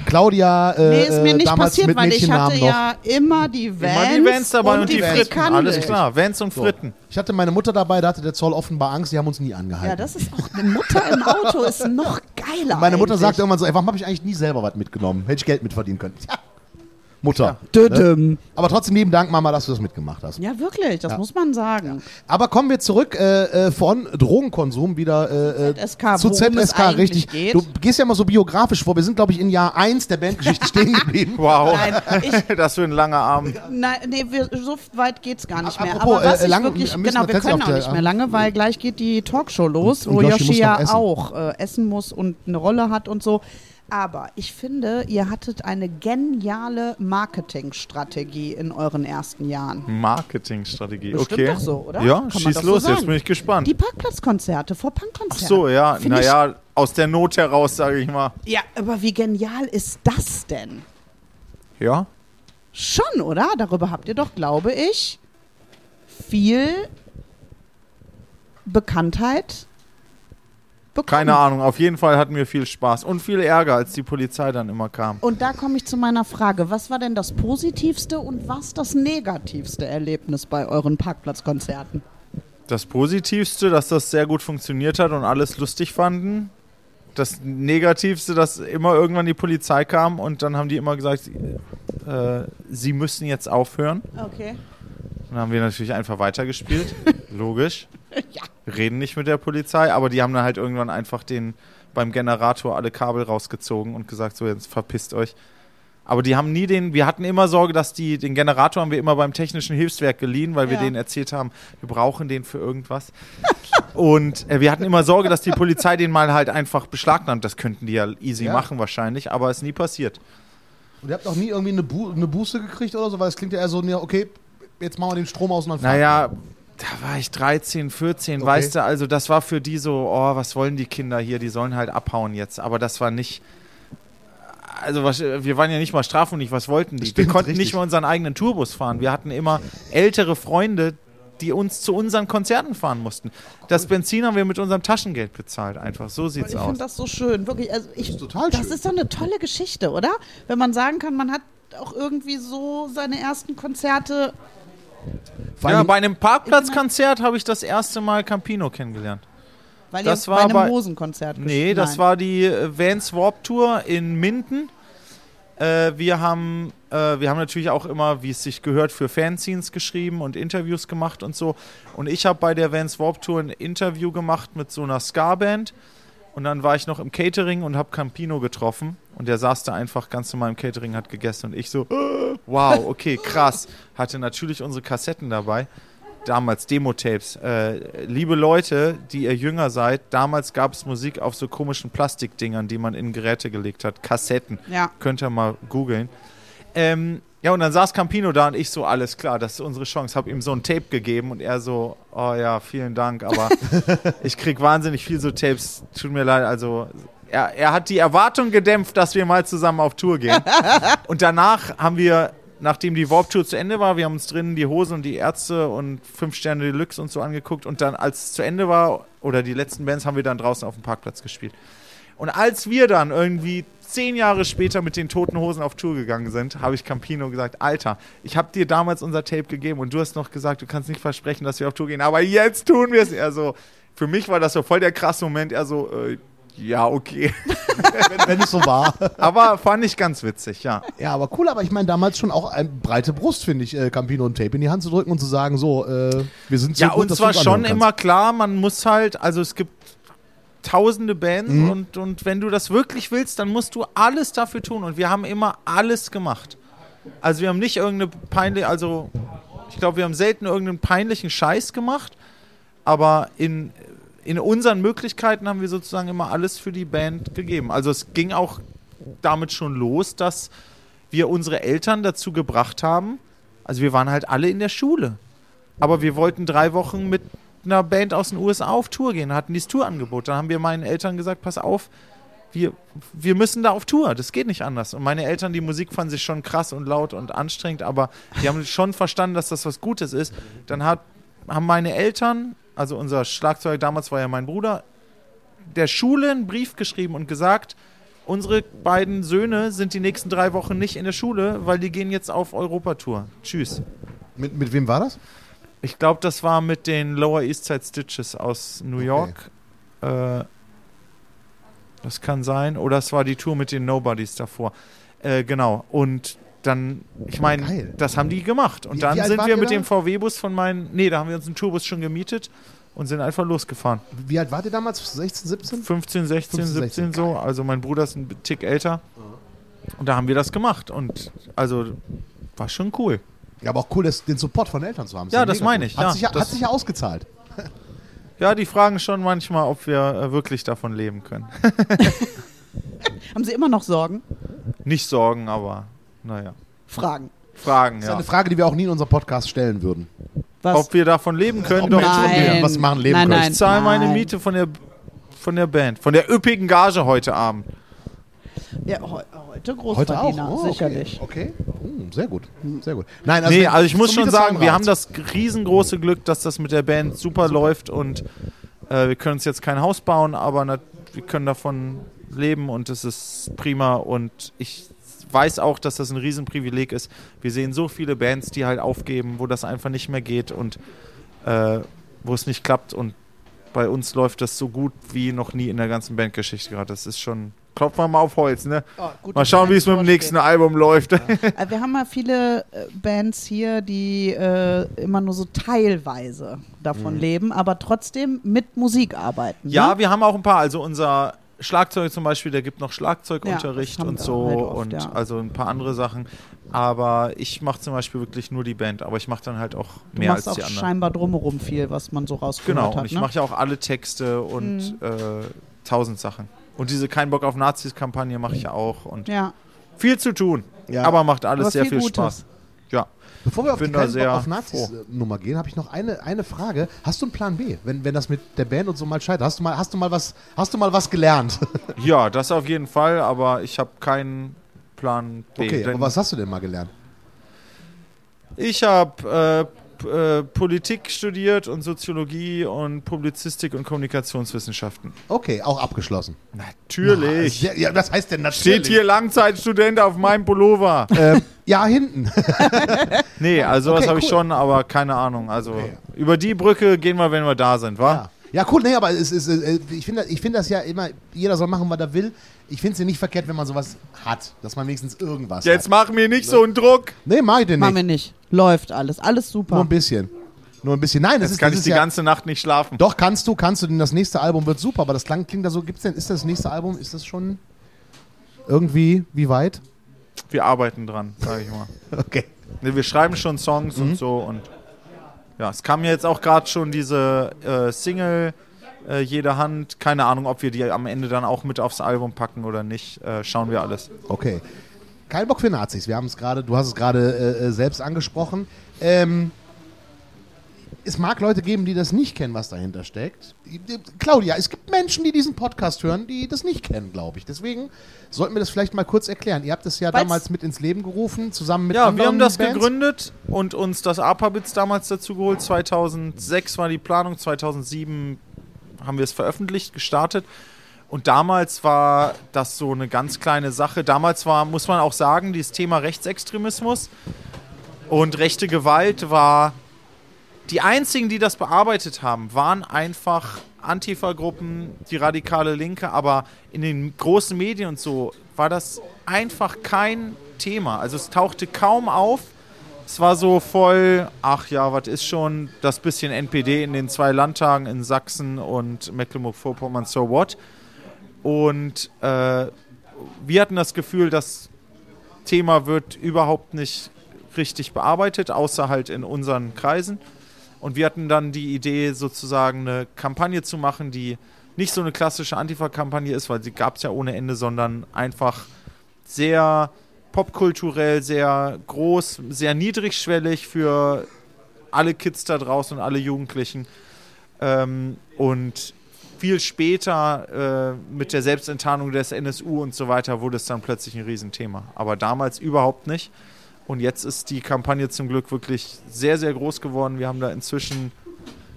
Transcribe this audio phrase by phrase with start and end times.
[0.04, 2.66] Claudia äh, Nee, ist mir äh, nicht damals passiert, mit weil ich hatte noch.
[2.66, 5.16] ja immer die Vans, Immer die Vans dabei und, die, Fritten.
[5.16, 5.54] Frikandel.
[5.57, 6.62] Alles klar, Vans und So.
[6.62, 6.92] Fritten.
[7.09, 9.54] Ich hatte meine Mutter dabei, da hatte der Zoll offenbar Angst, die haben uns nie
[9.54, 9.88] angehalten.
[9.90, 12.76] Ja, das ist auch eine Mutter im Auto ist noch geiler.
[12.76, 13.20] Meine Mutter eigentlich.
[13.22, 15.22] sagte irgendwann so, ey, warum habe ich eigentlich nie selber was mitgenommen?
[15.26, 16.14] Hätte ich Geld mitverdienen können.
[16.18, 16.34] Tja,
[17.26, 17.56] Mutter.
[17.74, 18.38] Dödüm.
[18.54, 20.38] Aber trotzdem lieben Dank, Mama, dass du das mitgemacht hast.
[20.38, 21.18] Ja, wirklich, das Ja.
[21.18, 22.02] muss man sagen.
[22.26, 26.68] Aber kommen wir zurück äh, äh, von Drogenkonsum wieder äh, äh, ZSK, zu worum es
[26.70, 27.28] ZSK, richtig.
[27.28, 27.54] geht.
[27.54, 28.96] Du gehst ja mal so biografisch vor.
[28.96, 31.34] Wir sind, glaube ich, in Jahr 1 der Bandgeschichte stehen geblieben.
[31.36, 33.60] Wow, Nein, ich, das wird ein langer Abend.
[33.70, 35.94] nein, nee, wir, so weit geht's gar nicht mehr.
[35.96, 38.32] Apropos, Aber was äh, ich lang- wirklich, genau, wir können auch der- nicht mehr lange,
[38.32, 41.58] weil gleich geht die Talkshow los, Und- wo und Yoshi Yoshi, noch ja auch äh,
[41.58, 43.40] essen muss und eine Rolle hat und so.
[43.89, 49.84] Aber ich finde, ihr hattet eine geniale Marketingstrategie in euren ersten Jahren.
[49.87, 51.53] Marketingstrategie, Bestimmt okay.
[51.53, 52.03] doch so, oder?
[52.03, 53.66] Ja, Kann schieß doch so los, jetzt bin ich gespannt.
[53.66, 55.47] Die Parkplatzkonzerte vor Ach Punkkonzerten.
[55.49, 58.32] so, ja, naja, aus der Not heraus, sage ich mal.
[58.45, 60.82] Ja, aber wie genial ist das denn?
[61.78, 62.07] Ja,
[62.78, 63.49] Schon, oder?
[63.57, 65.18] Darüber habt ihr doch, glaube ich,
[66.28, 66.68] viel
[68.66, 69.66] Bekanntheit
[70.97, 71.07] bekommen.
[71.07, 71.61] keine Ahnung.
[71.61, 74.88] Auf jeden Fall hatten wir viel Spaß und viel Ärger, als die Polizei dann immer
[74.88, 75.18] kam.
[75.20, 76.70] Und da komme ich zu meiner Frage.
[76.70, 82.03] Was war denn das positivste und was das negativste Erlebnis bei euren Parkplatzkonzerten?
[82.66, 86.51] Das Positivste, dass das sehr gut funktioniert hat und alles lustig fanden.
[87.14, 91.30] Das Negativste, dass immer irgendwann die Polizei kam und dann haben die immer gesagt,
[92.07, 94.03] äh, sie müssen jetzt aufhören.
[94.16, 94.57] Okay.
[95.30, 96.94] Dann haben wir natürlich einfach weitergespielt.
[97.36, 97.88] Logisch.
[98.32, 98.42] Ja.
[98.72, 101.54] Reden nicht mit der Polizei, aber die haben dann halt irgendwann einfach den
[101.94, 105.34] beim Generator alle Kabel rausgezogen und gesagt, so jetzt verpisst euch.
[106.04, 108.98] Aber die haben nie den, wir hatten immer Sorge, dass die, den Generator haben wir
[108.98, 110.84] immer beim technischen Hilfswerk geliehen, weil wir Ja.
[110.84, 111.50] denen erzählt haben,
[111.80, 113.12] wir brauchen den für irgendwas.
[113.94, 117.44] und äh, wir hatten immer Sorge, dass die Polizei den mal halt einfach beschlagnahmt.
[117.44, 118.52] Das könnten die ja easy Ja.
[118.52, 120.20] machen wahrscheinlich, aber ist nie passiert.
[121.02, 123.36] Und ihr habt auch nie irgendwie eine, Bu eine Buße gekriegt oder so, weil es
[123.36, 124.28] klingt ja eher so, ja, okay,
[124.80, 126.30] jetzt machen wir den Strom aus und dann fahren Naja,
[126.78, 128.46] da war ich 13, 14, Okay.
[128.46, 131.48] weißt du, also das war für die so, oh, was wollen die Kinder hier, die
[131.48, 132.60] sollen halt abhauen jetzt.
[132.60, 133.42] Aber das war nicht,
[134.82, 137.06] also was, wir waren ja nicht mal strafunfähig, was wollten die?
[137.06, 137.66] Stimmt, wir konnten richtig.
[137.68, 139.00] nicht mal unseren eigenen Tourbus fahren.
[139.00, 139.60] Wir hatten immer
[139.90, 140.94] ältere Freunde,
[141.40, 143.30] die uns zu unseren Konzerten fahren mussten.
[143.68, 146.08] Das Benzin haben wir mit unserem Taschengeld bezahlt, einfach.
[146.10, 146.64] So sieht's Ich aus.
[146.66, 147.72] finde das so schön, wirklich.
[147.72, 148.72] Also ich, Das ist total das schön.
[148.72, 150.10] ist doch eine tolle Geschichte, oder?
[150.46, 151.42] Wenn man sagen kann, man hat
[151.78, 154.32] auch irgendwie so seine ersten Konzerte.
[155.57, 159.22] Vor Ja, allem- bei einem Parkplatzkonzert habe ich das erste Mal Campino kennengelernt.
[159.90, 161.98] Weil Das ihr war bei einem bei- Hosenkonzert Nee, das Nein.
[161.98, 164.68] war die äh, Vans Warp Tour in Minden.
[165.59, 169.72] Äh, wir, haben, äh, wir haben natürlich auch immer, wie es sich gehört, für Fanzines
[169.72, 171.57] geschrieben und Interviews gemacht und so.
[171.96, 175.72] Und ich habe bei der Vans Warp Tour ein Interview gemacht mit so einer Ska-Band.
[176.37, 178.99] Und dann war ich noch im Catering und habe Campino getroffen.
[179.14, 181.47] Und der saß da einfach ganz normal im Catering, hat gegessen.
[181.47, 181.87] Und ich so,
[182.47, 183.66] wow, okay, krass.
[183.95, 185.66] Hatte natürlich unsere Kassetten dabei.
[186.26, 187.37] Damals Demo-Tapes.
[187.37, 192.68] Äh, liebe Leute, die ihr jünger seid, damals gab es Musik auf so komischen Plastikdingern,
[192.68, 194.03] die man in Geräte gelegt hat.
[194.03, 194.59] Kassetten.
[194.70, 194.91] Ja.
[194.99, 196.11] Könnt ihr mal googeln.
[196.74, 199.84] Ähm, ja, und dann saß Campino da und ich so, alles klar, das ist unsere
[199.84, 200.16] Chance.
[200.16, 203.51] Hab ihm so ein Tape gegeben und er so, oh ja, vielen Dank, aber
[204.24, 205.84] ich krieg wahnsinnig viel so Tapes.
[205.97, 206.88] Tut mir leid, also
[207.28, 210.42] er, er hat die Erwartung gedämpft, dass wir mal zusammen auf Tour gehen.
[211.07, 214.57] und danach haben wir, nachdem die Warp Tour zu Ende war, wir haben uns drinnen
[214.57, 218.24] die Hosen und die Ärzte und fünf Sterne Deluxe und so angeguckt und dann, als
[218.24, 221.22] es zu Ende war, oder die letzten Bands, haben wir dann draußen auf dem Parkplatz
[221.22, 221.53] gespielt.
[222.16, 223.64] Und als wir dann irgendwie
[223.97, 227.62] zehn Jahre später mit den Toten Hosen auf Tour gegangen sind, habe ich Campino gesagt,
[227.62, 230.90] Alter, ich habe dir damals unser Tape gegeben und du hast noch gesagt, du kannst
[230.90, 233.11] nicht versprechen, dass wir auf Tour gehen, aber jetzt tun wir es.
[233.11, 233.55] Er so,
[233.94, 235.51] für mich war das so voll der krasse Moment.
[235.51, 236.18] Er so, äh,
[236.59, 237.32] ja, okay.
[238.11, 238.92] wenn, wenn es so war.
[239.16, 240.82] Aber fand ich ganz witzig, ja.
[240.99, 243.88] Ja, aber cool, aber ich meine damals schon auch eine breite Brust, finde ich, äh,
[243.88, 246.76] Campino und Tape in die Hand zu drücken und zu sagen, so, äh, wir sind
[246.76, 249.95] so Ja, gut, uns war schon immer klar, man muss halt, also es gibt
[250.66, 251.70] tausende Bands Mhm.
[251.70, 254.82] und, und wenn du das wirklich willst, dann musst du alles dafür tun.
[254.84, 256.58] Und wir haben immer alles gemacht.
[257.20, 259.10] Also wir haben nicht irgendeine peinliche, also
[259.70, 262.16] ich glaube, wir haben selten irgendeinen peinlichen Scheiß gemacht,
[262.84, 263.72] aber in,
[264.24, 267.70] in unseren Möglichkeiten haben wir sozusagen immer alles für die Band gegeben.
[267.70, 268.60] Also es ging auch
[269.22, 270.50] damit schon los, dass
[271.10, 273.18] wir unsere Eltern dazu gebracht haben,
[273.62, 275.16] also wir waren halt alle in der Schule.
[275.78, 277.22] Aber wir wollten drei Wochen mit
[277.66, 280.28] einer Band aus den USA auf Tour gehen, hatten dieses Tourangebot.
[280.28, 281.90] Dann haben wir meinen Eltern gesagt, pass auf,
[282.52, 282.72] wir,
[283.12, 284.94] wir müssen da auf Tour, das geht nicht anders.
[284.94, 288.10] Und meine Eltern, die Musik fanden sich schon krass und laut und anstrengend, aber
[288.40, 290.32] die haben schon verstanden, dass das was Gutes ist.
[290.66, 291.00] Dann hat,
[291.48, 294.84] haben meine Eltern, also unser Schlagzeuger damals war ja mein Bruder,
[295.74, 297.76] der Schule einen Brief geschrieben und gesagt,
[298.24, 302.10] unsere beiden Söhne sind die nächsten drei Wochen nicht in der Schule, weil die gehen
[302.10, 303.26] jetzt auf Europatour.
[303.42, 303.82] Tschüss.
[304.36, 305.18] Mit, mit wem war das?
[305.82, 309.50] Ich glaube, das war mit den Lower East Side Stitches aus New York.
[310.00, 310.44] Äh,
[312.02, 312.76] das kann sein.
[312.76, 314.72] Oder es war die Tour mit den Nobodies davor.
[315.22, 315.84] Äh, genau.
[315.90, 318.86] Und dann, ich meine, das haben die gemacht.
[318.86, 319.74] Und Wie- dann wie sind wir mit da?
[319.74, 320.90] dem VW-Bus von meinen.
[320.92, 322.50] Nee, da haben wir uns einen Tourbus schon gemietet
[322.94, 324.00] und sind einfach losgefahren.
[324.26, 324.98] Wie alt wart ihr damals?
[325.14, 325.82] 16, 17?
[325.82, 327.36] 15, 16, 15, 17 16, so.
[327.36, 329.00] Also mein Bruder ist ein Tick älter.
[329.98, 330.90] Und da haben wir das gemacht.
[330.90, 331.96] Und also
[332.56, 333.20] war schon cool.
[333.66, 335.26] Ja, aber auch cool, das, den Support von Eltern zu haben.
[335.26, 336.12] Ist Ja, das meine ich, Hat, ja.
[336.12, 337.26] sich, ja, Das- hat sich ja ausgezahlt.
[338.38, 341.46] Ja, die fragen schon manchmal, ob wir äh, wirklich davon leben können.
[343.34, 344.20] Haben Sie immer noch Sorgen?
[344.84, 345.84] Nicht Sorgen, aber
[346.22, 346.52] naja.
[346.86, 347.30] Fragen.
[347.54, 348.14] Fragen, Das ist ja.
[348.16, 350.06] eine Frage, die wir auch nie in unserem Podcast stellen würden.
[350.60, 350.76] Was?
[350.76, 352.58] Ob wir davon leben können, Ob doch nein.
[352.62, 353.40] was machen, leben nein, können.
[353.40, 354.08] nein, Ich zahle meine.
[354.08, 354.66] Miete von der,
[355.40, 357.64] von der Band, von der üppigen Gage heute Abend.
[358.84, 360.52] Ja, heu- heute Heute Großverdiener, auch?
[360.52, 360.68] Oh, okay.
[360.72, 361.20] sicherlich.
[361.20, 361.52] Okay.
[361.82, 362.44] Hm, sehr gut.
[362.82, 363.07] Sehr gut.
[363.24, 366.59] Nein, nee, wenn- also ich muss schon sagen, wir haben das riesengroße Glück, dass das
[366.59, 368.24] mit der Band super läuft und
[368.88, 370.80] äh, wir können uns jetzt kein Haus bauen, aber
[371.12, 371.98] wir können davon
[372.30, 374.88] leben und es ist prima und ich
[375.30, 377.11] weiß auch, dass das ein Riesenprivileg ist.
[377.40, 380.78] Wir sehen so viele Bands, die halt aufgeben, wo das einfach nicht mehr geht und
[381.44, 381.80] äh,
[382.22, 383.14] wo es nicht klappt und
[383.72, 386.86] bei uns läuft das so gut wie noch nie in der ganzen Bandgeschichte gerade.
[386.86, 388.82] Das ist schon, klopfen wir mal auf Holz, ne?
[388.98, 390.36] Oh, gut, Mal schauen, du wie es mit dem nächsten.
[390.36, 391.12] Album läuft.
[391.12, 391.18] Äh,
[391.68, 397.52] Wir haben ja viele äh, Bands hier, die äh, immer nur so teilweise davon leben,
[397.52, 399.68] aber trotzdem mit Musik arbeiten.
[399.68, 399.98] Ja, ne?
[399.98, 400.58] wir haben auch ein paar.
[400.58, 404.92] Also unser Schlagzeug zum Beispiel, der gibt noch Schlagzeugunterricht Ja, und so halt oft, und
[404.92, 405.10] ja.
[405.12, 406.26] also ein paar andere Sachen.
[406.72, 409.88] Aber ich mache zum Beispiel wirklich nur die Band, aber ich mache dann halt auch
[410.12, 410.80] du mehr machst als auch die anderen.
[410.80, 413.00] scheinbar drumherum viel, was man so rausgehört Genau, hat.
[413.00, 413.20] und ich ne?
[413.20, 414.98] mache ja auch alle Texte und Mhm.
[415.00, 415.10] äh,
[415.84, 416.48] tausend Sachen.
[416.76, 419.52] Und diese Kein Bock auf Nazis-Kampagne mache ich ja auch und ja,
[419.96, 420.64] viel zu tun.
[420.88, 421.04] Ja.
[421.04, 422.08] Aber macht alles aber sehr viel viel.
[422.08, 422.44] Spaß.
[422.90, 423.06] Ja.
[423.44, 426.88] Bevor wir auf die sehr Bock auf Nazis-Nummer gehen, habe ich noch eine, eine Frage.
[427.04, 429.46] Hast du einen Plan B, wenn, wenn das mit der Band und so mal scheitert?
[429.46, 431.58] Hast du mal, hast du mal, was, hast du mal was gelernt?
[432.04, 434.56] ja, das auf jeden Fall, aber ich habe keinen
[434.96, 435.66] Plan B.
[435.66, 436.90] Okay, aber was hast du denn mal gelernt?
[438.56, 439.86] Ich habe äh,
[440.55, 445.12] Politik studiert und Soziologie und Publizistik und Kommunikationswissenschaften.
[445.28, 446.36] Okay, auch abgeschlossen.
[446.55, 447.62] Natürlich.
[447.62, 448.61] Ja, ja, was heißt denn natürlich?
[448.80, 451.07] Steht hier Langzeitstudent auf meinem Pullover.
[451.16, 452.30] Ähm, ja, hinten.
[453.38, 454.30] Nee, also das Okay, habe ich cool.
[454.30, 455.51] schon, aber keine Ahnung.
[455.51, 455.74] Also
[456.14, 458.12] über die Brücke gehen wir, wenn wir da sind, wa?
[458.12, 458.30] Ja.
[458.53, 461.57] Ja, cool, nee, aber es ist, äh, ich finde ich find das ja immer, jeder
[461.57, 462.32] soll machen, was er will.
[462.68, 465.84] Ich finde es ja nicht verkehrt, wenn man sowas hat, dass man wenigstens irgendwas Jetzt
[465.84, 465.90] hat.
[465.90, 467.12] mach mir nicht so einen Druck.
[467.24, 468.03] Nee, mach ich den Machen nicht.
[468.03, 468.34] wir nicht.
[468.51, 469.18] Läuft alles.
[469.18, 469.80] Alles Nur super.
[469.80, 470.28] ein bisschen.
[470.82, 471.22] Nur ein bisschen.
[471.22, 472.99] Nein, das Jetzt ist, kann das ich ist die ja, ganze Nacht nicht schlafen.
[472.99, 475.64] Doch, kannst du, kannst du, denn das nächste Album wird super, aber das klang, klingt
[475.66, 477.59] da so, gibt's denn, ist das nächste Album, ist das schon
[478.68, 479.80] irgendwie, wie weit?
[480.51, 481.86] Wir arbeiten dran, sage ich mal.
[482.18, 482.44] Okay.
[482.82, 484.61] Nee, wir schreiben schon Songs und so und
[485.59, 488.52] ja, es kam ja jetzt auch gerade schon diese äh, Single
[489.09, 490.00] äh, Jede Hand.
[490.00, 493.22] Keine Ahnung, ob wir die am Ende dann auch mit aufs Album packen oder nicht.
[493.22, 494.11] Äh, schauen wir alles.
[494.28, 494.61] Okay.
[495.28, 496.07] Kein Bock für Nazis.
[496.07, 498.68] Wir haben es gerade, du hast es gerade äh, äh, selbst angesprochen.
[499.00, 499.50] Ähm,
[501.07, 503.54] es mag Leute geben, die das nicht kennen, was dahinter steckt.
[504.18, 507.44] Claudia, es gibt Menschen, die diesen Podcast hören, die das nicht kennen, glaube ich.
[507.44, 507.90] Deswegen
[508.30, 509.62] sollten wir das vielleicht mal kurz erklären.
[509.64, 512.26] Ihr habt es ja Weil's- damals mit ins Leben gerufen, zusammen mit Ja, anderen wir
[512.26, 512.74] haben das Bands.
[512.74, 515.61] gegründet und uns das APA-Bits damals dazu geholt.
[515.61, 518.38] 2006 war die Planung, 2007
[519.07, 520.44] haben wir es veröffentlicht, gestartet.
[521.09, 524.02] Und damals war das so eine ganz kleine Sache.
[524.02, 527.11] Damals war, muss man auch sagen, dieses Thema Rechtsextremismus
[528.11, 529.72] und rechte Gewalt war.
[530.70, 537.14] Die einzigen, die das bearbeitet haben, waren einfach Antifa-Gruppen, die radikale Linke, aber in den
[537.16, 540.98] großen Medien und so war das einfach kein Thema.
[540.98, 542.40] Also es tauchte kaum auf.
[543.06, 547.30] Es war so voll, ach ja, was ist schon das bisschen NPD in den zwei
[547.30, 550.58] Landtagen in Sachsen und Mecklenburg-Vorpommern, so what?
[551.44, 552.66] Und äh,
[553.46, 554.68] wir hatten das Gefühl, das
[555.44, 557.10] Thema wird überhaupt nicht
[557.56, 560.18] richtig bearbeitet, außer halt in unseren Kreisen.
[560.80, 564.38] Und wir hatten dann die Idee, sozusagen eine Kampagne zu machen, die
[564.76, 568.66] nicht so eine klassische Antifa-Kampagne ist, weil sie gab es ja ohne Ende, sondern einfach
[569.24, 569.90] sehr
[570.32, 574.26] popkulturell, sehr groß, sehr niedrigschwellig für
[574.90, 576.86] alle Kids da draußen und alle Jugendlichen.
[577.60, 578.92] Ähm, und
[579.38, 584.14] viel später äh, mit der Selbstenttarnung des NSU und so weiter wurde es dann plötzlich
[584.16, 584.84] ein Riesenthema.
[584.94, 586.30] Aber damals überhaupt nicht.
[586.87, 590.18] Und jetzt ist die Kampagne zum Glück wirklich sehr, sehr groß geworden.
[590.18, 591.11] Wir haben da inzwischen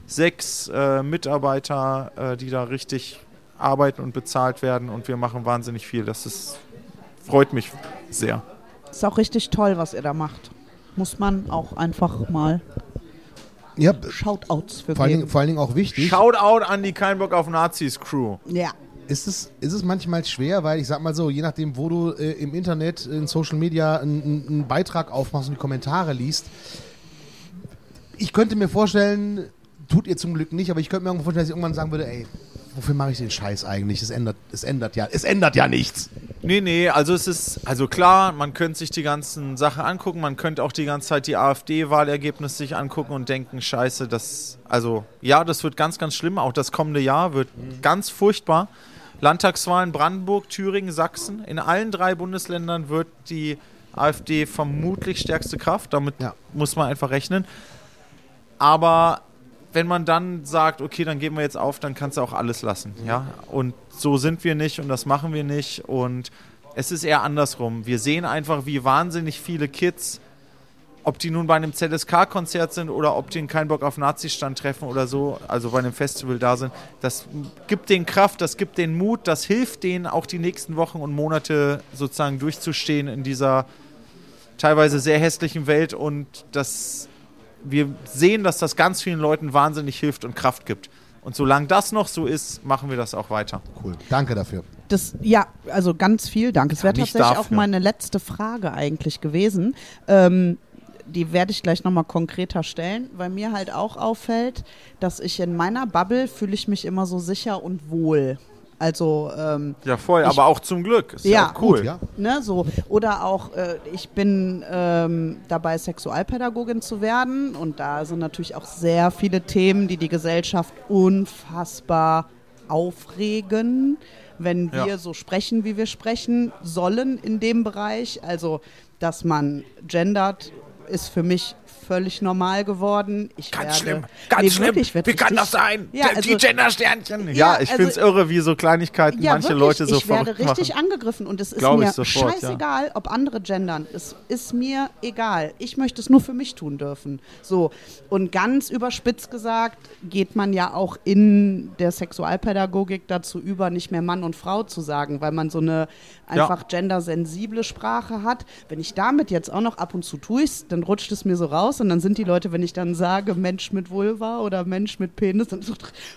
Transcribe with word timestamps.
sechs 0.06 0.70
äh, 0.74 1.02
Mitarbeiter, 1.04 2.12
äh, 2.16 2.38
die 2.38 2.50
da 2.50 2.64
richtig 2.64 3.20
arbeiten 3.58 4.02
und 4.02 4.14
bezahlt 4.14 4.62
werden. 4.62 4.90
Und 4.90 5.08
wir 5.08 5.18
machen 5.18 5.46
wahnsinnig 5.46 5.86
viel. 5.88 6.06
Das 6.06 6.26
ist, 6.26 6.58
freut 7.26 7.54
mich 7.54 7.72
sehr. 8.10 8.44
Ist 8.92 9.04
auch 9.04 9.18
richtig 9.18 9.50
toll, 9.50 9.78
was 9.78 9.94
ihr 9.94 10.02
da 10.02 10.14
macht. 10.14 10.52
Muss 10.96 11.20
man 11.20 11.50
auch 11.50 11.78
einfach 11.78 12.30
mal 12.30 12.62
Ja, 13.78 13.94
Shoutouts 14.10 14.82
für 14.82 14.96
vor 14.96 15.06
allen, 15.06 15.20
Dingen, 15.20 15.28
vor 15.28 15.42
allen 15.42 15.48
Dingen 15.48 15.60
auch 15.60 15.76
wichtig. 15.76 16.10
Shoutout 16.10 16.66
an 16.66 16.84
die 16.84 16.94
Kein 16.94 17.20
Bock 17.20 17.34
auf 17.34 17.48
Nazis 17.48 18.00
Crew. 18.00 18.38
Ja. 18.46 18.72
Ist 19.10 19.28
es, 19.28 19.52
ist 19.60 19.74
es 19.74 19.84
manchmal 19.84 20.24
schwer, 20.24 20.64
weil 20.64 20.80
ich 20.80 20.86
sag 20.86 21.02
mal 21.02 21.16
so, 21.16 21.32
je 21.32 21.42
nachdem, 21.42 21.76
wo 21.76 21.90
du 21.90 22.12
äh, 22.12 22.34
im 22.34 22.54
Internet, 22.54 23.08
in 23.08 23.26
Social 23.26 23.58
Media 23.58 23.98
einen, 23.98 24.46
einen 24.48 24.68
Beitrag 24.68 25.12
aufmachst 25.12 25.50
und 25.50 25.56
die 25.56 25.60
Kommentare 25.60 26.14
liest, 26.14 26.46
ich 28.18 28.34
könnte 28.34 28.56
mir 28.56 28.70
vorstellen, 28.70 29.50
tut 29.88 30.06
ihr 30.06 30.16
zum 30.16 30.36
Glück 30.36 30.54
nicht, 30.54 30.70
aber 30.70 30.80
ich 30.80 30.90
könnte 30.90 31.06
mir 31.06 31.16
vorstellen, 31.16 31.38
dass 31.38 31.46
ich 31.46 31.50
irgendwann 31.50 31.74
sagen 31.74 31.90
würde, 31.90 32.08
ey, 32.08 32.28
wofür 32.76 32.94
mache 32.94 33.12
ich 33.12 33.18
den 33.18 33.32
Scheiß 33.32 33.66
eigentlich? 33.66 34.04
Es 34.04 34.12
ändert, 34.12 34.36
es 34.52 34.64
ändert 34.64 34.96
ja, 34.96 35.08
es 35.12 35.24
ändert 35.24 35.56
ja 35.56 35.68
nichts. 35.68 36.12
Nee, 36.44 36.62
nee, 36.62 36.90
also 36.90 37.16
es 37.16 37.28
ist, 37.28 37.68
also 37.68 37.88
klar, 37.88 38.32
man 38.32 38.54
könnte 38.54 38.78
sich 38.78 38.92
die 38.92 39.02
ganzen 39.02 39.58
Sachen 39.58 39.82
angucken, 39.82 40.22
man 40.22 40.38
könnte 40.38 40.64
auch 40.64 40.72
die 40.72 40.86
ganze 40.86 41.08
Zeit 41.08 41.26
die 41.26 41.36
AfD-Wahlergebnisse 41.36 42.58
sich 42.58 42.76
angucken 42.76 43.14
und 43.14 43.28
denken, 43.28 43.60
scheiße, 43.60 44.08
das, 44.08 44.60
also 44.66 45.04
ja, 45.22 45.44
das 45.44 45.64
wird 45.64 45.78
ganz, 45.78 45.98
ganz 45.98 46.14
schlimm, 46.14 46.38
auch 46.38 46.54
das 46.54 46.72
kommende 46.72 47.00
Jahr 47.00 47.34
wird 47.34 47.50
ganz 47.82 48.10
furchtbar. 48.12 48.68
Landtagswahlen 49.22 49.92
Brandenburg, 49.92 50.50
Thüringen, 50.50 50.92
Sachsen, 50.92 51.44
in 51.44 51.60
allen 51.60 51.92
drei 51.92 52.16
Bundesländern 52.16 52.90
wird 52.90 53.08
die 53.30 53.58
AfD 53.94 54.46
vermutlich 54.46 55.20
stärkste 55.20 55.58
Kraft, 55.58 55.94
damit 55.94 56.16
Ja. 56.20 56.34
muss 56.54 56.76
man 56.76 56.88
einfach 56.88 57.10
rechnen. 57.10 57.46
Aber 58.58 59.22
wenn 59.74 59.88
man 59.88 60.06
dann 60.06 60.46
sagt, 60.46 60.82
okay, 60.82 61.04
dann 61.04 61.20
geben 61.20 61.36
wir 61.36 61.44
jetzt 61.44 61.58
auf, 61.58 61.80
dann 61.80 61.94
kannst 61.96 62.18
du 62.18 62.22
auch 62.22 62.34
alles 62.34 62.62
lassen, 62.62 62.94
ja. 63.06 63.28
Und 63.48 63.74
so 63.90 64.18
sind 64.18 64.44
wir 64.44 64.56
nicht 64.56 64.80
und 64.80 64.88
das 64.90 65.06
machen 65.06 65.34
wir 65.34 65.44
nicht 65.44 65.86
und 65.88 66.32
es 66.76 66.92
ist 66.92 67.04
eher 67.04 67.22
andersrum. 67.24 67.86
Wir 67.86 68.00
sehen 68.00 68.26
einfach, 68.26 68.66
wie 68.66 68.84
wahnsinnig 68.84 69.40
viele 69.42 69.68
Kids, 69.68 70.22
ob 71.04 71.20
die 71.20 71.32
nun 71.32 71.48
bei 71.48 71.56
einem 71.56 71.74
ZSK-Konzert 71.74 72.74
sind 72.74 72.90
oder 72.90 73.16
ob 73.16 73.30
die 73.30 73.46
keinen 73.48 73.68
Bock 73.68 73.84
auf 73.84 73.98
Nazi-Stand 73.98 74.58
treffen 74.58 74.88
oder 74.88 75.08
so, 75.08 75.40
also 75.48 75.72
bei 75.72 75.80
einem 75.80 75.94
Festival 75.94 76.40
da 76.40 76.58
sind, 76.58 76.72
das 77.02 77.26
gibt 77.68 77.90
denen 77.90 78.06
Kraft, 78.06 78.42
das 78.42 78.58
gibt 78.58 78.78
denen 78.78 78.98
Mut, 78.98 79.22
das 79.24 79.44
hilft 79.44 79.84
denen 79.84 80.08
auch 80.08 80.26
die 80.26 80.40
nächsten 80.40 80.76
Wochen 80.76 81.00
und 81.00 81.14
Monate 81.14 81.82
sozusagen 81.94 82.40
durchzustehen 82.40 83.08
in 83.08 83.24
dieser 83.24 83.66
teilweise 84.58 85.00
sehr 85.00 85.20
hässlichen 85.20 85.68
Welt 85.68 85.94
und 85.94 86.46
das 86.52 87.08
wir 87.64 87.94
sehen, 88.06 88.44
dass 88.44 88.58
das 88.58 88.76
ganz 88.76 89.02
vielen 89.02 89.20
Leuten 89.20 89.54
wahnsinnig 89.54 90.00
hilft 90.00 90.26
und 90.26 90.36
Kraft 90.36 90.66
gibt. 90.66 90.90
Und 91.22 91.36
solange 91.36 91.68
das 91.68 91.92
noch 91.92 92.08
so 92.08 92.26
ist, 92.26 92.66
machen 92.66 92.90
wir 92.90 92.98
das 92.98 93.14
auch 93.14 93.30
weiter. 93.30 93.62
Cool, 93.84 93.94
danke 94.10 94.36
dafür. 94.36 94.64
Das, 94.88 95.16
ja, 95.22 95.48
also 95.72 95.94
ganz 95.94 96.30
viel 96.30 96.52
Dank. 96.52 96.72
Es 96.72 96.84
wäre 96.84 96.94
tatsächlich 96.94 97.24
auch 97.24 97.36
dafür. 97.36 97.58
meine 97.58 97.80
letzte 97.80 98.20
Frage 98.20 98.74
eigentlich 98.74 99.20
gewesen. 99.22 99.76
Ähm, 100.08 100.58
die 101.12 101.34
werde 101.34 101.52
ich 101.52 101.64
gleich 101.64 101.84
nochmal 101.84 102.04
konkreter 102.06 102.64
stellen, 102.64 103.10
weil 103.16 103.30
mir 103.30 103.52
halt 103.52 103.74
auch 103.74 103.98
auffällt, 103.98 104.64
dass 105.00 105.20
ich 105.20 105.40
in 105.40 105.56
meiner 105.56 105.86
Bubble 105.88 106.28
fühle 106.28 106.54
ich 106.54 106.68
mich 106.68 106.86
immer 106.86 107.06
so 107.06 107.20
sicher 107.20 107.64
und 107.64 107.90
wohl. 107.90 108.38
Also 108.82 109.30
ähm, 109.38 109.76
Ja, 109.84 109.98
voll, 109.98 110.22
Ich- 110.22 110.28
aber 110.30 110.46
auch 110.46 110.60
zum 110.62 110.84
Glück. 110.84 111.12
Ist 111.14 111.26
ja, 111.26 111.32
Ja, 111.32 111.54
cool. 111.62 111.78
Gut, 111.80 111.86
ja. 111.86 112.00
Ne, 112.16 112.42
so. 112.42 112.66
Oder 112.88 113.26
auch, 113.26 113.54
äh, 113.54 113.76
ich 113.92 114.08
bin 114.10 114.64
ähm, 114.72 115.42
dabei, 115.50 115.78
Sexualpädagogin 115.78 116.82
zu 116.82 117.02
werden. 117.02 117.56
Und 117.58 117.82
da 117.82 118.06
sind 118.06 118.20
natürlich 118.20 118.56
auch 118.56 118.64
sehr 118.64 119.12
viele 119.12 119.42
Themen, 119.42 119.90
die 119.90 119.98
die 119.98 120.08
Gesellschaft 120.08 120.74
unfassbar 120.88 122.30
aufregen, 122.70 123.98
wenn 124.38 124.72
wir 124.72 124.86
Ja. 124.88 124.98
so 124.98 125.14
sprechen, 125.14 125.64
wie 125.66 125.76
wir 125.76 125.86
sprechen 125.86 126.54
sollen 126.64 127.18
in 127.18 127.40
dem 127.42 127.64
Bereich. 127.66 128.24
Also, 128.24 128.62
dass 129.00 129.24
man 129.26 129.64
gendert, 129.88 130.52
ist 130.90 131.10
für 131.10 131.24
mich 131.24 131.56
völlig 131.90 132.22
normal 132.22 132.64
geworden. 132.64 133.32
Ich 133.36 133.50
Ganz 133.50 133.64
werde, 133.66 133.78
schlimm, 133.80 134.06
ganz 134.30 134.44
Nee, 134.44 134.50
schlimm. 134.52 134.66
wirklich, 134.68 134.94
Wie 134.94 135.02
kann 135.02 135.30
richtig- 135.30 135.38
das 135.40 135.52
sein? 135.52 135.90
Ja, 135.92 136.10
die 136.10 136.16
also- 136.34 136.38
Gender-Sternchen. 136.48 137.28
Ja, 137.30 137.34
Ja, 137.34 137.54
ich 137.56 137.72
also- 137.72 137.74
finde 137.78 137.90
es 137.92 137.98
irre, 137.98 138.30
wie 138.30 138.40
so 138.42 138.56
Kleinigkeiten 138.56 139.22
Ja, 139.24 139.32
manche 139.34 139.50
wirklich, 139.50 139.60
Leute 139.60 139.86
so 139.88 139.96
ich 139.98 140.08
werde 140.08 140.38
richtig 140.38 140.70
machen. 140.70 140.80
angegriffen 140.86 141.26
und 141.26 141.42
es 141.42 141.52
ist 141.52 141.58
Glaub 141.60 141.80
mir 141.80 141.92
sofort, 141.92 142.36
ja. 142.36 142.40
scheißegal, 142.42 142.92
ob 142.94 143.10
andere 143.12 143.42
gendern. 143.42 143.88
Es 143.92 144.16
ist 144.28 144.54
mir 144.54 144.92
egal. 145.02 145.54
Ich 145.58 145.78
möchte 145.78 146.00
es 146.00 146.10
nur 146.12 146.22
für 146.22 146.34
mich 146.34 146.54
tun 146.54 146.78
dürfen. 146.78 147.20
So 147.42 147.72
und 148.10 148.32
ganz 148.32 148.70
überspitzt 148.70 149.32
gesagt 149.32 149.78
geht 150.08 150.36
man 150.36 150.54
ja 150.54 150.74
auch 150.76 150.96
in 151.06 151.72
der 151.80 151.92
Sexualpädagogik 151.92 153.08
dazu 153.08 153.40
über, 153.40 153.72
nicht 153.72 153.90
mehr 153.92 154.04
Mann 154.04 154.24
und 154.24 154.36
Frau 154.36 154.62
zu 154.62 154.82
sagen, 154.82 155.22
weil 155.22 155.32
man 155.32 155.50
so 155.50 155.58
eine 155.58 155.88
einfach 156.28 156.68
gendersensible 156.68 157.64
Sprache 157.64 158.22
hat. 158.22 158.46
Wenn 158.68 158.80
ich 158.80 158.94
damit 158.94 159.32
jetzt 159.32 159.52
auch 159.52 159.62
noch 159.62 159.78
ab 159.80 159.96
und 159.96 160.06
zu 160.06 160.18
tue 160.18 160.40
dann 160.70 160.84
rutscht 160.84 161.12
es 161.12 161.26
mir 161.26 161.36
so 161.36 161.46
raus 161.48 161.79
und 161.82 161.90
dann 161.90 162.00
sind 162.00 162.18
die 162.18 162.24
Leute, 162.24 162.52
wenn 162.52 162.64
ich 162.64 162.74
dann 162.74 162.96
sage 162.96 163.36
Mensch 163.36 163.72
mit 163.72 163.90
Vulva 163.90 164.40
oder 164.40 164.66
Mensch 164.66 165.00
mit 165.00 165.16
Penis, 165.16 165.48
dann 165.50 165.62
so, 165.62 165.74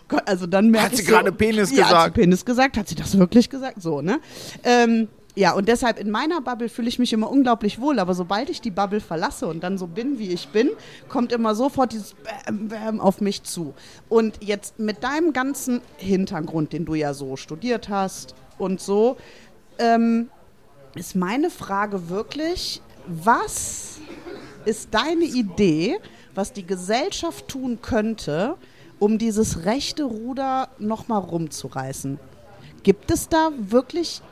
Gott, 0.08 0.22
also 0.26 0.46
dann 0.46 0.70
merke 0.70 0.86
Hat 0.86 0.92
ich 0.92 0.98
sie 1.00 1.04
so, 1.06 1.12
gerade 1.12 1.32
Penis 1.32 1.70
ja, 1.70 1.84
Hat 1.84 1.88
sie 1.88 1.94
gesagt? 1.94 2.14
Penis 2.14 2.44
gesagt? 2.44 2.76
Hat 2.76 2.88
sie 2.88 2.94
das 2.94 3.18
wirklich 3.18 3.50
gesagt? 3.50 3.82
So, 3.82 4.00
ne? 4.00 4.20
Ähm, 4.64 5.08
ja, 5.34 5.52
und 5.52 5.66
deshalb 5.66 5.98
in 5.98 6.10
meiner 6.10 6.42
Bubble 6.42 6.68
fühle 6.68 6.88
ich 6.88 6.98
mich 6.98 7.12
immer 7.12 7.30
unglaublich 7.30 7.80
wohl, 7.80 7.98
aber 7.98 8.12
sobald 8.12 8.50
ich 8.50 8.60
die 8.60 8.70
Bubble 8.70 9.00
verlasse 9.00 9.46
und 9.46 9.62
dann 9.62 9.78
so 9.78 9.86
bin, 9.86 10.18
wie 10.18 10.28
ich 10.28 10.48
bin, 10.48 10.68
kommt 11.08 11.32
immer 11.32 11.54
sofort 11.54 11.92
dieses 11.92 12.14
Bäm, 12.14 12.68
Bäm 12.68 13.00
auf 13.00 13.22
mich 13.22 13.42
zu. 13.42 13.72
Und 14.10 14.42
jetzt 14.42 14.78
mit 14.78 15.02
deinem 15.02 15.32
ganzen 15.32 15.80
Hintergrund, 15.96 16.74
den 16.74 16.84
du 16.84 16.94
ja 16.94 17.14
so 17.14 17.36
studiert 17.36 17.88
hast 17.88 18.34
und 18.58 18.80
so, 18.80 19.16
ähm, 19.78 20.28
ist 20.94 21.16
meine 21.16 21.48
Frage 21.48 22.10
wirklich, 22.10 22.82
was 23.06 24.00
ist 24.64 24.88
deine 24.92 25.24
Idee, 25.24 25.98
was 26.34 26.52
die 26.52 26.66
Gesellschaft 26.66 27.48
tun 27.48 27.80
könnte, 27.82 28.56
um 28.98 29.18
dieses 29.18 29.64
rechte 29.64 30.04
Ruder 30.04 30.68
nochmal 30.78 31.20
rumzureißen? 31.20 32.18
Gibt 32.82 33.10
es 33.10 33.28
da 33.28 33.50
wirklich 33.56 34.22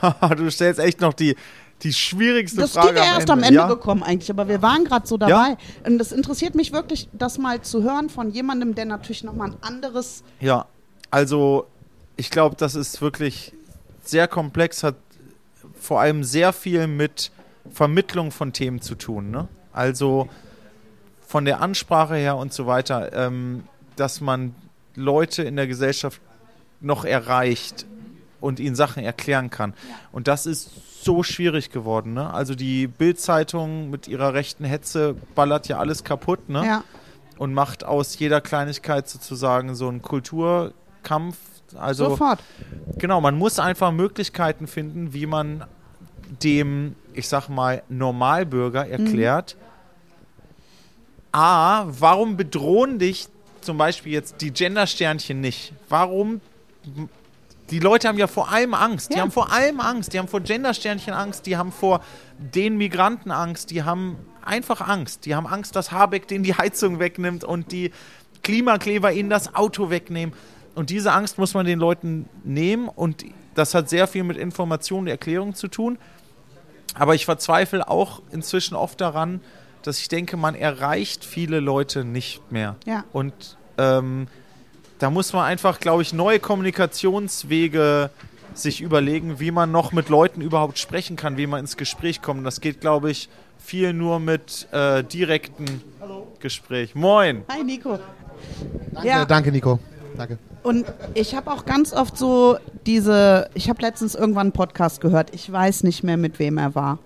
du 0.36 0.50
stellst 0.50 0.80
echt 0.80 1.00
noch 1.00 1.12
die, 1.12 1.36
die 1.82 1.92
schwierigste 1.92 2.60
Das 2.60 2.72
Frage 2.72 2.94
wäre 2.94 3.06
erst 3.06 3.30
am 3.30 3.42
Ende 3.42 3.60
ja? 3.60 3.68
gekommen 3.68 4.02
eigentlich, 4.02 4.30
aber 4.30 4.48
wir 4.48 4.62
waren 4.62 4.84
gerade 4.84 5.06
so 5.06 5.16
dabei. 5.16 5.56
Und 5.84 5.98
das 5.98 6.12
interessiert 6.12 6.54
mich 6.54 6.72
wirklich, 6.72 7.08
das 7.12 7.38
mal 7.38 7.62
zu 7.62 7.82
hören 7.82 8.10
von 8.10 8.30
jemandem, 8.30 8.74
der 8.74 8.84
natürlich 8.84 9.24
nochmal 9.24 9.50
ein 9.50 9.62
anderes. 9.62 10.22
Ja, 10.40 10.66
also 11.10 11.66
ich 12.16 12.30
glaube, 12.30 12.56
das 12.56 12.74
ist 12.74 13.00
wirklich 13.00 13.52
sehr 14.04 14.28
komplex, 14.28 14.82
hat 14.82 14.96
vor 15.78 16.00
allem 16.00 16.24
sehr 16.24 16.52
viel 16.52 16.86
mit 16.86 17.30
Vermittlung 17.72 18.30
von 18.30 18.52
Themen 18.52 18.80
zu 18.80 18.94
tun. 18.94 19.30
Ne? 19.30 19.48
Also 19.72 20.28
von 21.26 21.44
der 21.44 21.60
Ansprache 21.60 22.16
her 22.16 22.36
und 22.36 22.52
so 22.52 22.66
weiter, 22.66 23.12
ähm, 23.12 23.64
dass 23.96 24.20
man 24.20 24.54
Leute 24.94 25.42
in 25.42 25.56
der 25.56 25.66
Gesellschaft 25.66 26.20
noch 26.80 27.04
erreicht 27.04 27.86
und 28.40 28.58
ihnen 28.58 28.74
Sachen 28.74 29.04
erklären 29.04 29.50
kann. 29.50 29.74
Und 30.12 30.28
das 30.28 30.46
ist 30.46 30.70
so 31.04 31.22
schwierig 31.22 31.70
geworden. 31.70 32.14
Ne? 32.14 32.32
Also 32.32 32.54
die 32.54 32.86
Bild-Zeitung 32.86 33.90
mit 33.90 34.08
ihrer 34.08 34.34
rechten 34.34 34.64
Hetze 34.64 35.14
ballert 35.34 35.68
ja 35.68 35.78
alles 35.78 36.04
kaputt. 36.04 36.48
Ne? 36.48 36.64
Ja, 36.64 36.84
und 37.40 37.54
macht 37.54 37.84
aus 37.84 38.18
jeder 38.18 38.42
Kleinigkeit 38.42 39.08
sozusagen 39.08 39.74
so 39.74 39.88
einen 39.88 40.02
Kulturkampf. 40.02 41.38
Also 41.74 42.10
sofort. 42.10 42.40
genau, 42.98 43.22
man 43.22 43.38
muss 43.38 43.58
einfach 43.58 43.92
Möglichkeiten 43.92 44.66
finden, 44.66 45.14
wie 45.14 45.24
man 45.24 45.64
dem, 46.42 46.96
ich 47.20 47.28
sag 47.28 47.48
mal, 47.48 47.82
Normalbürger 47.88 48.88
erklärt, 48.88 49.56
A, 51.32 51.84
warum 51.86 52.36
bedrohen 52.36 52.98
dich 52.98 53.28
zum 53.60 53.78
Beispiel 53.78 54.12
jetzt 54.12 54.40
die 54.40 54.50
Gendersternchen 54.50 55.40
nicht? 55.40 55.72
Warum 55.88 56.40
die 57.70 57.78
Leute 57.78 58.08
haben 58.08 58.18
ja 58.18 58.26
vor 58.26 58.50
allem 58.50 58.74
Angst. 58.74 59.10
Die 59.10 59.14
Ja. 59.16 59.20
haben 59.22 59.30
vor 59.30 59.52
allem 59.52 59.78
Angst. 59.78 60.12
Die 60.12 60.18
haben 60.18 60.26
vor 60.26 60.40
Gendersternchen 60.40 61.14
Angst. 61.14 61.46
Die 61.46 61.56
haben 61.56 61.70
vor 61.70 62.00
den 62.36 62.76
Migranten 62.76 63.30
Angst. 63.30 63.70
Die 63.70 63.84
haben 63.84 64.16
einfach 64.42 64.80
Angst. 64.80 65.24
Die 65.24 65.36
haben 65.36 65.46
Angst, 65.46 65.76
dass 65.76 65.92
Habeck 65.92 66.26
denen 66.26 66.42
die 66.42 66.54
Heizung 66.54 66.98
wegnimmt 66.98 67.44
und 67.44 67.70
die 67.70 67.92
Klimakleber 68.42 69.12
ihnen 69.12 69.30
das 69.30 69.54
Auto 69.54 69.90
wegnehmen. 69.90 70.34
Und 70.74 70.90
diese 70.90 71.12
Angst 71.12 71.38
muss 71.38 71.54
man 71.54 71.64
den 71.64 71.78
Leuten 71.78 72.28
nehmen. 72.42 72.88
Und 72.88 73.24
das 73.54 73.74
hat 73.74 73.88
sehr 73.88 74.08
viel 74.08 74.24
mit 74.24 74.36
Information 74.36 75.00
und 75.02 75.06
Erklärung 75.08 75.54
zu 75.54 75.68
tun. 75.68 75.96
Aber 76.94 77.14
ich 77.14 77.24
verzweifle 77.24 77.88
auch 77.88 78.22
inzwischen 78.30 78.74
oft 78.74 79.00
daran, 79.00 79.40
dass 79.82 79.98
ich 79.98 80.08
denke, 80.08 80.36
man 80.36 80.54
erreicht 80.54 81.24
viele 81.24 81.60
Leute 81.60 82.04
nicht 82.04 82.50
mehr. 82.52 82.76
Ja. 82.84 83.04
Und 83.12 83.56
ähm, 83.78 84.26
da 84.98 85.10
muss 85.10 85.32
man 85.32 85.44
einfach, 85.44 85.80
glaube 85.80 86.02
ich, 86.02 86.12
neue 86.12 86.40
Kommunikationswege 86.40 88.10
sich 88.52 88.80
überlegen, 88.80 89.40
wie 89.40 89.50
man 89.50 89.70
noch 89.70 89.92
mit 89.92 90.08
Leuten 90.08 90.40
überhaupt 90.40 90.78
sprechen 90.78 91.16
kann, 91.16 91.36
wie 91.36 91.46
man 91.46 91.60
ins 91.60 91.76
Gespräch 91.76 92.20
kommt. 92.20 92.44
Das 92.44 92.60
geht, 92.60 92.80
glaube 92.80 93.10
ich, 93.10 93.28
viel 93.58 93.92
nur 93.92 94.20
mit 94.20 94.68
äh, 94.72 95.04
direkten 95.04 95.82
Gespräch. 96.40 96.94
Moin! 96.94 97.44
Hi 97.48 97.62
Nico. 97.62 97.98
Danke, 98.92 99.08
Ja. 99.08 99.24
danke 99.24 99.52
Nico. 99.52 99.78
Danke. 100.16 100.38
Und 100.62 100.84
ich 101.14 101.34
habe 101.34 101.50
auch 101.50 101.64
ganz 101.64 101.92
oft 101.92 102.16
so 102.18 102.56
diese, 102.86 103.48
ich 103.54 103.68
habe 103.70 103.80
letztens 103.82 104.14
irgendwann 104.14 104.48
einen 104.48 104.52
Podcast 104.52 105.00
gehört, 105.00 105.34
ich 105.34 105.50
weiß 105.50 105.82
nicht 105.84 106.02
mehr, 106.02 106.16
mit 106.16 106.38
wem 106.38 106.58
er 106.58 106.74
war. 106.74 106.98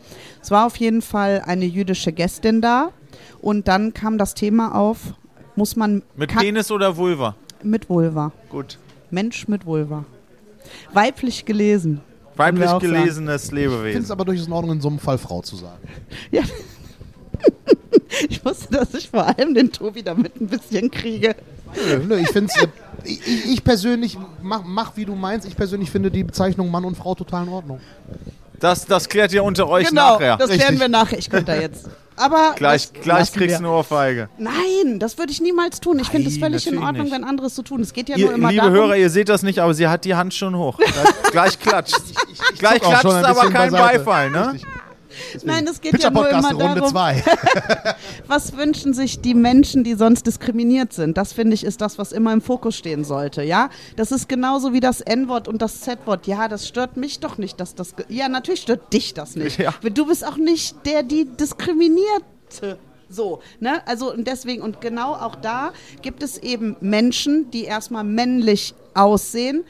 Es 0.42 0.50
war 0.50 0.66
auf 0.66 0.76
jeden 0.76 1.02
Fall 1.02 1.42
eine 1.46 1.64
jüdische 1.64 2.12
Gästin 2.12 2.60
da 2.60 2.90
und 3.40 3.68
dann 3.68 3.94
kam 3.94 4.18
das 4.18 4.34
Thema 4.34 4.74
auf, 4.74 4.98
muss 5.56 5.76
man 5.76 6.02
Mit 6.16 6.30
kann- 6.30 6.42
Penis 6.42 6.70
oder 6.70 6.96
Vulva? 6.96 7.36
mit 7.62 7.88
Vulva. 7.88 8.32
Gut. 8.50 8.78
Mensch 9.10 9.46
mit 9.48 9.64
Vulva. 9.64 10.04
Weiblich 10.92 11.44
gelesen. 11.44 12.00
Weiblich 12.36 12.64
auch 12.68 12.80
sagen. 12.80 12.92
gelesenes 12.92 13.44
Ich 13.44 13.50
finde 13.50 13.62
es 13.66 13.72
Lebewesen. 13.72 14.10
aber 14.12 14.24
durchaus 14.24 14.46
in 14.48 14.52
Ordnung, 14.52 14.72
in 14.76 14.80
so 14.80 14.88
einem 14.88 14.98
Fall 14.98 15.18
Frau 15.18 15.40
zu 15.42 15.56
sagen. 15.56 15.78
Ja. 16.32 16.42
ich 18.28 18.44
wusste, 18.44 18.68
dass 18.76 18.92
ich 18.94 19.08
vor 19.10 19.26
allem 19.26 19.54
den 19.54 19.70
Tobi 19.72 20.02
damit 20.02 20.40
ein 20.40 20.46
bisschen 20.48 20.90
kriege. 20.90 21.34
Nö, 21.88 21.98
nö, 22.06 22.16
ich 22.18 22.28
finde 22.28 22.52
es. 22.54 22.68
Ich, 23.04 23.20
ich- 23.26 23.52
ich 23.52 23.64
persönlich, 23.64 24.18
mach, 24.42 24.62
mach 24.64 24.96
wie 24.96 25.04
du 25.04 25.14
meinst, 25.14 25.46
ich 25.46 25.56
persönlich 25.56 25.90
finde 25.90 26.10
die 26.10 26.24
Bezeichnung 26.24 26.70
Mann 26.70 26.84
und 26.84 26.96
Frau 26.96 27.14
total 27.14 27.44
in 27.44 27.48
Ordnung. 27.50 27.80
Das, 28.60 28.86
das 28.86 29.08
klärt 29.08 29.32
ihr 29.32 29.44
unter 29.44 29.68
euch 29.68 29.88
genau, 29.88 30.14
nachher. 30.14 30.36
das 30.36 30.48
Richtig. 30.48 30.66
klären 30.66 30.80
wir 30.80 30.88
nachher. 30.88 31.18
Ich 31.18 31.28
könnte 31.28 31.52
da 31.52 31.60
jetzt. 31.60 31.88
Aber 32.16 32.52
Gleich, 32.56 32.92
gleich 32.92 33.32
kriegst 33.32 33.56
du 33.56 33.64
eine 33.64 33.70
Ohrfeige. 33.72 34.28
Nein, 34.38 35.00
das 35.00 35.18
würde 35.18 35.32
ich 35.32 35.40
niemals 35.40 35.80
tun. 35.80 35.98
Ich 35.98 36.08
finde 36.08 36.28
es 36.28 36.38
völlig 36.38 36.64
in 36.68 36.78
Ordnung, 36.78 37.04
nicht. 37.06 37.12
wenn 37.12 37.24
anderes 37.24 37.56
zu 37.56 37.62
tun. 37.62 37.80
Es 37.82 37.92
geht 37.92 38.08
ja 38.08 38.16
Ihr, 38.16 38.26
nur 38.26 38.34
immer 38.36 38.50
liebe 38.50 38.62
darum. 38.62 38.76
Hörer, 38.76 38.96
ihr 38.96 39.10
seht 39.10 39.28
das 39.28 39.42
nicht, 39.42 39.58
aber 39.58 39.74
sie 39.74 39.88
hat 39.88 40.04
die 40.04 40.14
Hand 40.14 40.32
schon 40.32 40.56
hoch. 40.56 40.78
Gleich, 41.32 41.32
gleich 41.32 41.58
klatscht. 41.58 41.96
Gleich 42.58 42.74
zuck 42.74 42.84
auch 42.84 42.88
klatscht 42.90 43.02
schon 43.02 43.16
ein 43.16 43.24
aber 43.24 43.40
kein 43.50 43.70
beiseite. 43.72 43.98
Beifall, 43.98 44.30
ne? 44.30 44.52
Richtig. 44.52 44.70
Nein, 45.42 45.66
es 45.66 45.80
geht 45.80 46.02
ja 46.02 46.10
nur 46.10 46.28
immer 46.28 46.50
Runde 46.50 46.80
darum, 46.80 46.90
2. 46.90 47.24
was 48.26 48.56
wünschen 48.56 48.94
sich 48.94 49.20
die 49.20 49.34
Menschen, 49.34 49.84
die 49.84 49.94
sonst 49.94 50.26
diskriminiert 50.26 50.92
sind. 50.92 51.16
Das 51.16 51.32
finde 51.32 51.54
ich 51.54 51.64
ist 51.64 51.80
das, 51.80 51.98
was 51.98 52.12
immer 52.12 52.32
im 52.32 52.40
Fokus 52.40 52.76
stehen 52.76 53.04
sollte. 53.04 53.42
Ja, 53.42 53.70
das 53.96 54.12
ist 54.12 54.28
genauso 54.28 54.72
wie 54.72 54.80
das 54.80 55.00
N-Wort 55.00 55.48
und 55.48 55.62
das 55.62 55.80
Z-Wort. 55.80 56.26
Ja, 56.26 56.48
das 56.48 56.68
stört 56.68 56.96
mich 56.96 57.20
doch 57.20 57.38
nicht, 57.38 57.60
dass 57.60 57.74
das. 57.74 57.94
Ja, 58.08 58.28
natürlich 58.28 58.62
stört 58.62 58.92
dich 58.92 59.14
das 59.14 59.36
nicht. 59.36 59.58
Ja. 59.58 59.74
Du 59.82 60.06
bist 60.06 60.26
auch 60.26 60.36
nicht 60.36 60.76
der, 60.86 61.02
die 61.02 61.24
diskriminierte. 61.24 62.78
So, 63.08 63.40
ne? 63.60 63.86
Also 63.86 64.12
und 64.12 64.26
deswegen 64.26 64.62
und 64.62 64.80
genau 64.80 65.12
auch 65.12 65.36
da 65.36 65.72
gibt 66.02 66.22
es 66.22 66.38
eben 66.38 66.76
Menschen, 66.80 67.50
die 67.50 67.64
erstmal 67.64 68.04
männlich 68.04 68.74
aussehen, 68.94 69.64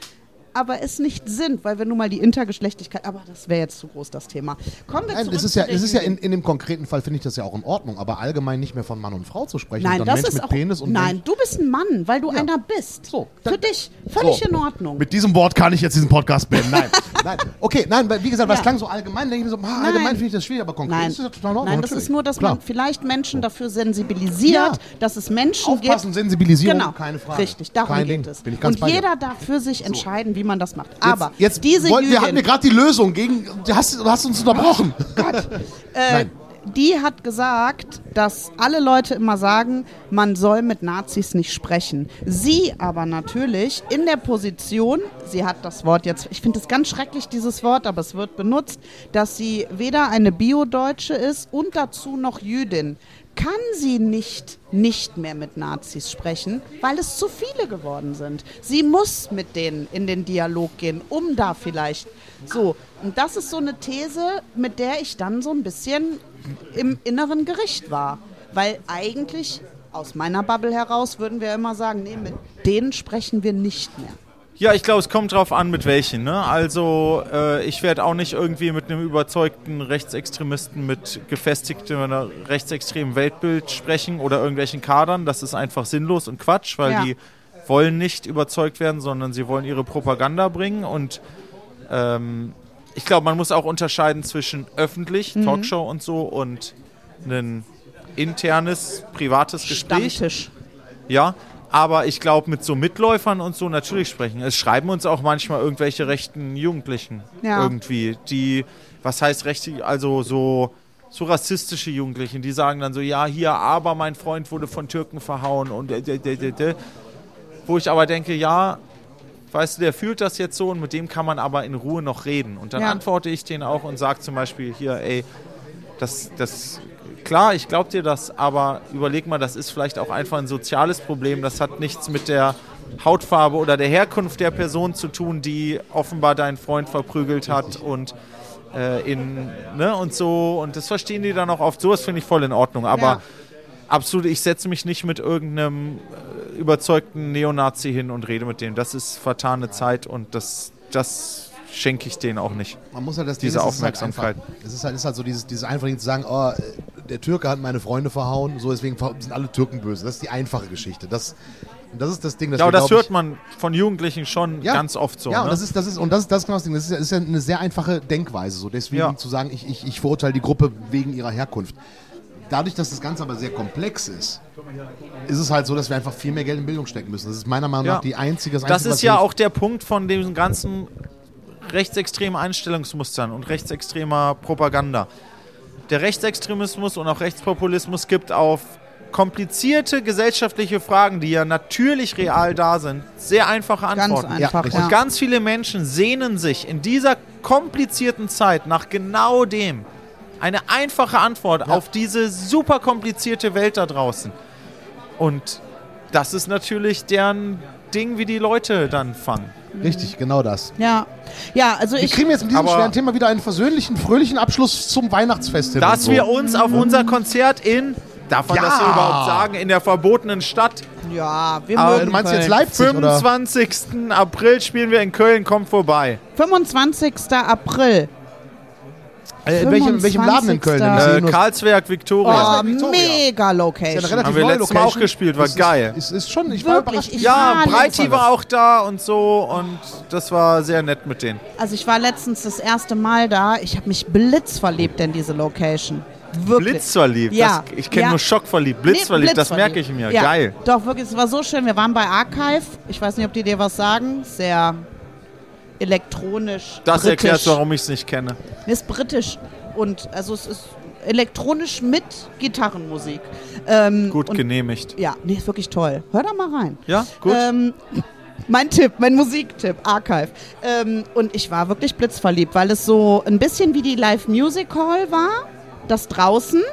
aber 0.55 0.81
es 0.81 0.99
nicht 0.99 1.27
sind, 1.29 1.63
weil 1.63 1.77
wir 1.77 1.85
nun 1.85 1.97
mal 1.97 2.09
die 2.09 2.19
Intergeschlechtlichkeit, 2.19 3.05
aber 3.05 3.21
das 3.27 3.49
wäre 3.49 3.59
jetzt 3.61 3.79
zu 3.79 3.87
groß 3.87 4.09
das 4.09 4.27
Thema. 4.27 4.57
Kommen 4.87 5.07
wir 5.07 5.15
Nein, 5.15 5.29
es 5.31 5.43
ist 5.43 5.55
ja, 5.55 5.65
es 5.65 5.81
ist 5.83 5.93
ja 5.93 6.01
in, 6.01 6.17
in 6.17 6.31
dem 6.31 6.43
konkreten 6.43 6.85
Fall 6.85 7.01
finde 7.01 7.17
ich 7.17 7.23
das 7.23 7.35
ja 7.35 7.43
auch 7.43 7.53
in 7.55 7.63
Ordnung, 7.63 7.97
aber 7.97 8.19
allgemein 8.19 8.59
nicht 8.59 8.73
mehr 8.75 8.83
von 8.83 8.99
Mann 8.99 9.13
und 9.13 9.27
Frau 9.27 9.45
zu 9.45 9.57
sprechen. 9.59 9.83
Nein, 9.83 10.03
das 10.05 10.21
Mensch 10.21 10.27
ist 10.35 10.43
auch. 10.43 10.49
Nein, 10.87 11.15
Mensch. 11.15 11.21
du 11.25 11.35
bist 11.35 11.59
ein 11.59 11.69
Mann, 11.69 11.85
weil 12.05 12.21
du 12.21 12.31
Ja. 12.31 12.39
einer 12.39 12.57
bist. 12.57 13.05
So, 13.07 13.27
Für 13.43 13.51
dann- 13.51 13.61
dich 13.61 13.91
völlig 14.09 14.37
So. 14.39 14.49
in 14.49 14.55
Ordnung. 14.55 14.97
Mit 14.97 15.11
diesem 15.13 15.33
Wort 15.35 15.55
kann 15.55 15.73
ich 15.73 15.81
jetzt 15.81 15.95
diesen 15.95 16.09
Podcast 16.09 16.49
beenden. 16.49 16.71
Nein, 16.71 16.89
nein. 17.23 17.37
Okay, 17.59 17.85
nein, 17.89 18.09
weil, 18.09 18.23
wie 18.23 18.29
gesagt, 18.29 18.49
das 18.49 18.59
Ja. 18.59 18.63
klang 18.63 18.77
so 18.77 18.87
allgemein, 18.87 19.29
denke 19.29 19.47
ich 19.47 19.51
mir 19.51 19.57
so, 19.59 19.67
ah, 19.67 19.83
allgemein 19.85 20.11
finde 20.11 20.25
ich 20.27 20.31
das 20.33 20.45
schwierig, 20.45 20.61
aber 20.61 20.73
konkret 20.73 20.97
Nein, 20.99 21.09
ist 21.11 21.19
das 21.19 21.31
total 21.31 21.51
in 21.51 21.57
Ordnung. 21.57 21.65
Nein 21.73 21.81
das 21.81 21.91
natürlich. 21.91 22.03
ist 22.05 22.09
nur, 22.11 22.23
dass 22.23 22.37
Klar. 22.37 22.51
man 22.55 22.61
vielleicht 22.61 23.03
Menschen 23.03 23.41
dafür 23.41 23.69
sensibilisiert, 23.69 24.53
Ja. 24.55 24.71
dass 24.99 25.17
es 25.17 25.29
Menschen 25.29 25.73
Aufpassen, 25.73 26.07
gibt. 26.07 26.15
Sensibilisierung, 26.15 26.79
Genau, 26.79 26.91
keine 26.91 27.19
Frage. 27.19 27.41
richtig, 27.41 27.71
darum 27.71 27.89
Kein 27.89 28.07
geht 28.07 28.25
Ding, 28.25 28.31
es. 28.31 28.41
bin 28.41 28.53
ich 28.53 28.59
ganz 28.59 28.81
Und 28.81 28.87
jeder 28.89 29.15
darf 29.15 29.37
für 29.43 29.59
sich 29.59 29.85
entscheiden, 29.85 30.35
wie 30.35 30.43
man 30.45 30.59
das 30.59 30.75
macht. 30.75 30.91
Aber 30.99 31.31
jetzt, 31.37 31.63
jetzt 31.63 31.63
diese 31.63 31.89
wir 31.89 31.95
hatten 31.95 32.11
Jüdin, 32.11 32.35
wir 32.35 32.43
gerade 32.43 32.67
die 32.67 32.75
Lösung 32.75 33.13
gegen. 33.13 33.45
Du 33.65 33.75
hast, 33.75 33.95
du 33.95 34.05
hast 34.05 34.25
uns 34.25 34.39
unterbrochen. 34.39 34.93
äh, 35.93 36.11
Nein. 36.11 36.31
die 36.75 36.99
hat 37.01 37.23
gesagt, 37.23 38.01
dass 38.13 38.51
alle 38.57 38.79
Leute 38.79 39.15
immer 39.15 39.37
sagen, 39.37 39.85
man 40.09 40.35
soll 40.35 40.61
mit 40.61 40.83
Nazis 40.83 41.33
nicht 41.33 41.53
sprechen. 41.53 42.09
Sie 42.25 42.73
aber 42.77 43.05
natürlich 43.05 43.83
in 43.89 44.05
der 44.05 44.17
Position, 44.17 45.01
sie 45.25 45.45
hat 45.45 45.57
das 45.63 45.85
Wort 45.85 46.05
jetzt, 46.05 46.27
ich 46.31 46.41
finde 46.41 46.59
es 46.59 46.67
ganz 46.67 46.87
schrecklich, 46.87 47.27
dieses 47.27 47.63
Wort, 47.63 47.87
aber 47.87 48.01
es 48.01 48.15
wird 48.15 48.37
benutzt, 48.37 48.79
dass 49.11 49.37
sie 49.37 49.67
weder 49.69 50.09
eine 50.09 50.31
Bio-Deutsche 50.31 51.13
ist 51.13 51.49
und 51.51 51.75
dazu 51.75 52.17
noch 52.17 52.39
Jüdin. 52.41 52.97
Kann 53.35 53.53
sie 53.75 53.99
nicht 53.99 54.59
nicht 54.71 55.17
mehr 55.17 55.35
mit 55.35 55.57
Nazis 55.57 56.11
sprechen, 56.11 56.61
weil 56.81 56.99
es 56.99 57.17
zu 57.17 57.27
viele 57.27 57.67
geworden 57.67 58.13
sind. 58.13 58.43
Sie 58.61 58.83
muss 58.83 59.31
mit 59.31 59.55
denen 59.55 59.87
in 59.91 60.05
den 60.05 60.25
Dialog 60.25 60.77
gehen, 60.77 61.01
um 61.09 61.35
da 61.35 61.53
vielleicht 61.53 62.07
so. 62.45 62.75
Und 63.01 63.17
das 63.17 63.37
ist 63.37 63.49
so 63.49 63.57
eine 63.57 63.79
These, 63.79 64.41
mit 64.55 64.79
der 64.79 65.01
ich 65.01 65.17
dann 65.17 65.41
so 65.41 65.51
ein 65.51 65.63
bisschen 65.63 66.19
im 66.75 66.99
inneren 67.03 67.45
Gericht 67.45 67.89
war. 67.89 68.19
Weil 68.53 68.79
eigentlich 68.87 69.61
aus 69.91 70.13
meiner 70.15 70.43
Bubble 70.43 70.73
heraus 70.73 71.19
würden 71.19 71.39
wir 71.39 71.53
immer 71.53 71.75
sagen, 71.75 72.03
nee, 72.03 72.17
mit 72.17 72.33
denen 72.65 72.91
sprechen 72.91 73.43
wir 73.43 73.53
nicht 73.53 73.97
mehr. 73.97 74.13
Ja, 74.57 74.73
ich 74.73 74.83
glaube, 74.83 74.99
es 74.99 75.09
kommt 75.09 75.33
drauf 75.33 75.51
an, 75.51 75.69
mit 75.69 75.85
welchen. 75.85 76.23
Ne? 76.23 76.41
Also, 76.43 77.23
äh, 77.31 77.65
ich 77.65 77.83
werde 77.83 78.05
auch 78.05 78.13
nicht 78.13 78.31
irgendwie 78.33 78.71
mit 78.71 78.85
einem 78.89 79.03
überzeugten 79.03 79.81
Rechtsextremisten 79.81 80.85
mit 80.85 81.19
gefestigtem 81.27 82.01
oder 82.01 82.29
rechtsextremen 82.47 83.15
Weltbild 83.15 83.69
sprechen 83.69 84.19
oder 84.21 84.39
irgendwelchen 84.39 84.79
Kadern. 84.79 85.25
Das 85.25 85.43
ist 85.43 85.55
einfach 85.55 85.85
sinnlos 85.85 86.29
und 86.29 86.39
Quatsch, 86.39 86.77
weil 86.77 86.91
Ja. 86.93 87.03
die 87.03 87.17
wollen 87.67 87.97
nicht 87.97 88.27
überzeugt 88.27 88.79
werden, 88.79 89.01
sondern 89.01 89.33
sie 89.33 89.47
wollen 89.47 89.65
ihre 89.65 89.83
Propaganda 89.83 90.47
bringen. 90.47 90.85
Und 90.85 91.19
ähm, 91.91 92.53
ich 92.93 93.03
glaube, 93.03 93.25
man 93.25 93.35
muss 93.35 93.51
auch 93.51 93.65
unterscheiden 93.65 94.23
zwischen 94.23 94.67
öffentlich, 94.77 95.33
Talkshow 95.33 95.81
und 95.83 96.01
so, 96.01 96.21
und 96.21 96.75
ein 97.27 97.65
internes, 98.15 99.03
privates 99.13 99.67
Gespräch. 99.67 100.15
Stammtisch. 100.15 100.49
Ja, 101.09 101.35
aber 101.71 102.05
ich 102.05 102.19
glaube, 102.19 102.49
mit 102.49 102.63
so 102.63 102.75
Mitläufern 102.75 103.41
und 103.41 103.55
so 103.55 103.69
natürlich 103.69 104.09
sprechen. 104.09 104.41
Es 104.41 104.55
schreiben 104.55 104.89
uns 104.89 105.05
auch 105.05 105.21
manchmal 105.21 105.61
irgendwelche 105.61 106.07
rechten 106.07 106.55
Jugendlichen 106.55 107.23
Ja. 107.41 107.61
irgendwie, 107.61 108.17
die, 108.29 108.65
was 109.03 109.21
heißt 109.21 109.45
rechte, 109.45 109.83
also 109.85 110.23
so, 110.23 110.73
so 111.09 111.25
rassistische 111.25 111.91
Jugendlichen, 111.91 112.41
die 112.41 112.51
sagen 112.51 112.79
dann 112.79 112.93
so, 112.93 113.01
ja, 113.01 113.25
hier, 113.25 113.53
aber 113.53 113.95
mein 113.95 114.15
Freund 114.15 114.51
wurde 114.51 114.67
von 114.67 114.87
Türken 114.87 115.19
verhauen 115.19 115.71
und 115.71 115.91
äh, 115.91 116.75
wo 117.67 117.77
ich 117.77 117.89
aber 117.89 118.05
denke, 118.05 118.33
ja, 118.33 118.77
weißt 119.51 119.77
du, 119.77 119.81
der 119.81 119.93
fühlt 119.93 120.21
das 120.21 120.37
jetzt 120.37 120.57
so 120.57 120.69
und 120.71 120.79
mit 120.79 120.93
dem 120.93 121.07
kann 121.07 121.25
man 121.25 121.39
aber 121.39 121.63
in 121.63 121.73
Ruhe 121.75 122.01
noch 122.01 122.25
reden. 122.25 122.57
Und 122.57 122.73
dann 122.73 122.81
Ja. 122.81 122.91
antworte 122.91 123.29
ich 123.29 123.43
den 123.43 123.63
auch 123.63 123.83
und 123.83 123.97
sage 123.97 124.19
zum 124.19 124.35
Beispiel 124.35 124.73
hier, 124.73 124.97
ey, 124.99 125.23
das, 125.99 126.31
das, 126.37 126.79
klar, 127.23 127.55
ich 127.55 127.67
glaube 127.67 127.89
dir 127.89 128.03
das, 128.03 128.37
aber 128.37 128.81
überleg 128.93 129.27
mal, 129.27 129.37
das 129.37 129.55
ist 129.55 129.69
vielleicht 129.71 129.97
auch 129.99 130.09
einfach 130.09 130.37
ein 130.37 130.47
soziales 130.47 130.99
Problem. 131.01 131.41
Das 131.41 131.61
hat 131.61 131.79
nichts 131.79 132.09
mit 132.09 132.27
der 132.27 132.55
Hautfarbe 133.03 133.57
oder 133.57 133.77
der 133.77 133.87
Herkunft 133.87 134.39
der 134.39 134.51
Person 134.51 134.93
zu 134.93 135.07
tun, 135.07 135.41
die 135.41 135.79
offenbar 135.91 136.35
deinen 136.35 136.57
Freund 136.57 136.87
verprügelt 136.89 137.49
hat 137.49 137.77
und 137.77 138.13
äh, 138.75 139.09
in, 139.11 139.49
ne, 139.77 139.95
und 139.95 140.13
so. 140.13 140.59
Und 140.61 140.75
das 140.75 140.87
verstehen 140.87 141.23
die 141.23 141.33
dann 141.33 141.49
auch 141.49 141.59
oft. 141.59 141.81
So, 141.81 141.91
das 141.91 142.01
finde 142.01 142.19
ich 142.19 142.25
voll 142.25 142.43
in 142.43 142.51
Ordnung. 142.51 142.85
Aber 142.85 143.01
Ja. 143.07 143.21
absolut, 143.87 144.25
ich 144.25 144.41
setze 144.41 144.69
mich 144.69 144.85
nicht 144.85 145.03
mit 145.03 145.19
irgendeinem 145.19 145.97
äh, 146.53 146.57
überzeugten 146.59 147.31
Neonazi 147.31 147.91
hin 147.91 148.11
und 148.11 148.27
rede 148.27 148.45
mit 148.45 148.61
dem. 148.61 148.75
Das 148.75 148.93
ist 148.93 149.17
vertane 149.17 149.71
Zeit 149.71 150.07
und 150.07 150.35
das, 150.35 150.71
das 150.91 151.51
schenke 151.75 152.07
ich 152.07 152.17
denen 152.17 152.37
auch 152.39 152.53
nicht. 152.53 152.77
Man 152.93 153.03
muss 153.03 153.17
halt 153.17 153.27
das 153.27 153.37
Diese 153.37 153.59
Ding 153.59 153.67
ist, 153.67 153.73
es 153.73 153.75
ist 153.77 153.83
halt 153.83 153.95
Aufmerksamkeit. 153.95 154.35
Es 154.65 154.73
ist 154.73 154.83
halt, 154.83 154.95
ist 154.95 155.05
halt 155.05 155.15
so 155.15 155.23
dieses, 155.23 155.45
dieses 155.45 155.63
einfache 155.63 155.87
Ding 155.87 155.99
zu 155.99 156.05
sagen, 156.05 156.25
oh, 156.27 156.49
äh, 156.51 156.61
der 157.09 157.21
Türke 157.21 157.49
hat 157.49 157.59
meine 157.59 157.79
Freunde 157.79 158.09
verhauen, 158.09 158.59
so 158.59 158.71
deswegen 158.71 158.97
sind 159.19 159.31
alle 159.31 159.51
Türken 159.51 159.81
böse. 159.81 160.05
Das 160.05 160.15
ist 160.15 160.23
die 160.23 160.29
einfache 160.29 160.67
Geschichte. 160.67 161.07
Das, 161.07 161.35
das 161.97 162.09
ist 162.11 162.23
das 162.25 162.37
Ding, 162.37 162.51
das 162.51 162.59
Ja, 162.59 162.65
aber 162.65 162.71
das 162.71 162.89
hört 162.89 163.09
man 163.09 163.37
von 163.57 163.73
Jugendlichen 163.73 164.25
schon 164.25 164.61
Ja. 164.61 164.73
ganz 164.73 164.95
oft 164.95 165.19
so. 165.19 165.31
ja, 165.31 165.39
und 165.41 165.45
ne? 165.45 165.51
das 165.51 165.61
ist, 165.61 165.75
das 165.75 165.85
ist, 165.87 165.97
und 165.97 166.11
das 166.11 166.21
ist, 166.21 166.31
das 166.31 166.45
genau 166.45 166.55
das 166.57 166.63
Ding. 166.63 166.73
Das 166.73 166.85
ist, 166.85 166.91
ja- 166.91 166.97
ist 166.97 167.11
ja 167.11 167.17
eine 167.17 167.41
sehr 167.41 167.59
einfache 167.59 167.99
Denkweise. 168.01 168.57
So. 168.57 168.69
Deswegen 168.69 168.99
Ja. 169.01 169.15
zu 169.15 169.27
sagen, 169.29 169.49
ich, 169.51 169.67
ich, 169.67 169.85
ich 169.85 170.01
verurteile 170.01 170.33
die 170.33 170.41
Gruppe 170.41 170.71
wegen 170.91 171.13
ihrer 171.13 171.31
Herkunft. 171.31 171.75
Dadurch, 172.49 172.75
dass 172.75 172.91
das 172.91 173.01
Ganze 173.01 173.23
aber 173.23 173.35
sehr 173.35 173.49
komplex 173.49 174.07
ist, 174.07 174.39
ist 175.27 175.39
es 175.39 175.49
halt 175.49 175.65
so, 175.65 175.73
dass 175.75 175.89
wir 175.89 175.95
einfach 175.95 176.13
viel 176.13 176.31
mehr 176.31 176.43
Geld 176.43 176.59
in 176.59 176.65
Bildung 176.67 176.85
stecken 176.85 177.09
müssen. 177.09 177.27
Das 177.27 177.37
ist 177.37 177.47
meiner 177.47 177.67
Meinung 177.67 177.87
Ja. 177.87 177.93
nach 177.95 178.01
die 178.01 178.15
einzige, 178.15 178.55
das, 178.57 178.61
Das 178.63 178.71
Einzige, 178.71 178.93
ist 178.93 179.01
ja 179.01 179.17
auch 179.17 179.33
der 179.33 179.49
Punkt 179.49 179.83
von 179.83 180.07
diesen 180.07 180.35
ganzen 180.35 180.87
rechtsextremen 181.71 182.39
Einstellungsmustern 182.39 183.31
und 183.31 183.47
rechtsextremer 183.49 184.35
Propaganda. 184.41 185.07
Der 185.89 186.01
Rechtsextremismus 186.01 186.97
und 186.97 187.07
auch 187.07 187.19
Rechtspopulismus 187.19 188.07
gibt 188.07 188.31
auf 188.31 188.61
komplizierte 189.11 190.01
gesellschaftliche 190.01 190.79
Fragen, 190.79 191.21
die 191.21 191.29
ja 191.29 191.45
natürlich 191.45 192.17
real 192.17 192.53
da 192.53 192.79
sind, 192.79 193.03
sehr 193.17 193.47
einfache 193.47 193.85
Ganz 193.85 194.01
Antworten. 194.01 194.33
einfach, 194.33 194.65
richtig. 194.65 194.79
ja. 194.79 194.85
Und 194.85 194.91
ganz 194.91 195.17
viele 195.17 195.39
Menschen 195.39 195.85
sehnen 195.85 196.37
sich 196.37 196.67
in 196.67 196.81
dieser 196.81 197.15
komplizierten 197.41 198.27
Zeit 198.27 198.67
nach 198.67 198.89
genau 198.89 199.45
dem. 199.45 199.85
Eine 200.41 200.69
einfache 200.69 201.17
Antwort 201.17 201.69
auf 201.69 201.89
diese 201.89 202.29
super 202.29 202.79
komplizierte 202.79 203.53
Welt 203.53 203.77
da 203.77 203.85
draußen. 203.85 204.33
Und 205.17 205.61
das 206.11 206.33
ist 206.33 206.47
natürlich 206.47 207.05
deren 207.05 207.63
Ding, 207.95 208.17
wie 208.17 208.25
die 208.25 208.37
Leute 208.39 208.89
dann 208.89 209.15
fangen. 209.15 209.49
Richtig, 209.83 210.17
genau 210.17 210.41
das. 210.43 210.73
Ja, 210.77 211.05
ja, 211.53 211.75
also 211.79 211.95
Wir 211.97 212.03
ich. 212.03 212.11
kriegen 212.11 212.29
jetzt 212.29 212.43
mit 212.43 212.51
diesem 212.51 212.67
schweren 212.67 212.91
Thema 212.91 213.13
wieder 213.13 213.27
einen 213.27 213.41
versöhnlichen, 213.41 213.97
fröhlichen 213.97 214.37
Abschluss 214.37 214.87
zum 214.89 215.11
Weihnachtsfest 215.11 215.73
hin. 215.73 215.81
Dass 215.81 216.05
so. 216.05 216.11
wir 216.11 216.27
uns 216.27 216.55
auf 216.55 216.71
unser 216.71 217.03
Konzert 217.03 217.59
in, 217.65 217.95
darf 218.29 218.47
man 218.47 218.57
Ja. 218.57 218.63
das 218.63 218.79
überhaupt 218.79 219.25
sagen, 219.27 219.53
in 219.55 219.67
der 219.67 219.81
verbotenen 219.81 220.41
Stadt, 220.41 220.81
Ja, 221.13 221.61
wir 221.67 221.77
Aber 221.77 221.93
mögen 221.97 222.05
du 222.07 222.11
meinst 222.11 222.31
jetzt 222.31 222.39
Köln. 222.47 222.49
Leipzig, 222.51 222.89
oder? 222.95 223.19
25. 223.19 223.69
April 224.11 224.59
spielen 224.61 224.91
wir 224.91 225.01
in 225.01 225.11
Köln, 225.11 225.43
kommt 225.43 225.69
vorbei. 225.69 226.19
25. 226.35 227.13
April. 227.31 228.09
Äh, 229.45 229.63
in, 229.63 229.71
welchem, 229.71 229.95
in 229.95 230.03
welchem 230.03 230.23
Laden 230.25 230.49
in 230.49 230.59
Köln? 230.59 230.81
ist 230.81 231.07
Äh, 231.07 231.31
Karlsberg, 231.31 231.87
Victoria. 231.89 232.59
Oh, 232.61 232.65
Victoria. 232.65 232.89
mega 233.01 233.27
ist 233.29 233.37
ja 233.37 233.51
Location. 233.51 234.05
relativ 234.05 234.25
Haben 234.25 234.35
wir 234.35 234.45
letztes 234.47 234.73
Mal 234.73 234.83
auch 234.83 234.99
gespielt, 234.99 235.37
war 235.37 235.45
Das 235.45 235.55
geil. 235.55 235.93
Ist, 235.95 236.11
ist, 236.11 236.17
ist 236.25 236.31
schon, 236.31 236.51
ich 236.51 236.65
war 236.65 236.75
Wirklich, 236.75 236.93
überrascht. 236.93 237.13
ich 237.13 237.21
Ja, 237.21 237.53
war 237.55 237.65
Breiti 237.65 238.09
war 238.11 238.29
auch 238.29 238.43
da 238.43 238.79
und 238.81 238.99
so 239.01 239.49
und 239.51 239.79
das 240.09 240.31
war 240.31 240.63
sehr 240.63 240.81
nett 240.81 241.05
mit 241.05 241.21
denen. 241.21 241.39
Also 241.57 241.75
ich 241.75 241.85
war 241.85 241.99
letztens 241.99 242.43
das 242.43 242.59
erste 242.59 242.95
Mal 242.95 243.29
da. 243.29 243.55
Ich 243.61 243.75
habe 243.77 243.87
mich 243.87 244.05
blitzverliebt 244.07 244.99
in 244.99 245.11
diese 245.13 245.33
Location. 245.33 246.03
Wirklich. 246.37 246.71
Blitzverliebt, 246.73 247.33
Ja. 247.33 247.63
das, 247.69 247.77
ich 247.77 247.89
kenne 247.89 248.03
Ja. 248.03 248.09
nur 248.09 248.19
Schockverliebt. 248.19 248.83
Nee, 248.83 248.91
Blitzverliebt, 248.91 249.37
das 249.37 249.51
merke 249.51 249.79
ich 249.79 249.89
mir. 249.89 250.11
Ja, 250.11 250.21
Geil. 250.21 250.53
Doch, 250.65 250.85
wirklich, 250.85 251.07
es 251.07 251.15
war 251.15 251.27
so 251.29 251.41
schön. 251.43 251.65
Wir 251.65 251.75
waren 251.77 251.93
bei 251.93 252.05
Archive. 252.05 252.63
Ich 252.89 252.99
weiß 253.01 253.15
nicht, 253.17 253.25
ob 253.25 253.31
die 253.31 253.43
dir 253.43 253.57
was 253.57 253.75
sagen. 253.77 254.23
Sehr 254.23 254.75
elektronisch. 255.79 256.81
Das 256.83 257.01
britisch. 257.01 257.09
erklärt, 257.09 257.47
warum 257.47 257.71
ich 257.71 257.81
es 257.81 257.89
nicht 257.89 258.07
kenne. 258.07 258.35
Es 258.65 258.81
ist 258.81 258.87
britisch. 258.87 259.37
Und 259.75 260.09
also 260.13 260.33
es 260.33 260.47
ist 260.47 260.63
elektronisch 261.05 261.81
mit 261.81 262.03
Gitarrenmusik. 262.39 263.21
Ähm, 263.67 264.09
Gut 264.09 264.29
und, 264.29 264.37
genehmigt. 264.37 264.97
Ja, 264.99 265.15
nee, 265.23 265.33
ist 265.33 265.47
wirklich 265.47 265.69
toll. 265.69 266.03
Hör 266.11 266.23
da 266.23 266.33
mal 266.33 266.53
rein. 266.53 266.77
Ja, 266.87 267.05
gut. 267.21 267.33
Ähm, 267.35 267.73
mein 268.47 268.69
Tipp, 268.69 268.93
mein 268.97 269.15
Musiktipp, 269.15 269.75
Archive. 269.83 270.29
Ähm, 270.61 271.03
und 271.13 271.35
ich 271.35 271.49
war 271.51 271.67
wirklich 271.67 271.95
blitzverliebt, 271.95 272.53
weil 272.53 272.71
es 272.71 272.85
so 272.85 273.23
ein 273.25 273.39
bisschen 273.39 273.73
wie 273.73 273.81
die 273.81 273.95
Live 273.95 274.27
Music 274.27 274.73
Hall 274.75 275.09
war. 275.11 275.47
Das 275.87 276.07
draußen. 276.07 276.63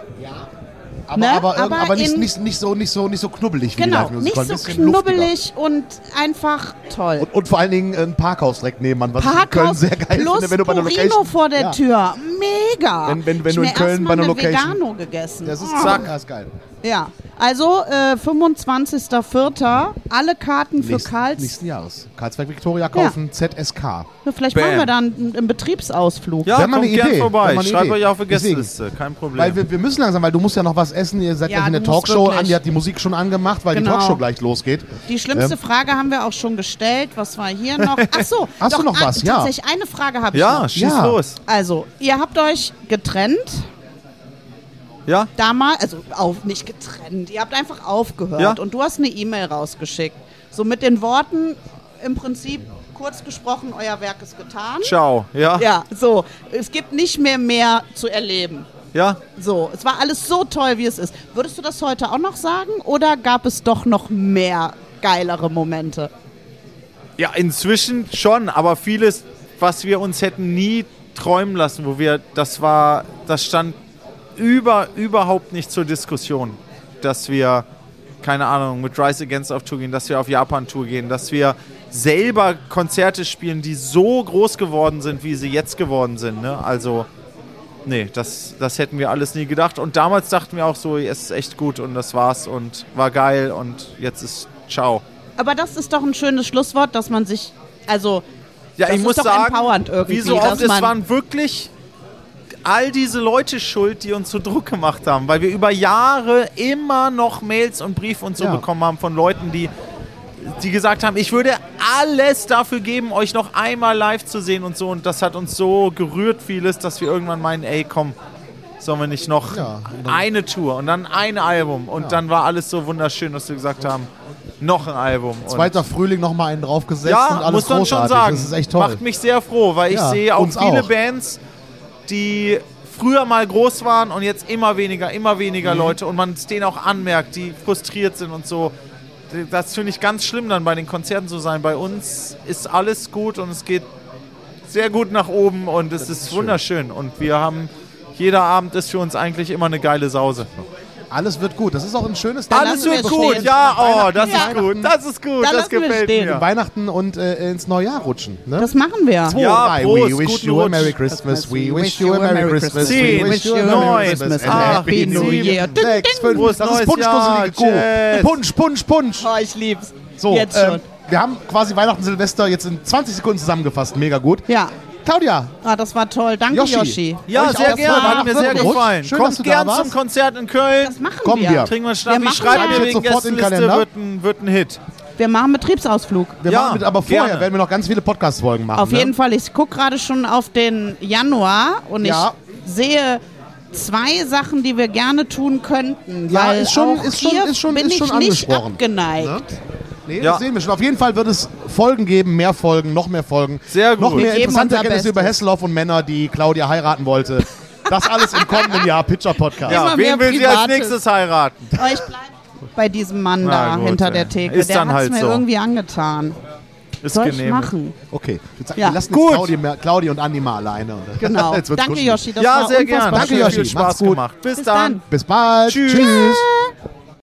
Aber, 1.06 1.16
ne? 1.18 1.30
aber, 1.32 1.58
Aber 1.58 1.78
aber 1.78 1.96
nicht, 1.96 2.16
nicht, 2.16 2.40
nicht, 2.40 2.58
so, 2.58 2.74
nicht, 2.74 2.90
so, 2.90 3.08
nicht 3.08 3.20
so 3.20 3.28
knubbelig 3.28 3.76
wie 3.76 3.82
Genau, 3.82 4.08
die 4.08 4.14
Live 4.14 4.22
nicht 4.22 4.58
so 4.58 4.72
knubbelig 4.72 5.52
und 5.56 5.84
einfach 6.18 6.74
toll. 6.94 7.18
Und, 7.22 7.34
und 7.34 7.48
vor 7.48 7.58
allen 7.58 7.70
Dingen 7.70 7.96
ein 7.96 8.14
Parkhaus 8.14 8.60
direkt 8.60 8.80
nebenan, 8.80 9.12
was 9.14 9.24
ich 9.24 9.30
in 9.30 9.36
Köln 9.36 9.48
Parkhaus 9.50 9.80
sehr 9.80 9.90
geil 9.96 10.18
plus 10.20 10.32
finde, 10.34 10.50
wenn 10.50 10.58
du 10.58 10.64
bei 10.64 10.72
einer 10.72 10.82
Location... 10.82 11.26
vor 11.26 11.48
der 11.48 11.60
ja, 11.60 11.70
Tür. 11.70 12.14
Mega. 12.38 13.08
Wenn- 13.08 13.26
wenn- 13.26 13.44
wenn 13.44 13.54
du 13.54 13.62
in 13.62 13.74
Köln 13.74 14.04
bei 14.04 14.12
einer 14.12 14.22
eine 14.22 14.28
Location- 14.32 14.72
Vegano 14.74 14.94
gegessen. 14.94 15.46
Das 15.46 15.60
ist 15.60 15.68
Oh. 15.72 15.82
zack, 15.82 16.04
das 16.04 16.22
ist 16.22 16.28
geil. 16.28 16.46
Ja, 16.82 17.08
also 17.38 17.82
äh, 17.88 18.14
25.04. 18.16 19.88
Alle 20.10 20.34
Karten 20.34 20.82
für 20.82 20.92
Nächsten, 20.92 21.10
Karls. 21.10 21.40
nächsten 21.40 21.66
Jahres. 21.66 22.08
Karlsberg 22.16 22.48
Victoria 22.48 22.88
kaufen, 22.88 23.30
ZSK. 23.32 23.82
Ja, 23.82 24.06
Vielleicht 24.34 24.54
Bam. 24.54 24.64
machen 24.64 24.78
wir 24.78 24.86
dann 24.86 25.04
einen, 25.16 25.36
einen 25.36 25.46
Betriebsausflug. 25.46 26.46
Ja, 26.46 26.62
kommt 26.62 26.74
eine 26.74 26.88
gern 26.88 27.16
vorbei. 27.18 27.54
Schreibt 27.62 27.84
Idee. 27.86 27.92
euch 27.92 28.06
auf 28.06 28.18
die. 28.18 28.26
Gästeliste, 28.26 28.90
kein 28.96 29.14
Problem. 29.14 29.38
Weil 29.38 29.54
wir, 29.56 29.70
wir 29.70 29.78
müssen 29.78 30.00
langsam, 30.00 30.22
weil 30.22 30.32
du 30.32 30.40
musst 30.40 30.56
ja 30.56 30.62
noch 30.62 30.76
was 30.76 30.92
essen. 30.92 31.20
Ihr 31.20 31.34
seid 31.36 31.50
Ja, 31.50 31.58
gleich 31.58 31.66
in 31.68 31.72
der 31.74 31.82
Talkshow. 31.84 32.24
wirklich. 32.24 32.38
Andi 32.40 32.50
hat 32.52 32.64
die 32.64 32.70
Musik 32.70 33.00
schon 33.00 33.14
angemacht, 33.14 33.64
weil 33.64 33.76
die 33.76 33.82
Genau. 33.82 33.96
Talkshow 33.96 34.16
gleich 34.16 34.40
losgeht. 34.40 34.84
Die 35.08 35.18
schlimmste 35.18 35.52
Ähm. 35.54 35.58
Frage 35.58 35.92
haben 35.92 36.10
wir 36.10 36.24
auch 36.26 36.32
schon 36.32 36.56
gestellt. 36.56 37.10
Was 37.16 37.36
war 37.38 37.48
hier 37.48 37.78
noch? 37.78 37.96
Ach 38.18 38.24
so, 38.24 38.48
Hast 38.60 38.72
doch, 38.74 38.78
du 38.80 38.84
noch 38.84 39.00
ah, 39.00 39.06
was? 39.06 39.22
Ja. 39.22 39.36
Tatsächlich 39.36 39.64
eine 39.72 39.86
Frage 39.86 40.20
habe 40.22 40.36
ich 40.36 40.40
ja, 40.40 40.60
noch. 40.62 40.68
schieß 40.68 40.82
Ja. 40.82 41.06
los. 41.06 41.34
Also, 41.46 41.86
ihr 41.98 42.18
habt 42.18 42.38
euch 42.38 42.72
getrennt, 42.88 43.38
Ja, 45.06 45.26
damals, 45.36 45.80
also 45.80 46.04
auf, 46.16 46.44
nicht 46.44 46.64
getrennt, 46.66 47.30
ihr 47.30 47.40
habt 47.40 47.54
einfach 47.54 47.84
aufgehört 47.86 48.40
Ja. 48.40 48.54
und 48.62 48.72
du 48.72 48.82
hast 48.82 48.98
eine 48.98 49.08
E-Mail 49.08 49.46
rausgeschickt. 49.46 50.16
So 50.50 50.64
mit 50.64 50.82
den 50.82 51.00
Worten, 51.02 51.56
im 52.04 52.14
Prinzip 52.14 52.60
kurz 52.94 53.24
gesprochen, 53.24 53.72
euer 53.76 54.00
Werk 54.00 54.16
ist 54.22 54.36
getan. 54.38 54.80
ciao. 54.84 55.24
Ja, 55.32 55.40
ja. 55.40 55.60
Ja, 55.60 55.84
so, 55.94 56.24
es 56.52 56.70
gibt 56.70 56.92
nicht 56.92 57.18
mehr 57.18 57.38
mehr 57.38 57.82
zu 57.94 58.08
erleben. 58.08 58.64
So, 59.40 59.70
es 59.72 59.84
war 59.86 59.98
alles 60.00 60.28
so 60.28 60.44
toll, 60.44 60.76
wie 60.76 60.84
es 60.84 60.98
ist. 60.98 61.14
Würdest 61.34 61.56
du 61.56 61.62
das 61.62 61.80
heute 61.80 62.12
auch 62.12 62.18
noch 62.18 62.36
sagen 62.36 62.70
oder 62.84 63.16
gab 63.16 63.46
es 63.46 63.62
doch 63.62 63.86
noch 63.86 64.10
mehr 64.10 64.74
geilere 65.00 65.50
Momente? 65.50 66.10
Ja, 67.16 67.30
inzwischen 67.34 68.06
schon, 68.12 68.48
aber 68.50 68.76
vieles, 68.76 69.24
was 69.58 69.84
wir 69.84 69.98
uns 69.98 70.20
hätten 70.20 70.54
nie 70.54 70.84
träumen 71.14 71.56
lassen, 71.56 71.86
wo 71.86 71.98
wir, 71.98 72.20
das 72.34 72.60
war, 72.60 73.04
das 73.26 73.44
stand 73.46 73.74
über, 74.36 74.88
überhaupt 74.96 75.52
nicht 75.52 75.70
zur 75.70 75.84
Diskussion, 75.84 76.56
dass 77.00 77.28
wir, 77.28 77.64
keine 78.22 78.46
Ahnung, 78.46 78.80
mit 78.80 78.98
Rise 78.98 79.24
Against 79.24 79.52
auf 79.52 79.62
Tour 79.64 79.78
gehen, 79.78 79.92
dass 79.92 80.08
wir 80.08 80.20
auf 80.20 80.28
Japan-Tour 80.28 80.86
gehen, 80.86 81.08
dass 81.08 81.32
wir 81.32 81.54
selber 81.90 82.54
Konzerte 82.68 83.24
spielen, 83.24 83.62
die 83.62 83.74
so 83.74 84.22
groß 84.24 84.56
geworden 84.58 85.02
sind, 85.02 85.22
wie 85.24 85.34
sie 85.34 85.48
jetzt 85.48 85.76
geworden 85.76 86.16
sind. 86.18 86.40
Ne? 86.40 86.56
Also, 86.64 87.04
nee, 87.84 88.08
das, 88.12 88.54
das 88.58 88.78
hätten 88.78 88.98
wir 88.98 89.10
alles 89.10 89.34
nie 89.34 89.46
gedacht. 89.46 89.78
Und 89.78 89.96
damals 89.96 90.28
dachten 90.28 90.56
wir 90.56 90.66
auch 90.66 90.76
so, 90.76 90.96
es 90.96 91.22
ist 91.22 91.30
echt 91.32 91.56
gut 91.56 91.80
und 91.80 91.94
das 91.94 92.14
war's 92.14 92.46
und 92.46 92.86
war 92.94 93.10
geil 93.10 93.50
und 93.50 93.88
jetzt 93.98 94.22
ist 94.22 94.48
ciao. 94.68 95.02
Aber 95.36 95.54
das 95.54 95.76
ist 95.76 95.92
doch 95.92 96.02
ein 96.02 96.14
schönes 96.14 96.46
Schlusswort, 96.46 96.94
dass 96.94 97.10
man 97.10 97.26
sich, 97.26 97.52
also 97.86 98.22
Ja, 98.76 98.86
Das 98.86 98.94
ich 98.94 99.00
ist 99.00 99.04
muss 99.04 99.16
doch 99.16 99.24
sagen, 99.24 99.54
empowernd 99.54 99.88
irgendwie, 99.88 100.16
wie 100.16 100.20
so 100.20 100.40
oft, 100.40 100.60
es 100.62 100.68
waren 100.68 101.08
wirklich 101.08 101.68
all 102.64 102.90
diese 102.90 103.20
Leute 103.20 103.60
schuld, 103.60 104.04
die 104.04 104.12
uns 104.12 104.30
so 104.30 104.38
Druck 104.38 104.66
gemacht 104.66 105.06
haben, 105.06 105.28
weil 105.28 105.40
wir 105.40 105.50
über 105.50 105.70
Jahre 105.70 106.48
immer 106.56 107.10
noch 107.10 107.42
Mails 107.42 107.80
und 107.80 107.94
Briefe 107.94 108.24
und 108.24 108.36
so 108.36 108.44
Ja. 108.44 108.54
bekommen 108.56 108.82
haben 108.84 108.98
von 108.98 109.14
Leuten, 109.14 109.50
die, 109.52 109.68
die 110.62 110.70
gesagt 110.70 111.04
haben, 111.04 111.16
ich 111.16 111.32
würde 111.32 111.52
alles 112.00 112.46
dafür 112.46 112.80
geben, 112.80 113.12
euch 113.12 113.34
noch 113.34 113.54
einmal 113.54 113.96
live 113.96 114.24
zu 114.24 114.40
sehen 114.40 114.64
und 114.64 114.76
so. 114.76 114.88
Und 114.90 115.06
das 115.06 115.22
hat 115.22 115.36
uns 115.36 115.56
so 115.56 115.92
gerührt 115.94 116.40
vieles, 116.42 116.78
dass 116.78 117.00
wir 117.00 117.08
irgendwann 117.08 117.40
meinen, 117.40 117.62
ey, 117.64 117.84
komm, 117.84 118.12
sollen 118.78 118.98
wir 119.00 119.06
nicht 119.06 119.28
noch 119.28 119.56
Ja, 119.56 119.80
eine 120.06 120.44
Tour 120.44 120.76
und 120.76 120.86
dann 120.86 121.06
ein 121.06 121.38
Album. 121.38 121.88
Und 121.88 122.10
dann 122.12 122.28
war 122.28 122.44
alles 122.44 122.68
so 122.68 122.84
wunderschön, 122.86 123.32
dass 123.32 123.48
wir 123.48 123.54
gesagt 123.56 123.84
haben, 123.84 124.06
noch 124.60 124.86
ein 124.88 124.94
Album. 124.94 125.36
Zweiter 125.46 125.84
Frühling 125.84 126.18
nochmal 126.20 126.52
einen 126.52 126.62
draufgesetzt 126.62 127.10
ja, 127.12 127.36
und 127.36 127.42
alles 127.44 127.52
muss 127.62 127.68
man 127.68 127.86
schon 127.86 127.98
großartig. 127.98 128.16
sagen. 128.16 128.36
Das 128.36 128.44
ist 128.44 128.52
echt 128.52 128.70
toll. 128.72 128.80
Macht 128.80 129.00
mich 129.00 129.18
sehr 129.18 129.40
froh, 129.40 129.74
weil 129.76 129.92
ich 129.92 129.98
Ja, 129.98 130.10
sehe 130.10 130.36
auch 130.36 130.46
viele 130.46 130.82
auch. 130.82 130.88
Bands, 130.88 131.38
die 132.12 132.60
früher 132.96 133.24
mal 133.24 133.44
groß 133.46 133.84
waren 133.84 134.10
und 134.12 134.22
jetzt 134.22 134.48
immer 134.48 134.76
weniger, 134.76 135.10
immer 135.10 135.34
Mhm. 135.34 135.38
weniger 135.40 135.74
Leute 135.74 136.06
und 136.06 136.14
man 136.14 136.34
es 136.34 136.46
denen 136.46 136.62
auch 136.64 136.76
anmerkt, 136.76 137.34
die 137.34 137.52
frustriert 137.64 138.16
sind 138.16 138.30
und 138.30 138.46
so. 138.46 138.70
Das 139.50 139.74
finde 139.74 139.88
ich 139.90 139.98
ganz 139.98 140.26
schlimm, 140.26 140.48
dann 140.50 140.62
bei 140.62 140.74
den 140.74 140.86
Konzerten 140.86 141.26
zu 141.26 141.38
sein. 141.38 141.62
Bei 141.62 141.74
uns 141.74 142.36
ist 142.46 142.66
alles 142.68 143.10
gut 143.10 143.38
und 143.38 143.48
es 143.50 143.64
geht 143.64 143.82
sehr 144.68 144.90
gut 144.90 145.10
nach 145.10 145.28
oben 145.28 145.68
und 145.68 145.90
es 145.92 146.10
ist, 146.10 146.28
schön. 146.28 146.38
wunderschön. 146.38 146.90
Und 146.90 147.18
wir 147.18 147.38
haben, 147.38 147.70
jeder 148.18 148.42
Abend 148.42 148.74
ist 148.74 148.90
für 148.90 148.98
uns 148.98 149.16
eigentlich 149.16 149.50
immer 149.50 149.66
eine 149.66 149.80
geile 149.80 150.10
Sause. 150.10 150.46
Alles 151.12 151.40
wird 151.40 151.56
gut. 151.56 151.74
Das 151.74 151.84
ist 151.84 151.94
auch 151.94 152.06
ein 152.06 152.16
schönes 152.16 152.50
Alles 152.50 152.84
lassen 152.84 152.84
wir 152.84 152.92
wird 152.98 153.08
gut, 153.08 153.30
stehen. 153.32 153.44
ja, 153.44 153.76
oh, 153.78 154.10
das 154.12 154.30
Ja. 154.30 154.36
ist 154.48 154.56
gut, 154.56 154.76
das 154.82 155.04
ist 155.06 155.22
gut, 155.22 155.44
Da 155.44 155.52
das 155.52 155.68
gefällt 155.68 156.08
mir. 156.08 156.40
Weihnachten 156.40 156.88
und 156.88 157.16
äh, 157.16 157.50
ins 157.50 157.68
neue 157.68 157.86
Jahr 157.86 158.00
rutschen. 158.00 158.38
Ne? 158.46 158.58
das 158.60 158.74
machen 158.74 159.06
wir. 159.06 159.28
Zwei, 159.30 159.40
Ja, 159.40 159.66
drei. 159.66 159.82
Prost, 159.82 160.12
We 160.12 160.18
wish 160.18 160.42
you 160.44 160.60
a. 160.62 160.68
Merry 160.68 160.92
Christmas. 160.92 161.50
We 161.52 161.74
wish 161.74 162.00
you 162.00 162.14
a 162.14 162.18
Merry 162.18 162.48
Christmas. 162.58 162.90
We 162.90 163.24
wish 163.28 163.44
you 163.44 163.56
a 163.56 163.62
Merry 163.66 164.06
Christmas. 164.08 164.42
Happy 164.44 165.06
New 165.06 165.30
Year. 165.30 165.68
Sechs, 165.74 166.18
fünf, 166.18 166.56
das 166.58 166.80
ist 166.80 166.86
Punsch, 166.86 167.02
Jahr, 167.02 167.48
dusselige 167.48 168.22
Kuh. 168.22 168.28
Punsch, 168.28 168.52
Punsch, 168.52 168.82
Punsch. 168.84 169.18
Oh, 169.24 169.36
ich 169.40 169.54
lieb's. 169.54 169.92
So, 170.16 170.34
Jetzt 170.34 170.56
ähm, 170.56 170.70
schon. 170.72 170.80
wir 171.08 171.20
haben 171.20 171.36
quasi 171.48 171.74
Weihnachten, 171.76 172.02
Silvester 172.02 172.46
jetzt 172.46 172.64
in 172.66 172.82
20 172.84 173.16
Sekunden 173.16 173.38
zusammengefasst. 173.38 173.96
Mega 173.96 174.18
gut. 174.18 174.42
Ja, 174.48 174.68
Claudia, 175.04 175.46
ah, 175.64 175.76
das 175.76 175.94
war 175.94 176.08
toll. 176.08 176.36
Danke, 176.36 176.56
Yoshi. 176.56 176.74
Yoshi. 176.76 177.16
Ja, 177.26 177.44
Euch 177.48 177.56
sehr 177.56 177.74
gerne, 177.74 178.02
hat 178.02 178.24
mir 178.24 178.34
sehr 178.36 178.54
gefallen. 178.54 179.04
Schön, 179.04 179.18
dass 179.18 179.26
Kommt 179.26 179.38
du 179.38 179.42
da 179.42 179.50
gern 179.50 179.66
warst. 179.66 179.80
zum 179.82 179.90
Konzert 179.90 180.36
in 180.36 180.46
Köln. 180.46 180.86
Das 180.86 181.00
machen 181.00 181.18
Kommen 181.24 181.42
wir. 181.42 181.50
wir. 181.50 181.64
Trinken 181.64 181.84
wir 181.84 181.90
Wir 181.90 181.94
Schnapp. 181.96 182.18
Ich 182.18 182.24
machen 182.24 182.34
schreibe 182.36 182.68
mir 182.68 182.86
wegen 182.86 183.02
Sofort 183.02 183.24
in 183.24 183.34
den 183.34 183.36
Gästeliste, 183.38 183.66
Kalender. 183.66 183.76
wird 183.78 183.96
ein, 183.96 184.22
wird 184.22 184.42
ein 184.42 184.48
Hit. 184.48 184.80
Wir 185.18 185.28
machen 185.28 185.52
Betriebsausflug. 185.52 186.26
wir 186.42 186.50
Ja, 186.52 186.60
machen 186.62 186.72
mit, 186.74 186.82
aber 186.84 187.02
vorher 187.02 187.24
gerne. 187.26 187.40
werden 187.40 187.54
wir 187.54 187.58
noch 187.58 187.68
ganz 187.68 187.86
viele 187.86 188.00
Podcast-Folgen 188.00 188.64
machen. 188.66 188.80
Auf 188.80 188.90
ne? 188.90 188.98
jeden 188.98 189.14
Fall. 189.14 189.32
Ich 189.34 189.52
gucke 189.52 189.76
gerade 189.76 189.98
schon 189.98 190.24
auf 190.24 190.48
den 190.50 190.96
Januar 191.00 191.82
und 191.90 192.04
Ja. 192.06 192.32
ich 192.66 192.72
sehe 192.72 193.20
zwei 193.72 194.24
Sachen, 194.26 194.62
die 194.62 194.76
wir 194.76 194.88
gerne 194.88 195.28
tun 195.28 195.60
könnten. 195.62 196.28
Ja, 196.30 196.48
weil 196.48 196.62
ist 196.62 196.72
schon- 196.72 196.98
auch 196.98 197.04
ist 197.04 197.20
schon- 197.20 197.30
hier 197.30 197.44
ist 197.44 197.58
schon- 197.58 197.74
bin 197.74 197.86
ist 197.86 197.96
schon 197.98 198.06
ich 198.08 198.12
nicht 198.14 198.48
angesprochen. 198.48 198.72
abgeneigt. 198.72 199.26
Ne? 199.26 199.40
Nee, 200.18 200.24
Ja. 200.24 200.32
das 200.32 200.40
sehen 200.40 200.54
wir 200.54 200.60
schon. 200.60 200.72
Auf 200.72 200.80
jeden 200.82 200.96
Fall 200.96 201.14
wird 201.16 201.26
es 201.28 201.48
Folgen 201.68 202.06
geben, 202.06 202.36
mehr 202.36 202.52
Folgen, 202.54 202.92
noch 202.92 203.06
mehr 203.08 203.22
Folgen. 203.22 203.60
Sehr 203.66 203.92
gut. 203.92 204.00
Noch 204.00 204.14
mehr 204.14 204.34
Wir 204.34 204.34
interessante 204.36 204.76
Erkenntnisse 204.76 205.08
über. 205.10 205.22
Hesselhoff 205.22 205.62
und 205.62 205.72
Männer, 205.72 206.02
die 206.02 206.28
Claudia 206.28 206.68
heiraten 206.68 207.04
wollte. 207.04 207.44
Das 207.90 208.08
alles 208.08 208.32
im 208.32 208.46
kommenden 208.46 208.86
Jahr, 208.86 209.02
Pitcher 209.02 209.34
Podcast. 209.34 209.72
Ja, 209.72 209.92
wen 209.96 210.18
will 210.18 210.32
sie 210.32 210.46
als 210.46 210.54
Privates. 210.60 210.76
nächstes 210.78 211.06
heiraten? 211.06 211.68
Aber 211.76 211.88
ich 211.92 212.00
bleibe 212.00 212.16
bei 212.76 212.88
diesem 212.88 213.20
Mann 213.22 213.44
Na 213.44 213.70
da 213.70 213.76
gut, 213.76 213.88
hinter 213.88 214.06
ey. 214.06 214.12
der 214.12 214.28
Theke. 214.28 214.54
Ist 214.54 214.70
der 214.70 214.80
hat 214.80 214.86
es 214.88 214.92
halt 214.94 215.12
mir 215.12 215.20
so. 215.20 215.26
irgendwie 215.28 215.56
angetan. 215.58 216.34
Ist 217.02 217.14
Soll 217.14 217.26
ich 217.28 217.36
genehm. 217.36 217.50
machen? 217.50 217.92
Okay, 218.12 218.38
ich 218.60 218.66
sagen, 218.68 218.80
Ja. 218.80 218.88
wir 218.90 218.94
lassen 218.94 219.12
Gut. 219.12 219.60
mehr- 219.60 219.76
Claudia 219.76 220.12
und 220.12 220.20
Andi 220.20 220.38
mal 220.40 220.58
alleine. 220.58 220.94
Genau. 221.20 221.50
Danke, 221.52 221.74
kuschelig. 221.74 222.04
Yoshi. 222.06 222.32
Das 222.32 222.44
Ja, 222.44 222.60
war 222.60 222.68
sehr 222.68 222.84
gerne. 222.84 223.10
Danke, 223.18 223.34
Yoshi. 223.40 223.52
viel 223.56 223.64
Spaß 223.66 223.98
gut. 223.98 224.10
gemacht. 224.10 224.40
Bis, 224.40 224.56
Bis 224.56 224.64
dann. 224.64 224.92
dann. 224.92 225.02
Bis 225.10 225.24
bald. 225.24 225.72
Tschüss. 225.72 225.92
Tschüss. 225.92 226.36